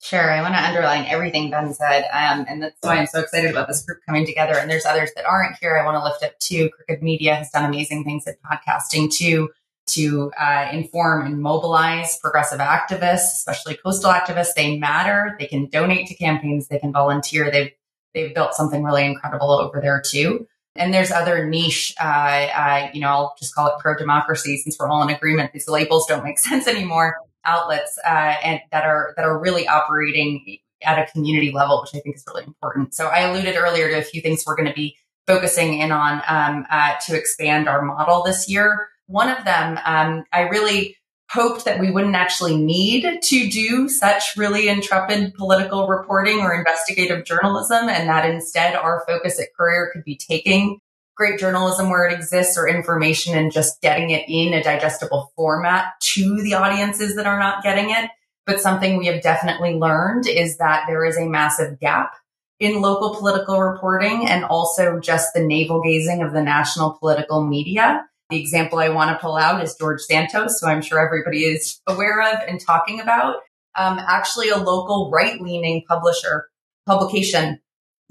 Sure. 0.03 0.33
I 0.33 0.41
want 0.41 0.55
to 0.55 0.61
underline 0.63 1.05
everything 1.09 1.51
Ben 1.51 1.75
said. 1.75 2.05
Um, 2.11 2.47
and 2.49 2.63
that's 2.63 2.77
why 2.81 2.97
I'm 2.97 3.07
so 3.07 3.21
excited 3.21 3.51
about 3.51 3.69
this 3.69 3.85
group 3.85 3.99
coming 4.07 4.25
together. 4.25 4.55
And 4.57 4.71
there's 4.71 4.87
others 4.87 5.11
that 5.15 5.27
aren't 5.27 5.59
here. 5.61 5.77
I 5.77 5.85
want 5.85 5.99
to 5.99 6.03
lift 6.03 6.25
up 6.25 6.39
too. 6.39 6.71
Crooked 6.71 7.03
Media 7.03 7.35
has 7.35 7.51
done 7.51 7.67
amazing 7.67 8.05
things 8.05 8.27
at 8.27 8.37
podcasting 8.43 9.13
too, 9.13 9.51
to 9.89 10.33
uh, 10.41 10.69
inform 10.73 11.27
and 11.27 11.43
mobilize 11.43 12.19
progressive 12.19 12.61
activists, 12.61 13.35
especially 13.35 13.77
coastal 13.77 14.11
activists. 14.11 14.55
They 14.57 14.79
matter. 14.79 15.37
They 15.39 15.47
can 15.47 15.67
donate 15.67 16.07
to 16.09 16.15
campaigns. 16.15 16.69
They 16.69 16.79
can 16.79 16.93
volunteer. 16.93 17.51
They've, 17.51 17.73
they've 18.15 18.35
built 18.35 18.55
something 18.55 18.83
really 18.83 19.05
incredible 19.05 19.53
over 19.53 19.83
there 19.83 20.03
too. 20.05 20.47
And 20.77 20.95
there's 20.95 21.11
other 21.11 21.47
niche, 21.47 21.95
uh, 22.01 22.05
uh, 22.05 22.91
you 22.95 23.01
know, 23.01 23.09
I'll 23.09 23.35
just 23.39 23.55
call 23.55 23.67
it 23.67 23.75
pro 23.81 23.97
democracy 23.97 24.57
since 24.57 24.79
we're 24.79 24.89
all 24.89 25.03
in 25.03 25.15
agreement. 25.15 25.53
These 25.53 25.69
labels 25.69 26.07
don't 26.07 26.25
make 26.25 26.39
sense 26.49 26.67
anymore 26.67 27.17
outlets 27.45 27.99
uh, 28.05 28.35
and 28.43 28.61
that 28.73 28.85
are 28.85 29.15
that 29.17 29.25
are 29.25 29.39
really 29.39 29.67
operating 29.67 30.59
at 30.83 30.99
a 30.99 31.11
community 31.13 31.53
level, 31.53 31.83
which 31.83 31.95
I 31.95 32.01
think 32.01 32.17
is 32.17 32.25
really 32.27 32.45
important. 32.45 32.95
So 32.95 33.07
I 33.07 33.21
alluded 33.21 33.57
earlier 33.57 33.89
to 33.91 33.99
a 33.99 34.03
few 34.03 34.21
things 34.21 34.45
we're 34.47 34.57
going 34.57 34.69
to 34.69 34.75
be 34.75 34.97
focusing 35.27 35.79
in 35.79 35.93
on 35.93 36.23
um, 36.27 36.67
uh, 36.71 36.95
to 37.07 37.17
expand 37.17 37.69
our 37.69 37.83
model 37.83 38.23
this 38.23 38.49
year. 38.49 38.89
One 39.07 39.29
of 39.29 39.45
them, 39.45 39.79
um, 39.85 40.25
I 40.33 40.43
really 40.43 40.97
hoped 41.31 41.65
that 41.65 41.79
we 41.79 41.91
wouldn't 41.91 42.17
actually 42.17 42.57
need 42.57 43.23
to 43.23 43.49
do 43.49 43.89
such 43.89 44.37
really 44.37 44.69
intrepid 44.69 45.33
political 45.35 45.87
reporting 45.87 46.41
or 46.41 46.55
investigative 46.55 47.25
journalism, 47.25 47.89
and 47.89 48.09
that 48.09 48.29
instead 48.29 48.75
our 48.75 49.05
focus 49.07 49.39
at 49.39 49.49
Courier 49.57 49.91
could 49.93 50.05
be 50.05 50.17
taking 50.17 50.81
great 51.21 51.39
journalism 51.39 51.91
where 51.91 52.07
it 52.07 52.15
exists 52.15 52.57
or 52.57 52.67
information 52.67 53.37
and 53.37 53.53
just 53.53 53.83
getting 53.83 54.09
it 54.09 54.25
in 54.27 54.55
a 54.55 54.63
digestible 54.63 55.31
format 55.37 55.93
to 56.01 56.41
the 56.41 56.55
audiences 56.55 57.15
that 57.15 57.27
are 57.27 57.39
not 57.39 57.63
getting 57.63 57.91
it. 57.91 58.11
But 58.47 58.59
something 58.59 58.97
we 58.97 59.05
have 59.09 59.21
definitely 59.21 59.75
learned 59.75 60.27
is 60.27 60.57
that 60.57 60.85
there 60.89 61.05
is 61.05 61.19
a 61.19 61.27
massive 61.27 61.79
gap 61.79 62.15
in 62.59 62.81
local 62.81 63.15
political 63.17 63.61
reporting 63.61 64.31
and 64.31 64.47
also 64.47 64.99
just 64.99 65.35
the 65.35 65.45
navel 65.45 65.83
gazing 65.83 66.23
of 66.23 66.33
the 66.33 66.43
national 66.43 66.93
political 66.93 67.47
media. 67.47 68.03
The 68.31 68.41
example 68.41 68.79
I 68.79 68.89
want 68.89 69.11
to 69.11 69.21
pull 69.21 69.37
out 69.37 69.63
is 69.63 69.75
George 69.75 70.01
Santos, 70.01 70.59
who 70.59 70.69
I'm 70.69 70.81
sure 70.81 71.05
everybody 71.05 71.45
is 71.45 71.83
aware 71.87 72.23
of 72.23 72.39
and 72.49 72.59
talking 72.59 72.99
about. 72.99 73.37
Um, 73.77 73.99
actually, 73.99 74.49
a 74.49 74.57
local 74.57 75.11
right 75.13 75.39
leaning 75.39 75.83
publisher 75.87 76.49
publication 76.87 77.61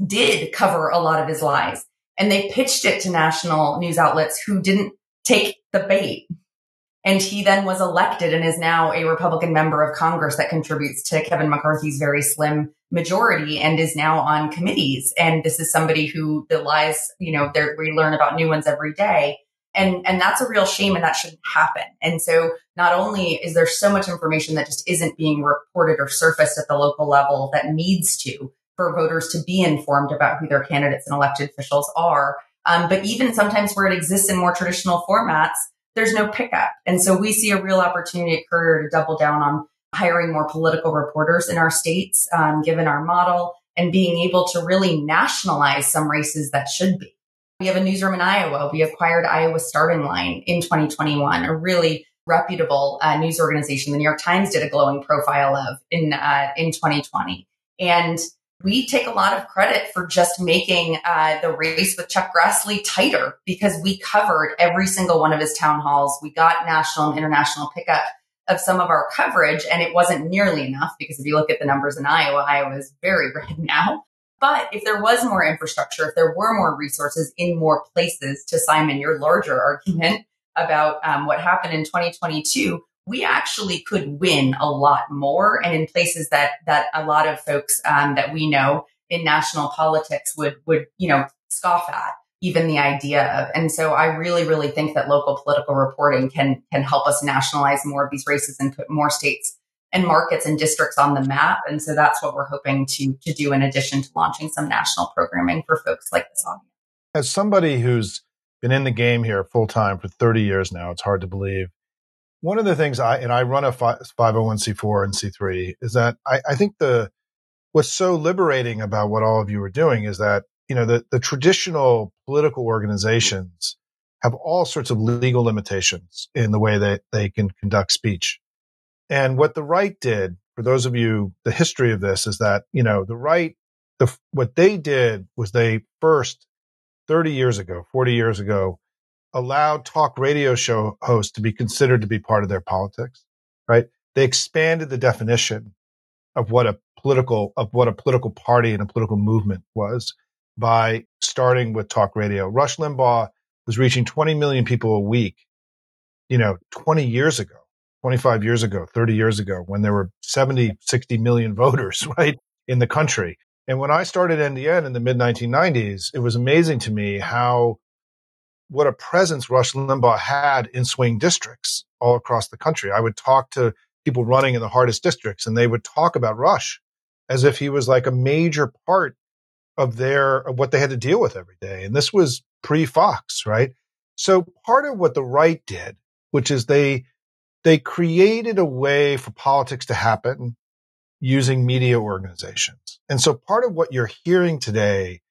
did 0.05 0.53
cover 0.53 0.89
a 0.89 0.99
lot 0.99 1.19
of 1.19 1.27
his 1.27 1.41
lies 1.41 1.87
and 2.19 2.29
they 2.29 2.51
pitched 2.51 2.85
it 2.85 3.01
to 3.01 3.09
national 3.09 3.79
news 3.79 3.97
outlets 3.97 4.43
who 4.43 4.61
didn't 4.61 4.93
take 5.23 5.55
the 5.71 5.79
bait. 5.79 6.27
And 7.05 7.21
he 7.21 7.43
then 7.43 7.63
was 7.63 7.79
elected 7.79 8.33
and 8.33 8.43
is 8.43 8.59
now 8.59 8.91
a 8.91 9.05
Republican 9.05 9.53
member 9.53 9.81
of 9.81 9.97
Congress 9.97 10.35
that 10.35 10.49
contributes 10.49 11.01
to 11.09 11.23
Kevin 11.23 11.49
McCarthy's 11.49 11.97
very 11.97 12.21
slim 12.21 12.73
majority 12.91 13.59
and 13.59 13.79
is 13.79 13.95
now 13.95 14.19
on 14.19 14.51
committees. 14.51 15.13
And 15.17 15.43
this 15.43 15.61
is 15.61 15.71
somebody 15.71 16.07
who 16.07 16.45
the 16.49 16.59
lies, 16.59 17.09
you 17.19 17.31
know, 17.31 17.51
we 17.77 17.93
learn 17.93 18.13
about 18.13 18.35
new 18.35 18.49
ones 18.49 18.67
every 18.67 18.93
day. 18.93 19.37
And, 19.73 20.05
and 20.05 20.19
that's 20.19 20.41
a 20.41 20.49
real 20.49 20.65
shame 20.65 20.95
and 20.95 21.03
that 21.05 21.13
shouldn't 21.13 21.39
happen. 21.45 21.83
And 22.01 22.21
so 22.21 22.51
not 22.75 22.93
only 22.93 23.35
is 23.35 23.53
there 23.53 23.67
so 23.67 23.89
much 23.89 24.09
information 24.09 24.55
that 24.55 24.65
just 24.65 24.87
isn't 24.89 25.15
being 25.15 25.43
reported 25.43 26.01
or 26.01 26.09
surfaced 26.09 26.57
at 26.57 26.67
the 26.67 26.75
local 26.75 27.07
level 27.07 27.49
that 27.53 27.67
needs 27.67 28.17
to, 28.23 28.51
for 28.79 28.95
voters 28.95 29.27
to 29.27 29.43
be 29.43 29.59
informed 29.59 30.09
about 30.09 30.39
who 30.39 30.47
their 30.47 30.63
candidates 30.63 31.05
and 31.05 31.13
elected 31.13 31.49
officials 31.49 31.91
are. 31.97 32.37
Um, 32.65 32.87
but 32.87 33.03
even 33.03 33.33
sometimes 33.33 33.73
where 33.73 33.87
it 33.87 33.93
exists 33.93 34.29
in 34.29 34.37
more 34.37 34.55
traditional 34.55 35.03
formats, 35.07 35.57
there's 35.95 36.13
no 36.13 36.29
pickup. 36.29 36.71
And 36.85 37.01
so 37.01 37.17
we 37.17 37.33
see 37.33 37.51
a 37.51 37.61
real 37.61 37.81
opportunity 37.81 38.37
at 38.37 38.43
Courier 38.49 38.83
to 38.83 38.89
double 38.89 39.17
down 39.17 39.41
on 39.41 39.67
hiring 39.93 40.31
more 40.31 40.47
political 40.47 40.93
reporters 40.93 41.49
in 41.49 41.57
our 41.57 41.69
states, 41.69 42.25
um, 42.31 42.61
given 42.61 42.87
our 42.87 43.03
model, 43.03 43.55
and 43.75 43.91
being 43.91 44.17
able 44.19 44.47
to 44.47 44.63
really 44.63 45.01
nationalize 45.01 45.87
some 45.87 46.09
races 46.09 46.51
that 46.51 46.69
should 46.69 46.99
be. 46.99 47.13
We 47.59 47.67
have 47.67 47.75
a 47.75 47.83
newsroom 47.83 48.13
in 48.13 48.21
Iowa. 48.21 48.69
We 48.71 48.81
acquired 48.81 49.25
Iowa 49.25 49.59
Starting 49.59 50.05
Line 50.05 50.43
in 50.47 50.61
2021, 50.61 51.43
a 51.43 51.53
really 51.53 52.05
reputable 52.25 52.99
uh, 53.01 53.17
news 53.17 53.41
organization. 53.41 53.91
The 53.91 53.97
New 53.97 54.05
York 54.05 54.21
Times 54.21 54.51
did 54.51 54.63
a 54.63 54.69
glowing 54.69 55.03
profile 55.03 55.53
of 55.57 55.79
in 55.91 56.13
uh, 56.13 56.51
in 56.55 56.71
2020, 56.71 57.45
and 57.79 58.17
we 58.63 58.85
take 58.87 59.07
a 59.07 59.11
lot 59.11 59.37
of 59.37 59.47
credit 59.47 59.89
for 59.93 60.05
just 60.05 60.39
making 60.39 60.97
uh, 61.05 61.39
the 61.41 61.51
race 61.51 61.95
with 61.97 62.09
Chuck 62.09 62.31
Grassley 62.35 62.81
tighter 62.85 63.37
because 63.45 63.81
we 63.81 63.97
covered 63.99 64.55
every 64.59 64.85
single 64.85 65.19
one 65.19 65.31
of 65.31 65.39
his 65.39 65.53
town 65.53 65.79
halls. 65.79 66.19
We 66.21 66.31
got 66.31 66.65
national 66.65 67.09
and 67.09 67.17
international 67.17 67.71
pickup 67.73 68.03
of 68.49 68.59
some 68.59 68.81
of 68.81 68.89
our 68.89 69.07
coverage, 69.15 69.63
and 69.71 69.81
it 69.81 69.93
wasn't 69.93 70.29
nearly 70.29 70.65
enough 70.65 70.93
because 70.99 71.19
if 71.19 71.25
you 71.25 71.35
look 71.35 71.49
at 71.49 71.59
the 71.59 71.65
numbers 71.65 71.97
in 71.97 72.05
Iowa, 72.05 72.45
Iowa 72.47 72.77
is 72.77 72.93
very 73.01 73.31
red 73.35 73.59
now. 73.59 74.03
But 74.41 74.69
if 74.73 74.83
there 74.83 75.01
was 75.01 75.23
more 75.23 75.45
infrastructure, 75.45 76.07
if 76.07 76.15
there 76.15 76.33
were 76.35 76.53
more 76.53 76.75
resources 76.75 77.33
in 77.37 77.57
more 77.57 77.83
places, 77.93 78.43
to 78.45 78.57
Simon, 78.57 78.97
your 78.97 79.19
larger 79.19 79.61
argument 79.61 80.25
about 80.55 81.05
um, 81.05 81.25
what 81.25 81.41
happened 81.41 81.73
in 81.73 81.83
2022, 81.83 82.81
we 83.09 83.23
actually 83.23 83.81
could 83.81 84.19
win 84.19 84.55
a 84.59 84.69
lot 84.69 85.09
more, 85.09 85.59
and 85.65 85.75
in 85.75 85.87
places 85.87 86.29
that 86.29 86.51
that 86.65 86.87
a 86.93 87.05
lot 87.05 87.27
of 87.27 87.39
folks 87.39 87.81
um, 87.85 88.15
that 88.15 88.31
we 88.33 88.47
know 88.47 88.85
in 89.09 89.23
national 89.23 89.69
politics 89.69 90.33
would 90.37 90.57
would 90.65 90.85
you 90.97 91.09
know 91.09 91.25
scoff 91.49 91.89
at 91.89 92.13
even 92.41 92.67
the 92.67 92.77
idea 92.77 93.25
of. 93.33 93.49
And 93.53 93.71
so 93.71 93.93
I 93.93 94.05
really, 94.15 94.45
really 94.45 94.69
think 94.69 94.93
that 94.93 95.09
local 95.09 95.41
political 95.43 95.75
reporting 95.75 96.29
can 96.29 96.63
can 96.71 96.83
help 96.83 97.07
us 97.07 97.23
nationalize 97.23 97.81
more 97.85 98.05
of 98.05 98.11
these 98.11 98.25
races 98.27 98.57
and 98.59 98.75
put 98.75 98.89
more 98.89 99.09
states 99.09 99.57
and 99.91 100.05
markets 100.05 100.45
and 100.45 100.57
districts 100.57 100.97
on 100.97 101.15
the 101.15 101.23
map. 101.23 101.59
And 101.67 101.81
so 101.81 101.95
that's 101.95 102.21
what 102.21 102.33
we're 102.33 102.47
hoping 102.47 102.85
to 102.85 103.17
to 103.23 103.33
do 103.33 103.53
in 103.53 103.61
addition 103.61 104.01
to 104.01 104.09
launching 104.15 104.49
some 104.49 104.69
national 104.69 105.11
programming 105.15 105.63
for 105.65 105.77
folks 105.77 106.07
like 106.11 106.29
this 106.29 106.45
audience. 106.47 106.65
As 107.15 107.29
somebody 107.29 107.79
who's 107.79 108.21
been 108.61 108.71
in 108.71 108.83
the 108.83 108.91
game 108.91 109.23
here 109.23 109.43
full 109.43 109.67
time 109.67 109.97
for 109.97 110.07
30 110.07 110.41
years 110.41 110.71
now, 110.71 110.91
it's 110.91 111.01
hard 111.01 111.21
to 111.21 111.27
believe. 111.27 111.67
One 112.41 112.59
of 112.59 112.65
the 112.65 112.75
things 112.75 112.99
I 112.99 113.17
and 113.17 113.33
I 113.33 113.43
run 113.43 113.65
a 113.65 113.71
501c4 113.71 115.03
and 115.03 115.13
C3 115.13 115.73
is 115.81 115.93
that 115.93 116.17
I, 116.25 116.41
I 116.47 116.55
think 116.55 116.75
the 116.79 117.11
what's 117.71 117.91
so 117.91 118.15
liberating 118.15 118.81
about 118.81 119.09
what 119.09 119.23
all 119.23 119.41
of 119.41 119.49
you 119.49 119.61
are 119.63 119.69
doing 119.69 120.05
is 120.05 120.19
that 120.19 120.43
you 120.67 120.75
know 120.75 120.85
the, 120.85 121.05
the 121.11 121.19
traditional 121.19 122.13
political 122.25 122.65
organizations 122.65 123.77
have 124.21 124.33
all 124.33 124.65
sorts 124.65 124.89
of 124.89 124.99
legal 124.99 125.43
limitations 125.43 126.29
in 126.35 126.51
the 126.51 126.59
way 126.59 126.77
that 126.77 127.01
they 127.11 127.29
can 127.29 127.49
conduct 127.49 127.91
speech. 127.91 128.39
And 129.09 129.37
what 129.37 129.55
the 129.55 129.63
right 129.63 129.99
did, 129.99 130.37
for 130.55 130.63
those 130.63 130.85
of 130.85 130.95
you, 130.95 131.33
the 131.45 131.51
history 131.51 131.93
of 131.93 132.01
this 132.01 132.27
is 132.27 132.37
that, 132.39 132.63
you 132.73 132.83
know, 132.83 133.05
the 133.05 133.15
right, 133.15 133.55
the, 133.97 134.15
what 134.31 134.55
they 134.55 134.77
did 134.77 135.27
was 135.35 135.51
they 135.51 135.81
first 136.01 136.45
30 137.07 137.33
years 137.33 137.57
ago, 137.57 137.85
40 137.91 138.13
years 138.13 138.39
ago, 138.39 138.79
allowed 139.33 139.85
talk 139.85 140.17
radio 140.17 140.55
show 140.55 140.97
hosts 141.01 141.33
to 141.33 141.41
be 141.41 141.53
considered 141.53 142.01
to 142.01 142.07
be 142.07 142.19
part 142.19 142.43
of 142.43 142.49
their 142.49 142.61
politics, 142.61 143.25
right? 143.67 143.87
They 144.15 144.23
expanded 144.23 144.89
the 144.89 144.97
definition 144.97 145.73
of 146.35 146.51
what 146.51 146.67
a 146.67 146.77
political, 147.01 147.53
of 147.55 147.69
what 147.71 147.87
a 147.87 147.93
political 147.93 148.31
party 148.31 148.73
and 148.73 148.81
a 148.81 148.85
political 148.85 149.17
movement 149.17 149.63
was 149.75 150.13
by 150.57 151.05
starting 151.21 151.73
with 151.73 151.89
talk 151.89 152.15
radio. 152.15 152.47
Rush 152.47 152.77
Limbaugh 152.77 153.29
was 153.65 153.77
reaching 153.77 154.05
20 154.05 154.33
million 154.33 154.65
people 154.65 154.95
a 154.95 154.99
week, 154.99 155.35
you 156.27 156.37
know, 156.37 156.57
20 156.71 157.05
years 157.05 157.39
ago 157.39 157.55
25 158.01 158.43
years 158.43 158.63
ago, 158.63 158.85
30 158.93 159.13
years 159.13 159.39
ago, 159.39 159.63
when 159.65 159.81
there 159.81 159.93
were 159.93 160.09
70, 160.21 160.77
60 160.79 161.17
million 161.17 161.55
voters, 161.55 162.07
right, 162.17 162.37
in 162.67 162.79
the 162.79 162.87
country. 162.87 163.37
And 163.67 163.79
when 163.79 163.91
I 163.91 164.03
started 164.03 164.39
NDN 164.39 164.85
in 164.85 164.93
the 164.93 164.99
mid 164.99 165.17
1990s, 165.17 166.11
it 166.13 166.19
was 166.19 166.35
amazing 166.35 166.79
to 166.79 166.91
me 166.91 167.19
how, 167.19 167.77
what 168.69 168.87
a 168.87 168.93
presence 168.93 169.49
Rush 169.49 169.73
Limbaugh 169.73 170.19
had 170.19 170.67
in 170.67 170.85
swing 170.85 171.17
districts 171.17 171.85
all 171.99 172.15
across 172.15 172.47
the 172.47 172.57
country. 172.57 172.91
I 172.91 172.99
would 172.99 173.17
talk 173.17 173.51
to 173.51 173.73
people 174.05 174.23
running 174.23 174.55
in 174.55 174.61
the 174.61 174.69
hardest 174.69 175.03
districts 175.03 175.47
and 175.47 175.57
they 175.57 175.67
would 175.67 175.83
talk 175.83 176.15
about 176.15 176.37
Rush 176.37 176.79
as 177.27 177.43
if 177.43 177.59
he 177.59 177.69
was 177.69 177.87
like 177.87 178.07
a 178.07 178.11
major 178.11 178.71
part 178.85 179.15
of 179.77 179.97
their, 179.97 180.37
of 180.37 180.57
what 180.57 180.71
they 180.71 180.79
had 180.79 180.91
to 180.91 180.97
deal 180.97 181.19
with 181.19 181.35
every 181.35 181.55
day. 181.59 181.83
And 181.83 181.95
this 181.95 182.13
was 182.13 182.43
pre 182.61 182.85
Fox, 182.85 183.45
right? 183.45 183.73
So 184.15 184.45
part 184.65 184.85
of 184.85 184.97
what 184.97 185.13
the 185.13 185.23
right 185.23 185.61
did, 185.65 185.97
which 186.31 186.51
is 186.51 186.65
they 186.65 187.05
they 187.63 187.77
created 187.77 188.57
a 188.57 188.65
way 188.65 189.17
for 189.17 189.31
politics 189.31 189.87
to 189.87 189.93
happen 189.93 190.55
using 191.19 191.65
media 191.65 191.99
organizations. 191.99 192.99
And 193.09 193.19
so 193.19 193.33
part 193.33 193.65
of 193.65 193.73
what 193.73 193.91
you're 193.91 194.09
hearing 194.23 194.59
today 194.59 195.21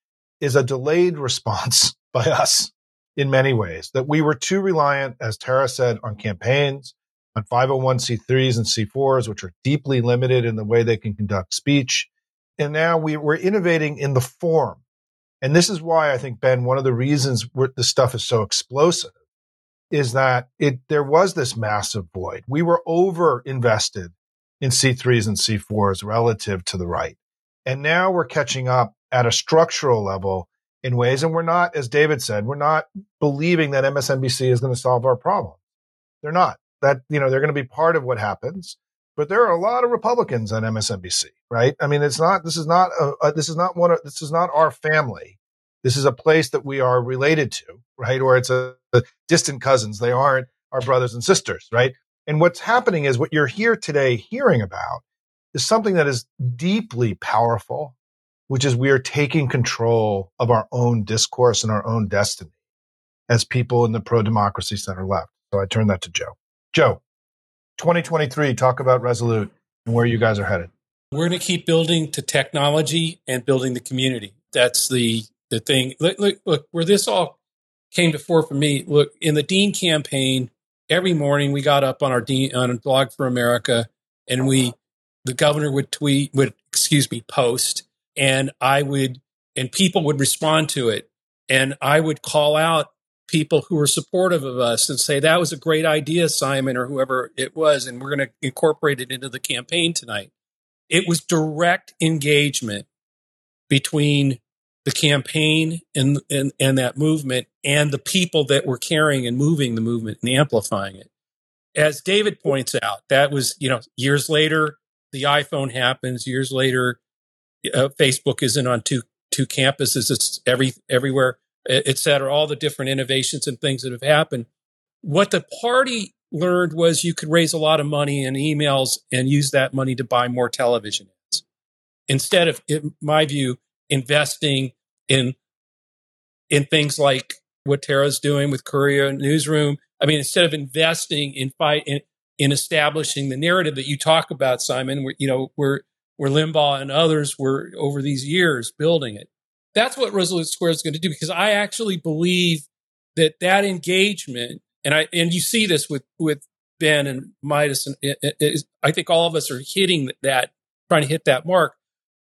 is 0.41 0.55
a 0.55 0.63
delayed 0.63 1.17
response 1.19 1.95
by 2.13 2.25
us 2.25 2.71
in 3.19 3.31
many 3.31 3.53
ways 3.53 3.91
that 3.95 4.07
we 4.07 4.23
were 4.23 4.35
too 4.35 4.61
reliant, 4.61 5.17
as 5.21 5.37
Tara 5.37 5.69
said, 5.69 5.99
on 6.05 6.15
campaigns, 6.15 6.95
on 7.35 7.43
501c3s 7.43 8.57
and 8.57 8.65
C4s, 8.65 9.29
which 9.29 9.43
are 9.43 9.53
deeply 9.65 10.01
limited 10.01 10.45
in 10.45 10.55
the 10.55 10.65
way 10.65 10.85
they 10.85 10.97
can 10.97 11.15
conduct 11.15 11.53
speech. 11.53 12.09
And 12.61 12.73
now 12.73 12.97
we, 12.97 13.17
we're 13.17 13.35
innovating 13.35 13.99
in 13.99 14.15
the 14.15 14.21
form. 14.21 14.83
And 15.43 15.55
this 15.55 15.69
is 15.69 15.83
why 15.83 16.13
I 16.13 16.19
think, 16.19 16.41
Ben, 16.41 16.63
one 16.63 16.79
of 16.79 16.85
the 16.85 16.95
reasons 16.95 17.45
this 17.77 17.89
stuff 17.89 18.15
is 18.15 18.25
so 18.25 18.43
explosive 18.43 19.11
is 19.91 20.13
that 20.13 20.49
it 20.61 20.81
there 20.89 21.03
was 21.03 21.35
this 21.35 21.57
massive 21.57 22.07
void. 22.15 22.45
We 22.47 22.63
were 22.63 22.83
over 22.87 23.43
invested 23.45 24.13
in 24.61 24.71
C3s 24.71 25.27
and 25.27 25.37
C4s 25.37 26.05
relative 26.05 26.65
to 26.67 26.77
the 26.77 26.87
right. 26.87 27.17
And 27.67 27.83
now 27.83 28.13
we're 28.13 28.27
catching 28.27 28.69
up 28.69 28.95
at 29.11 29.27
a 29.27 29.33
structural 29.33 30.05
level 30.05 30.49
in 30.83 30.97
ways. 30.97 31.23
And 31.23 31.33
we're 31.33 31.43
not, 31.43 31.75
as 31.77 31.89
David 31.89 32.23
said, 32.23 32.47
we're 32.47 32.57
not 32.57 32.87
believing 33.21 33.73
that 33.73 33.85
MSNBC 33.85 34.51
is 34.51 34.61
going 34.61 34.73
to 34.73 34.81
solve 34.81 35.05
our 35.05 35.17
problem. 35.17 35.55
They're 36.23 36.33
not. 36.33 36.59
That, 36.83 36.99
you 37.09 37.19
know, 37.19 37.31
they're 37.31 37.41
going 37.41 37.55
to 37.55 37.61
be 37.61 37.67
part 37.67 37.97
of 37.97 38.05
what 38.05 38.19
happens. 38.19 38.77
But 39.17 39.29
there 39.29 39.45
are 39.45 39.51
a 39.51 39.61
lot 39.61 39.83
of 39.83 39.91
Republicans 39.91 40.53
on 40.53 40.63
MSNBC, 40.63 41.25
right? 41.51 41.75
I 41.81 41.89
mean, 41.89 42.03
it's 42.03 42.21
not, 42.21 42.45
this 42.45 42.57
is 42.57 42.69
not, 42.69 42.91
a, 43.01 43.13
a, 43.21 43.33
this 43.33 43.49
is 43.49 43.57
not 43.57 43.77
one 43.77 43.91
of, 43.91 43.99
this 44.05 44.23
is 44.23 44.31
not 44.31 44.51
our 44.55 44.71
family. 44.71 45.41
This 45.83 45.97
is 45.97 46.05
a 46.05 46.13
place 46.13 46.51
that 46.51 46.65
we 46.65 46.81
are 46.81 47.03
related 47.03 47.51
to, 47.53 47.81
right? 47.97 48.21
Or 48.21 48.37
it's 48.37 48.51
a, 48.51 48.77
a 48.93 49.03
distant 49.27 49.61
cousins. 49.61 49.99
They 49.99 50.13
aren't 50.13 50.47
our 50.71 50.81
brothers 50.81 51.15
and 51.15 51.25
sisters, 51.25 51.69
right? 51.73 51.95
And 52.29 52.41
what's 52.41 52.61
happening 52.61 53.07
is 53.07 53.19
what 53.19 53.33
you're 53.33 53.49
here 53.49 53.75
today 53.75 54.15
hearing 54.15 54.63
about 54.63 55.01
is 55.55 55.67
something 55.67 55.95
that 55.95 56.07
is 56.07 56.27
deeply 56.55 57.15
powerful, 57.15 57.97
which 58.49 58.65
is 58.65 58.75
we 58.75 58.91
are 58.91 58.99
taking 58.99 59.49
control 59.49 60.33
of 60.39 60.51
our 60.51 60.67
own 60.73 61.05
discourse 61.05 61.63
and 61.63 61.73
our 61.73 61.87
own 61.87 62.09
destiny 62.09 62.51
as 63.29 63.45
people 63.45 63.85
in 63.85 63.93
the 63.93 64.01
pro 64.01 64.23
democracy 64.23 64.77
center 64.77 65.07
left. 65.07 65.31
So 65.53 65.61
I 65.61 65.67
turn 65.67 65.87
that 65.87 66.03
to 66.03 66.11
Joe. 66.11 66.37
Joe, 66.73 67.03
2023, 67.79 68.55
talk 68.55 68.81
about 68.81 69.03
Resolute 69.03 69.51
and 69.87 69.95
where 69.95 70.07
you 70.07 70.19
guys 70.19 70.39
are 70.39 70.45
headed. 70.45 70.71
We're 71.13 71.29
going 71.29 71.39
to 71.39 71.47
keep 71.47 71.65
building 71.65 72.11
to 72.13 72.23
technology 72.23 73.21
and 73.27 73.45
building 73.45 73.75
the 73.75 73.81
community. 73.81 74.35
That's 74.53 74.89
the 74.89 75.23
the 75.51 75.61
thing. 75.61 75.95
Look, 76.01 76.19
look, 76.19 76.41
look, 76.45 76.69
where 76.71 76.85
this 76.85 77.09
all 77.09 77.39
came 77.91 78.13
to 78.13 78.19
fore 78.19 78.43
for 78.43 78.55
me. 78.55 78.85
Look, 78.87 79.13
in 79.21 79.35
the 79.35 79.43
Dean 79.43 79.73
campaign, 79.73 80.51
every 80.91 81.15
morning 81.15 81.53
we 81.53 81.63
got 81.63 81.85
up 81.85 82.03
on 82.03 82.13
our 82.13 82.21
Dean 82.21 82.55
on 82.55 82.77
Blog 82.77 83.13
for 83.13 83.27
America, 83.27 83.87
and 84.29 84.47
we, 84.47 84.75
the 85.25 85.33
governor 85.33 85.73
would 85.73 85.91
tweet, 85.91 86.35
would 86.35 86.53
excuse 86.69 87.11
me, 87.11 87.23
post, 87.23 87.88
and 88.19 88.51
I 88.61 88.83
would, 88.83 89.21
and 89.57 89.71
people 89.71 90.03
would 90.05 90.21
respond 90.21 90.69
to 90.71 90.89
it, 90.89 91.11
and 91.49 91.75
I 91.81 92.01
would 92.01 92.21
call 92.21 92.57
out 92.57 92.89
people 93.29 93.67
who 93.69 93.77
were 93.77 93.87
supportive 93.87 94.43
of 94.43 94.59
us 94.59 94.89
and 94.89 94.99
say 94.99 95.21
that 95.21 95.39
was 95.39 95.53
a 95.53 95.57
great 95.57 95.87
idea, 95.87 96.29
Simon, 96.29 96.77
or 96.77 96.87
whoever 96.87 97.31
it 97.37 97.55
was, 97.55 97.87
and 97.87 98.01
we're 98.01 98.15
going 98.15 98.29
to 98.29 98.35
incorporate 98.43 99.01
it 99.01 99.13
into 99.13 99.29
the 99.29 99.39
campaign 99.39 99.93
tonight. 99.93 100.33
It 100.89 101.07
was 101.07 101.21
direct 101.21 101.95
engagement 102.01 102.87
between 103.69 104.39
the 104.85 104.91
campaign 104.91 105.83
and, 105.95 106.21
and, 106.31 106.53
and 106.59 106.79
that 106.79 106.97
movement 106.97 107.47
and 107.63 107.93
the 107.93 107.99
people 107.99 108.45
that 108.47 108.67
were 108.67 108.79
carrying 108.79 109.27
and 109.27 109.37
moving 109.37 109.75
the 109.75 109.83
movement 109.83 110.19
and 110.23 110.31
amplifying 110.31 110.97
it. 110.97 111.11
As 111.77 112.01
David 112.01 112.41
points 112.41 112.75
out, 112.83 113.01
that 113.11 113.31
was, 113.31 113.55
you 113.59 113.69
know, 113.69 113.81
years 113.97 114.31
later, 114.31 114.79
the 115.13 115.25
iPhone 115.25 115.73
happens. 115.73 116.27
Years 116.27 116.51
later, 116.51 117.01
uh, 117.75 117.89
Facebook 117.99 118.43
isn't 118.43 118.67
on 118.67 118.83
two, 118.83 119.03
two 119.31 119.47
campuses. 119.47 120.11
It's 120.11 120.41
every, 120.47 120.73
everywhere, 120.89 121.39
et 121.69 121.99
cetera, 121.99 122.33
all 122.33 122.47
the 122.47 122.57
different 122.57 122.91
innovations 122.91 123.47
and 123.47 123.61
things 123.61 123.83
that 123.83 123.93
have 123.93 124.03
happened. 124.03 124.47
What 125.03 125.31
the 125.31 125.45
party 125.61 126.15
learned 126.33 126.73
was 126.73 127.05
you 127.05 127.15
could 127.15 127.31
raise 127.31 127.53
a 127.53 127.59
lot 127.59 127.81
of 127.81 127.87
money 127.87 128.25
in 128.25 128.35
emails 128.35 128.99
and 129.13 129.29
use 129.29 129.51
that 129.53 129.73
money 129.73 129.95
to 129.95 130.05
buy 130.05 130.29
more 130.29 130.49
television 130.49 131.09
ads. 131.09 131.45
Instead 132.09 132.49
of, 132.49 132.63
in 132.69 132.95
my 133.01 133.27
view, 133.27 133.59
investing 133.91 134.73
in 135.09 135.35
in 136.51 136.65
things 136.65 136.99
like 136.99 137.35
what 137.65 137.83
Tara's 137.83 138.19
doing 138.19 138.51
with 138.51 138.65
Courier 138.65 139.13
Newsroom. 139.13 139.77
I 140.01 140.07
mean, 140.07 140.19
instead 140.19 140.45
of 140.45 140.55
investing 140.55 141.35
in 141.35 141.51
fight 141.59 141.83
in, 141.87 142.01
in 142.39 142.53
establishing 142.53 143.29
the 143.29 143.37
narrative 143.37 143.75
that 143.75 143.87
you 143.87 143.99
talk 143.99 144.31
about, 144.31 144.63
Simon, 144.63 145.05
where, 145.05 145.15
you 145.19 145.29
know, 145.29 145.53
where 145.57 145.83
where 146.19 146.31
Limbaugh 146.31 146.83
and 146.83 146.91
others 146.91 147.39
were 147.39 147.73
over 147.79 148.03
these 148.03 148.27
years 148.27 148.71
building 148.77 149.17
it. 149.17 149.31
that's 149.75 149.97
what 149.97 150.13
Resolute 150.13 150.49
Square 150.49 150.73
is 150.73 150.83
going 150.83 150.95
to 150.95 151.01
do 151.01 151.09
because 151.09 151.31
I 151.31 151.53
actually 151.53 151.97
believe 151.97 152.67
that 153.17 153.41
that 153.41 153.65
engagement, 153.65 154.61
and 154.85 154.93
I 154.95 155.09
and 155.13 155.33
you 155.33 155.41
see 155.41 155.67
this 155.67 155.89
with 155.89 156.03
with 156.19 156.47
Ben 156.81 157.07
and 157.07 157.31
Meidas, 157.45 157.87
and 157.87 157.97
it, 158.03 158.19
it, 158.41 158.65
I 158.83 158.93
think 158.93 159.09
all 159.09 159.27
of 159.27 159.35
us 159.35 159.51
are 159.51 159.63
hitting 159.65 160.11
that, 160.23 160.51
trying 160.91 161.03
to 161.03 161.09
hit 161.09 161.25
that 161.25 161.47
mark. 161.47 161.77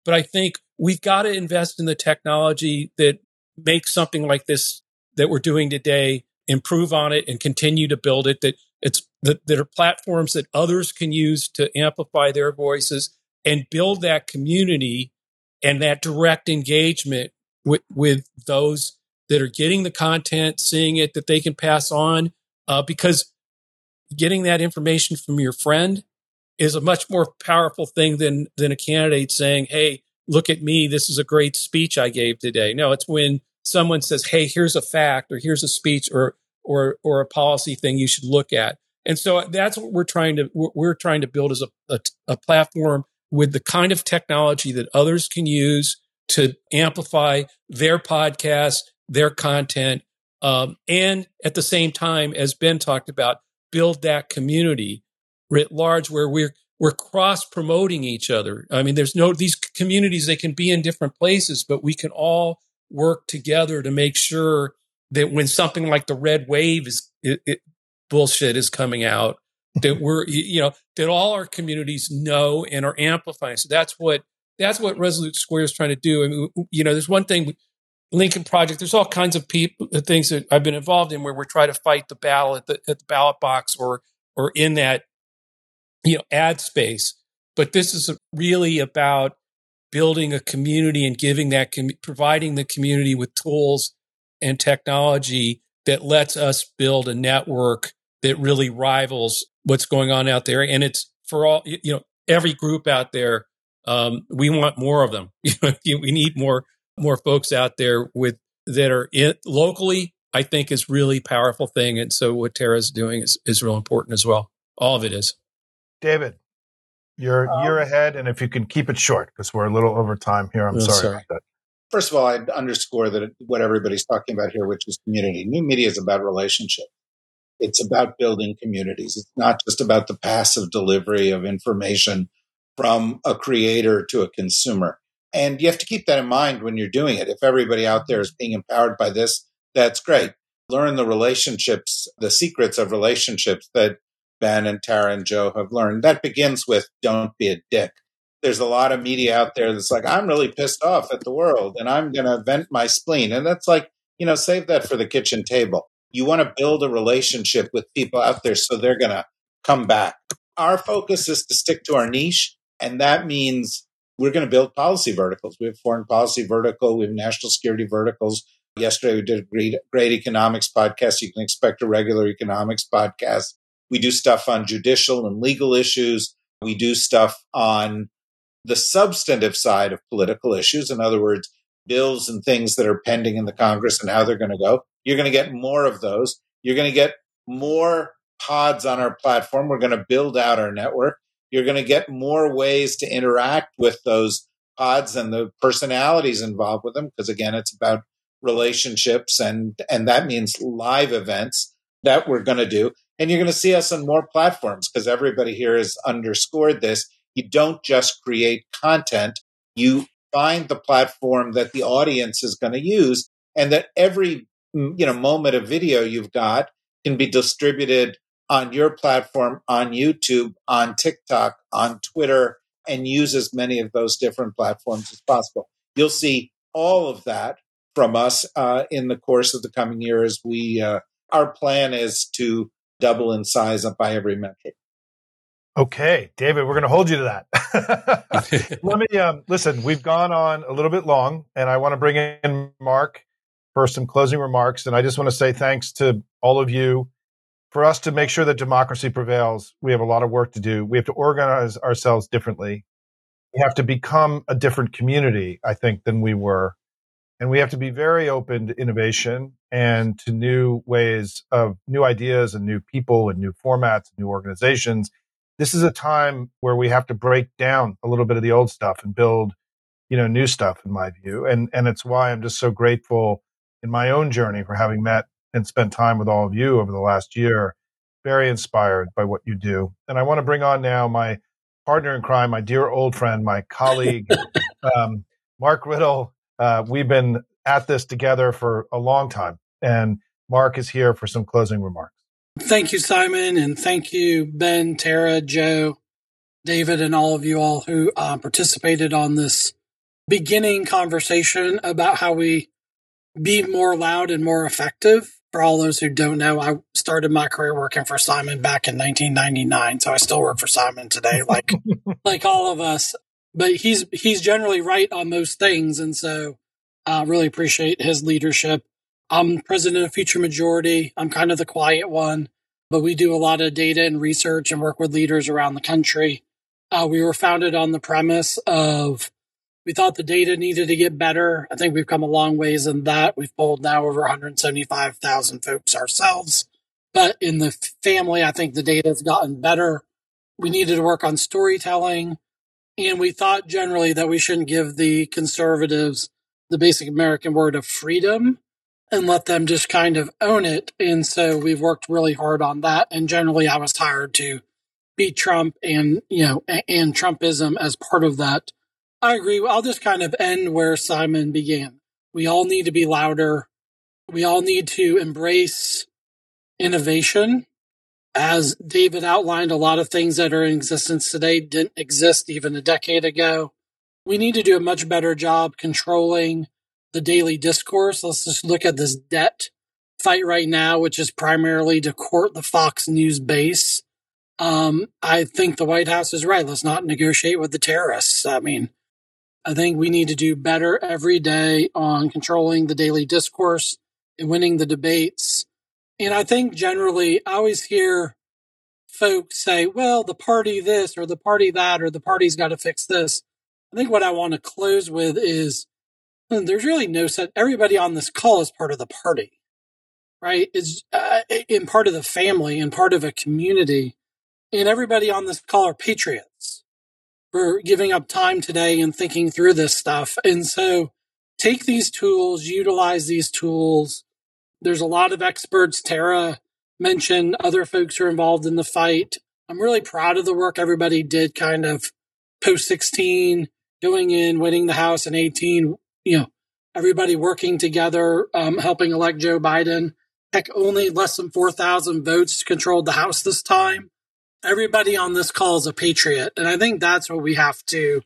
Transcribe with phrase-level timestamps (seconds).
[0.05, 3.19] But I think we've got to invest in the technology that
[3.57, 4.81] makes something like this
[5.15, 8.41] that we're doing today, improve on it, and continue to build it.
[8.41, 13.65] That it's that there are platforms that others can use to amplify their voices and
[13.69, 15.11] build that community
[15.63, 17.31] and that direct engagement
[17.65, 18.97] with, with those
[19.29, 22.31] that are getting the content, seeing it, that they can pass on.
[22.67, 23.31] Uh, because
[24.15, 26.03] getting that information from your friend
[26.57, 30.87] is a much more powerful thing than than a candidate saying, "Hey, look at me.
[30.87, 34.75] This is a great speech I gave today." No, it's when someone says, "Hey, here's
[34.75, 38.51] a fact, or here's a speech, or or or a policy thing you should look
[38.51, 41.99] at." And so that's what we're trying to we're trying to build as a, a,
[42.27, 45.99] a platform with the kind of technology that others can use
[46.29, 50.01] to amplify their podcast, their content,
[50.41, 53.37] um, and at the same time, as Ben talked about,
[53.71, 55.03] build that community
[55.49, 58.67] writ large where we're we're cross promoting each other.
[58.69, 62.11] I mean, there's no these communities they can be in different places, but we can
[62.11, 62.59] all
[62.91, 64.73] work together to make sure
[65.11, 67.59] that when something like the red wave is it, it,
[68.09, 69.37] bullshit is coming out,
[69.81, 73.57] that we're you know that all our communities know and are amplifying.
[73.57, 74.23] So that's what
[74.57, 76.23] that's what Resolute Square is trying to do.
[76.23, 77.55] I mean, you know, there's one thing,
[78.11, 78.79] Lincoln Project.
[78.79, 81.67] There's all kinds of people, uh, things that I've been involved in where we're trying
[81.67, 84.01] to fight the battle at the, at the ballot box or
[84.35, 85.03] or in that
[86.03, 87.15] you know ad space.
[87.55, 89.33] But this is really about
[89.91, 93.95] building a community and giving that com- providing the community with tools
[94.41, 100.45] and technology that lets us build a network that really rivals what's going on out
[100.45, 100.61] there.
[100.61, 103.45] And it's for all you know every group out there
[103.87, 105.31] um, we want more of them.
[105.85, 106.65] we need more
[106.99, 108.35] more folks out there with
[108.67, 110.13] that are in, locally.
[110.33, 114.13] I think is really powerful thing, and so what Tara's doing is is real important
[114.13, 114.51] as well.
[114.77, 115.35] All of it is.
[116.01, 116.35] David,
[117.17, 119.97] you're um, you're ahead, and if you can keep it short because we're a little
[119.97, 121.39] over time here, I'm oh, sorry, sorry, about that.
[121.89, 125.45] First of all, I'd underscore that what everybody's talking about here, which is community.
[125.47, 126.85] New media is about relationship.
[127.59, 129.15] It's about building communities.
[129.17, 132.29] It's not just about the passive delivery of information
[132.75, 134.99] from a creator to a consumer.
[135.33, 137.27] And you have to keep that in mind when you're doing it.
[137.27, 140.33] If everybody out there is being empowered by this, that's great.
[140.69, 143.97] Learn the relationships, the secrets of relationships that
[144.39, 146.03] Ben and Tara and Joe have learned.
[146.03, 147.91] That begins with don't be a dick.
[148.43, 151.33] There's a lot of media out there that's like, I'm really pissed off at the
[151.33, 153.31] world and I'm going to vent my spleen.
[153.31, 153.89] And that's like,
[154.19, 155.89] you know, save that for the kitchen table.
[156.11, 159.25] You want to build a relationship with people out there so they're going to
[159.63, 160.15] come back.
[160.57, 163.85] Our focus is to stick to our niche and that means
[164.17, 165.57] we're going to build policy verticals.
[165.59, 168.43] We have foreign policy vertical, we have national security verticals.
[168.77, 171.21] Yesterday, we did a great, great economics podcast.
[171.21, 173.55] You can expect a regular economics podcast.
[173.89, 176.35] We do stuff on judicial and legal issues.
[176.61, 178.09] We do stuff on
[178.63, 180.91] the substantive side of political issues.
[180.91, 181.49] In other words,
[181.87, 184.81] bills and things that are pending in the Congress and how they're going to go.
[185.07, 186.39] You're going to get more of those.
[186.61, 187.15] You're going to get
[187.47, 189.69] more pods on our platform.
[189.69, 191.17] We're going to build out our network
[191.51, 194.47] you're going to get more ways to interact with those
[194.77, 198.01] pods and the personalities involved with them because again it's about
[198.41, 203.47] relationships and and that means live events that we're going to do and you're going
[203.47, 208.21] to see us on more platforms because everybody here has underscored this you don't just
[208.23, 209.39] create content
[209.75, 214.47] you find the platform that the audience is going to use and that every
[214.77, 216.69] you know moment of video you've got
[217.03, 218.17] can be distributed
[218.49, 222.57] on your platform, on YouTube, on TikTok, on Twitter,
[222.87, 225.67] and use as many of those different platforms as possible.
[225.95, 227.57] You'll see all of that
[227.95, 230.99] from us uh, in the course of the coming year as we, uh,
[231.31, 234.75] our plan is to double in size up by every metric.
[235.77, 238.79] Okay, David, we're going to hold you to that.
[238.83, 239.83] Let me um, listen.
[239.83, 243.26] We've gone on a little bit long, and I want to bring in Mark
[243.77, 244.87] for some closing remarks.
[244.87, 247.11] And I just want to say thanks to all of you
[247.69, 250.59] for us to make sure that democracy prevails, we have a lot of work to
[250.59, 250.83] do.
[250.83, 252.85] We have to organize ourselves differently.
[253.53, 256.73] We have to become a different community, I think, than we were.
[257.39, 262.03] And we have to be very open to innovation and to new ways of new
[262.03, 265.11] ideas and new people and new formats, and new organizations.
[265.59, 268.53] This is a time where we have to break down a little bit of the
[268.53, 269.53] old stuff and build,
[270.09, 271.45] you know, new stuff in my view.
[271.45, 273.43] And, and it's why I'm just so grateful
[273.83, 276.91] in my own journey for having met and spent time with all of you over
[276.91, 277.75] the last year.
[278.23, 279.93] Very inspired by what you do.
[280.07, 281.39] And I want to bring on now my
[281.85, 284.27] partner in crime, my dear old friend, my colleague,
[284.95, 285.23] um,
[285.59, 290.17] Mark Riddle, Uh, we've been at this together for a long time, and
[290.49, 292.13] Mark is here for some closing remarks.
[292.59, 295.99] Thank you, Simon, and thank you, Ben, Tara, Joe,
[296.65, 299.73] David, and all of you all who uh, participated on this
[300.27, 302.69] beginning conversation about how we
[303.41, 305.33] be more loud and more effective.
[305.51, 308.97] For all those who don't know, I started my career working for Simon back in
[308.97, 311.73] 1999, so I still work for Simon today, like
[312.25, 313.15] like all of us.
[313.55, 316.57] But he's he's generally right on most things, and so
[317.05, 318.83] I uh, really appreciate his leadership.
[319.29, 321.13] I'm president of Future Majority.
[321.15, 322.49] I'm kind of the quiet one,
[322.89, 325.81] but we do a lot of data and research and work with leaders around the
[325.81, 326.43] country.
[326.91, 329.31] Uh, we were founded on the premise of
[329.87, 331.65] we thought the data needed to get better.
[331.71, 333.37] I think we've come a long ways in that.
[333.37, 336.67] We've polled now over 175,000 folks ourselves.
[337.13, 337.71] But in the
[338.03, 340.03] family, I think the data has gotten better.
[340.57, 342.35] We needed to work on storytelling.
[342.97, 346.29] And we thought generally that we shouldn't give the conservatives
[346.69, 348.59] the basic American word of freedom
[349.09, 350.91] and let them just kind of own it.
[350.99, 353.07] And so we've worked really hard on that.
[353.09, 354.59] And generally, I was tired to
[355.15, 358.73] beat Trump and, you know, and Trumpism as part of that.
[359.21, 359.65] I agree.
[359.67, 361.99] I'll just kind of end where Simon began.
[362.33, 363.67] We all need to be louder.
[364.31, 366.05] We all need to embrace
[366.79, 367.65] innovation.
[368.35, 372.75] As David outlined, a lot of things that are in existence today didn't exist even
[372.75, 373.73] a decade ago.
[374.25, 376.67] We need to do a much better job controlling
[377.13, 378.23] the daily discourse.
[378.23, 379.69] Let's just look at this debt
[380.21, 384.03] fight right now, which is primarily to court the Fox News base.
[384.59, 386.65] Um, I think the White House is right.
[386.65, 388.45] Let's not negotiate with the terrorists.
[388.45, 388.89] I mean,
[389.67, 393.97] I think we need to do better every day on controlling the daily discourse
[394.39, 395.65] and winning the debates.
[396.17, 398.37] And I think generally, I always hear
[399.09, 402.77] folks say, well, the party this or the party that or the party's got to
[402.77, 403.43] fix this.
[403.91, 405.85] I think what I want to close with is
[406.49, 407.51] hmm, there's really no set.
[407.53, 409.59] Everybody on this call is part of the party,
[410.41, 410.69] right?
[410.73, 414.15] Is uh, in part of the family and part of a community.
[414.71, 416.46] And everybody on this call are patriots
[417.51, 420.37] for giving up time today and thinking through this stuff.
[420.43, 421.11] And so
[421.57, 424.23] take these tools, utilize these tools.
[424.81, 426.01] There's a lot of experts.
[426.01, 426.59] Tara
[426.99, 429.37] mentioned other folks who are involved in the fight.
[429.69, 432.11] I'm really proud of the work everybody did kind of
[432.63, 433.67] post 16,
[434.01, 435.95] going in, winning the House in 18,
[436.25, 436.47] you know,
[436.95, 440.13] everybody working together, um, helping elect Joe Biden.
[440.53, 444.09] Heck, only less than 4,000 votes controlled the House this time
[444.63, 448.21] everybody on this call is a patriot, and I think that's what we have to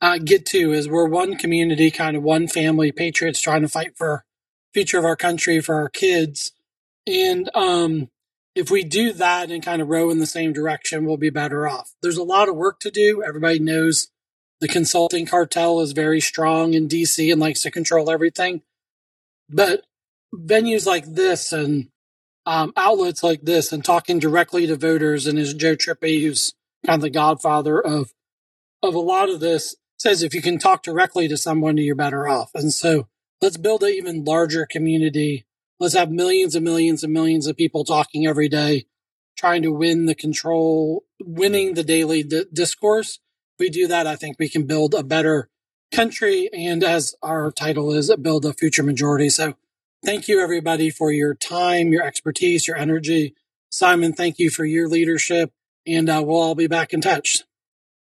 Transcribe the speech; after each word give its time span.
uh, 0.00 0.18
get 0.18 0.46
to 0.46 0.72
is 0.72 0.88
we're 0.88 1.08
one 1.08 1.36
community, 1.36 1.90
kind 1.90 2.16
of 2.16 2.22
one 2.22 2.48
family, 2.48 2.92
patriots 2.92 3.40
trying 3.40 3.62
to 3.62 3.68
fight 3.68 3.96
for 3.96 4.24
future 4.74 4.98
of 4.98 5.04
our 5.04 5.16
country 5.16 5.60
for 5.60 5.76
our 5.76 5.88
kids, 5.88 6.52
and 7.06 7.50
um, 7.54 8.08
if 8.54 8.70
we 8.70 8.84
do 8.84 9.12
that 9.12 9.50
and 9.50 9.64
kind 9.64 9.80
of 9.80 9.88
row 9.88 10.10
in 10.10 10.18
the 10.18 10.26
same 10.26 10.52
direction, 10.52 11.04
we'll 11.04 11.16
be 11.16 11.30
better 11.30 11.66
off. 11.66 11.92
There's 12.02 12.18
a 12.18 12.22
lot 12.22 12.48
of 12.48 12.56
work 12.56 12.80
to 12.80 12.90
do. 12.90 13.22
Everybody 13.22 13.58
knows 13.58 14.08
the 14.60 14.68
consulting 14.68 15.26
cartel 15.26 15.80
is 15.80 15.92
very 15.92 16.20
strong 16.20 16.74
in 16.74 16.88
DC 16.88 17.32
and 17.32 17.40
likes 17.40 17.62
to 17.62 17.70
control 17.70 18.10
everything, 18.10 18.62
but 19.48 19.84
venues 20.34 20.86
like 20.86 21.04
this 21.06 21.52
and 21.52 21.88
um, 22.46 22.72
outlets 22.76 23.22
like 23.22 23.42
this 23.42 23.72
and 23.72 23.84
talking 23.84 24.18
directly 24.18 24.66
to 24.66 24.76
voters 24.76 25.26
and 25.26 25.38
as 25.38 25.54
Joe 25.54 25.76
Trippi, 25.76 26.22
who's 26.22 26.54
kind 26.84 26.98
of 26.98 27.02
the 27.02 27.10
godfather 27.10 27.80
of 27.80 28.12
of 28.82 28.94
a 28.94 29.00
lot 29.00 29.28
of 29.28 29.40
this, 29.40 29.76
says 29.96 30.22
if 30.22 30.34
you 30.34 30.42
can 30.42 30.58
talk 30.58 30.82
directly 30.82 31.28
to 31.28 31.36
someone, 31.36 31.76
you're 31.76 31.94
better 31.94 32.28
off. 32.28 32.50
And 32.54 32.72
so 32.72 33.06
let's 33.40 33.56
build 33.56 33.84
an 33.84 33.90
even 33.90 34.24
larger 34.24 34.66
community. 34.66 35.46
Let's 35.78 35.94
have 35.94 36.10
millions 36.10 36.54
and 36.56 36.64
millions 36.64 37.04
and 37.04 37.12
millions 37.12 37.46
of 37.46 37.56
people 37.56 37.84
talking 37.84 38.26
every 38.26 38.48
day, 38.48 38.86
trying 39.36 39.62
to 39.62 39.72
win 39.72 40.06
the 40.06 40.16
control, 40.16 41.04
winning 41.20 41.74
the 41.74 41.84
daily 41.84 42.24
di- 42.24 42.44
discourse. 42.52 43.20
If 43.54 43.60
we 43.60 43.70
do 43.70 43.86
that, 43.86 44.06
I 44.08 44.16
think 44.16 44.36
we 44.38 44.48
can 44.48 44.66
build 44.66 44.94
a 44.94 45.04
better 45.04 45.48
country. 45.92 46.50
And 46.52 46.82
as 46.82 47.14
our 47.22 47.52
title 47.52 47.92
is, 47.92 48.12
build 48.20 48.44
a 48.44 48.52
future 48.52 48.82
majority. 48.82 49.28
So 49.28 49.54
Thank 50.04 50.28
you, 50.28 50.40
everybody, 50.42 50.90
for 50.90 51.12
your 51.12 51.34
time, 51.34 51.92
your 51.92 52.04
expertise, 52.04 52.66
your 52.66 52.76
energy. 52.76 53.34
Simon, 53.70 54.14
thank 54.14 54.38
you 54.38 54.50
for 54.50 54.64
your 54.64 54.88
leadership, 54.88 55.52
and 55.86 56.08
uh, 56.08 56.22
we'll 56.26 56.40
all 56.40 56.54
be 56.54 56.68
back 56.68 56.94
in 56.94 57.02
touch. 57.02 57.44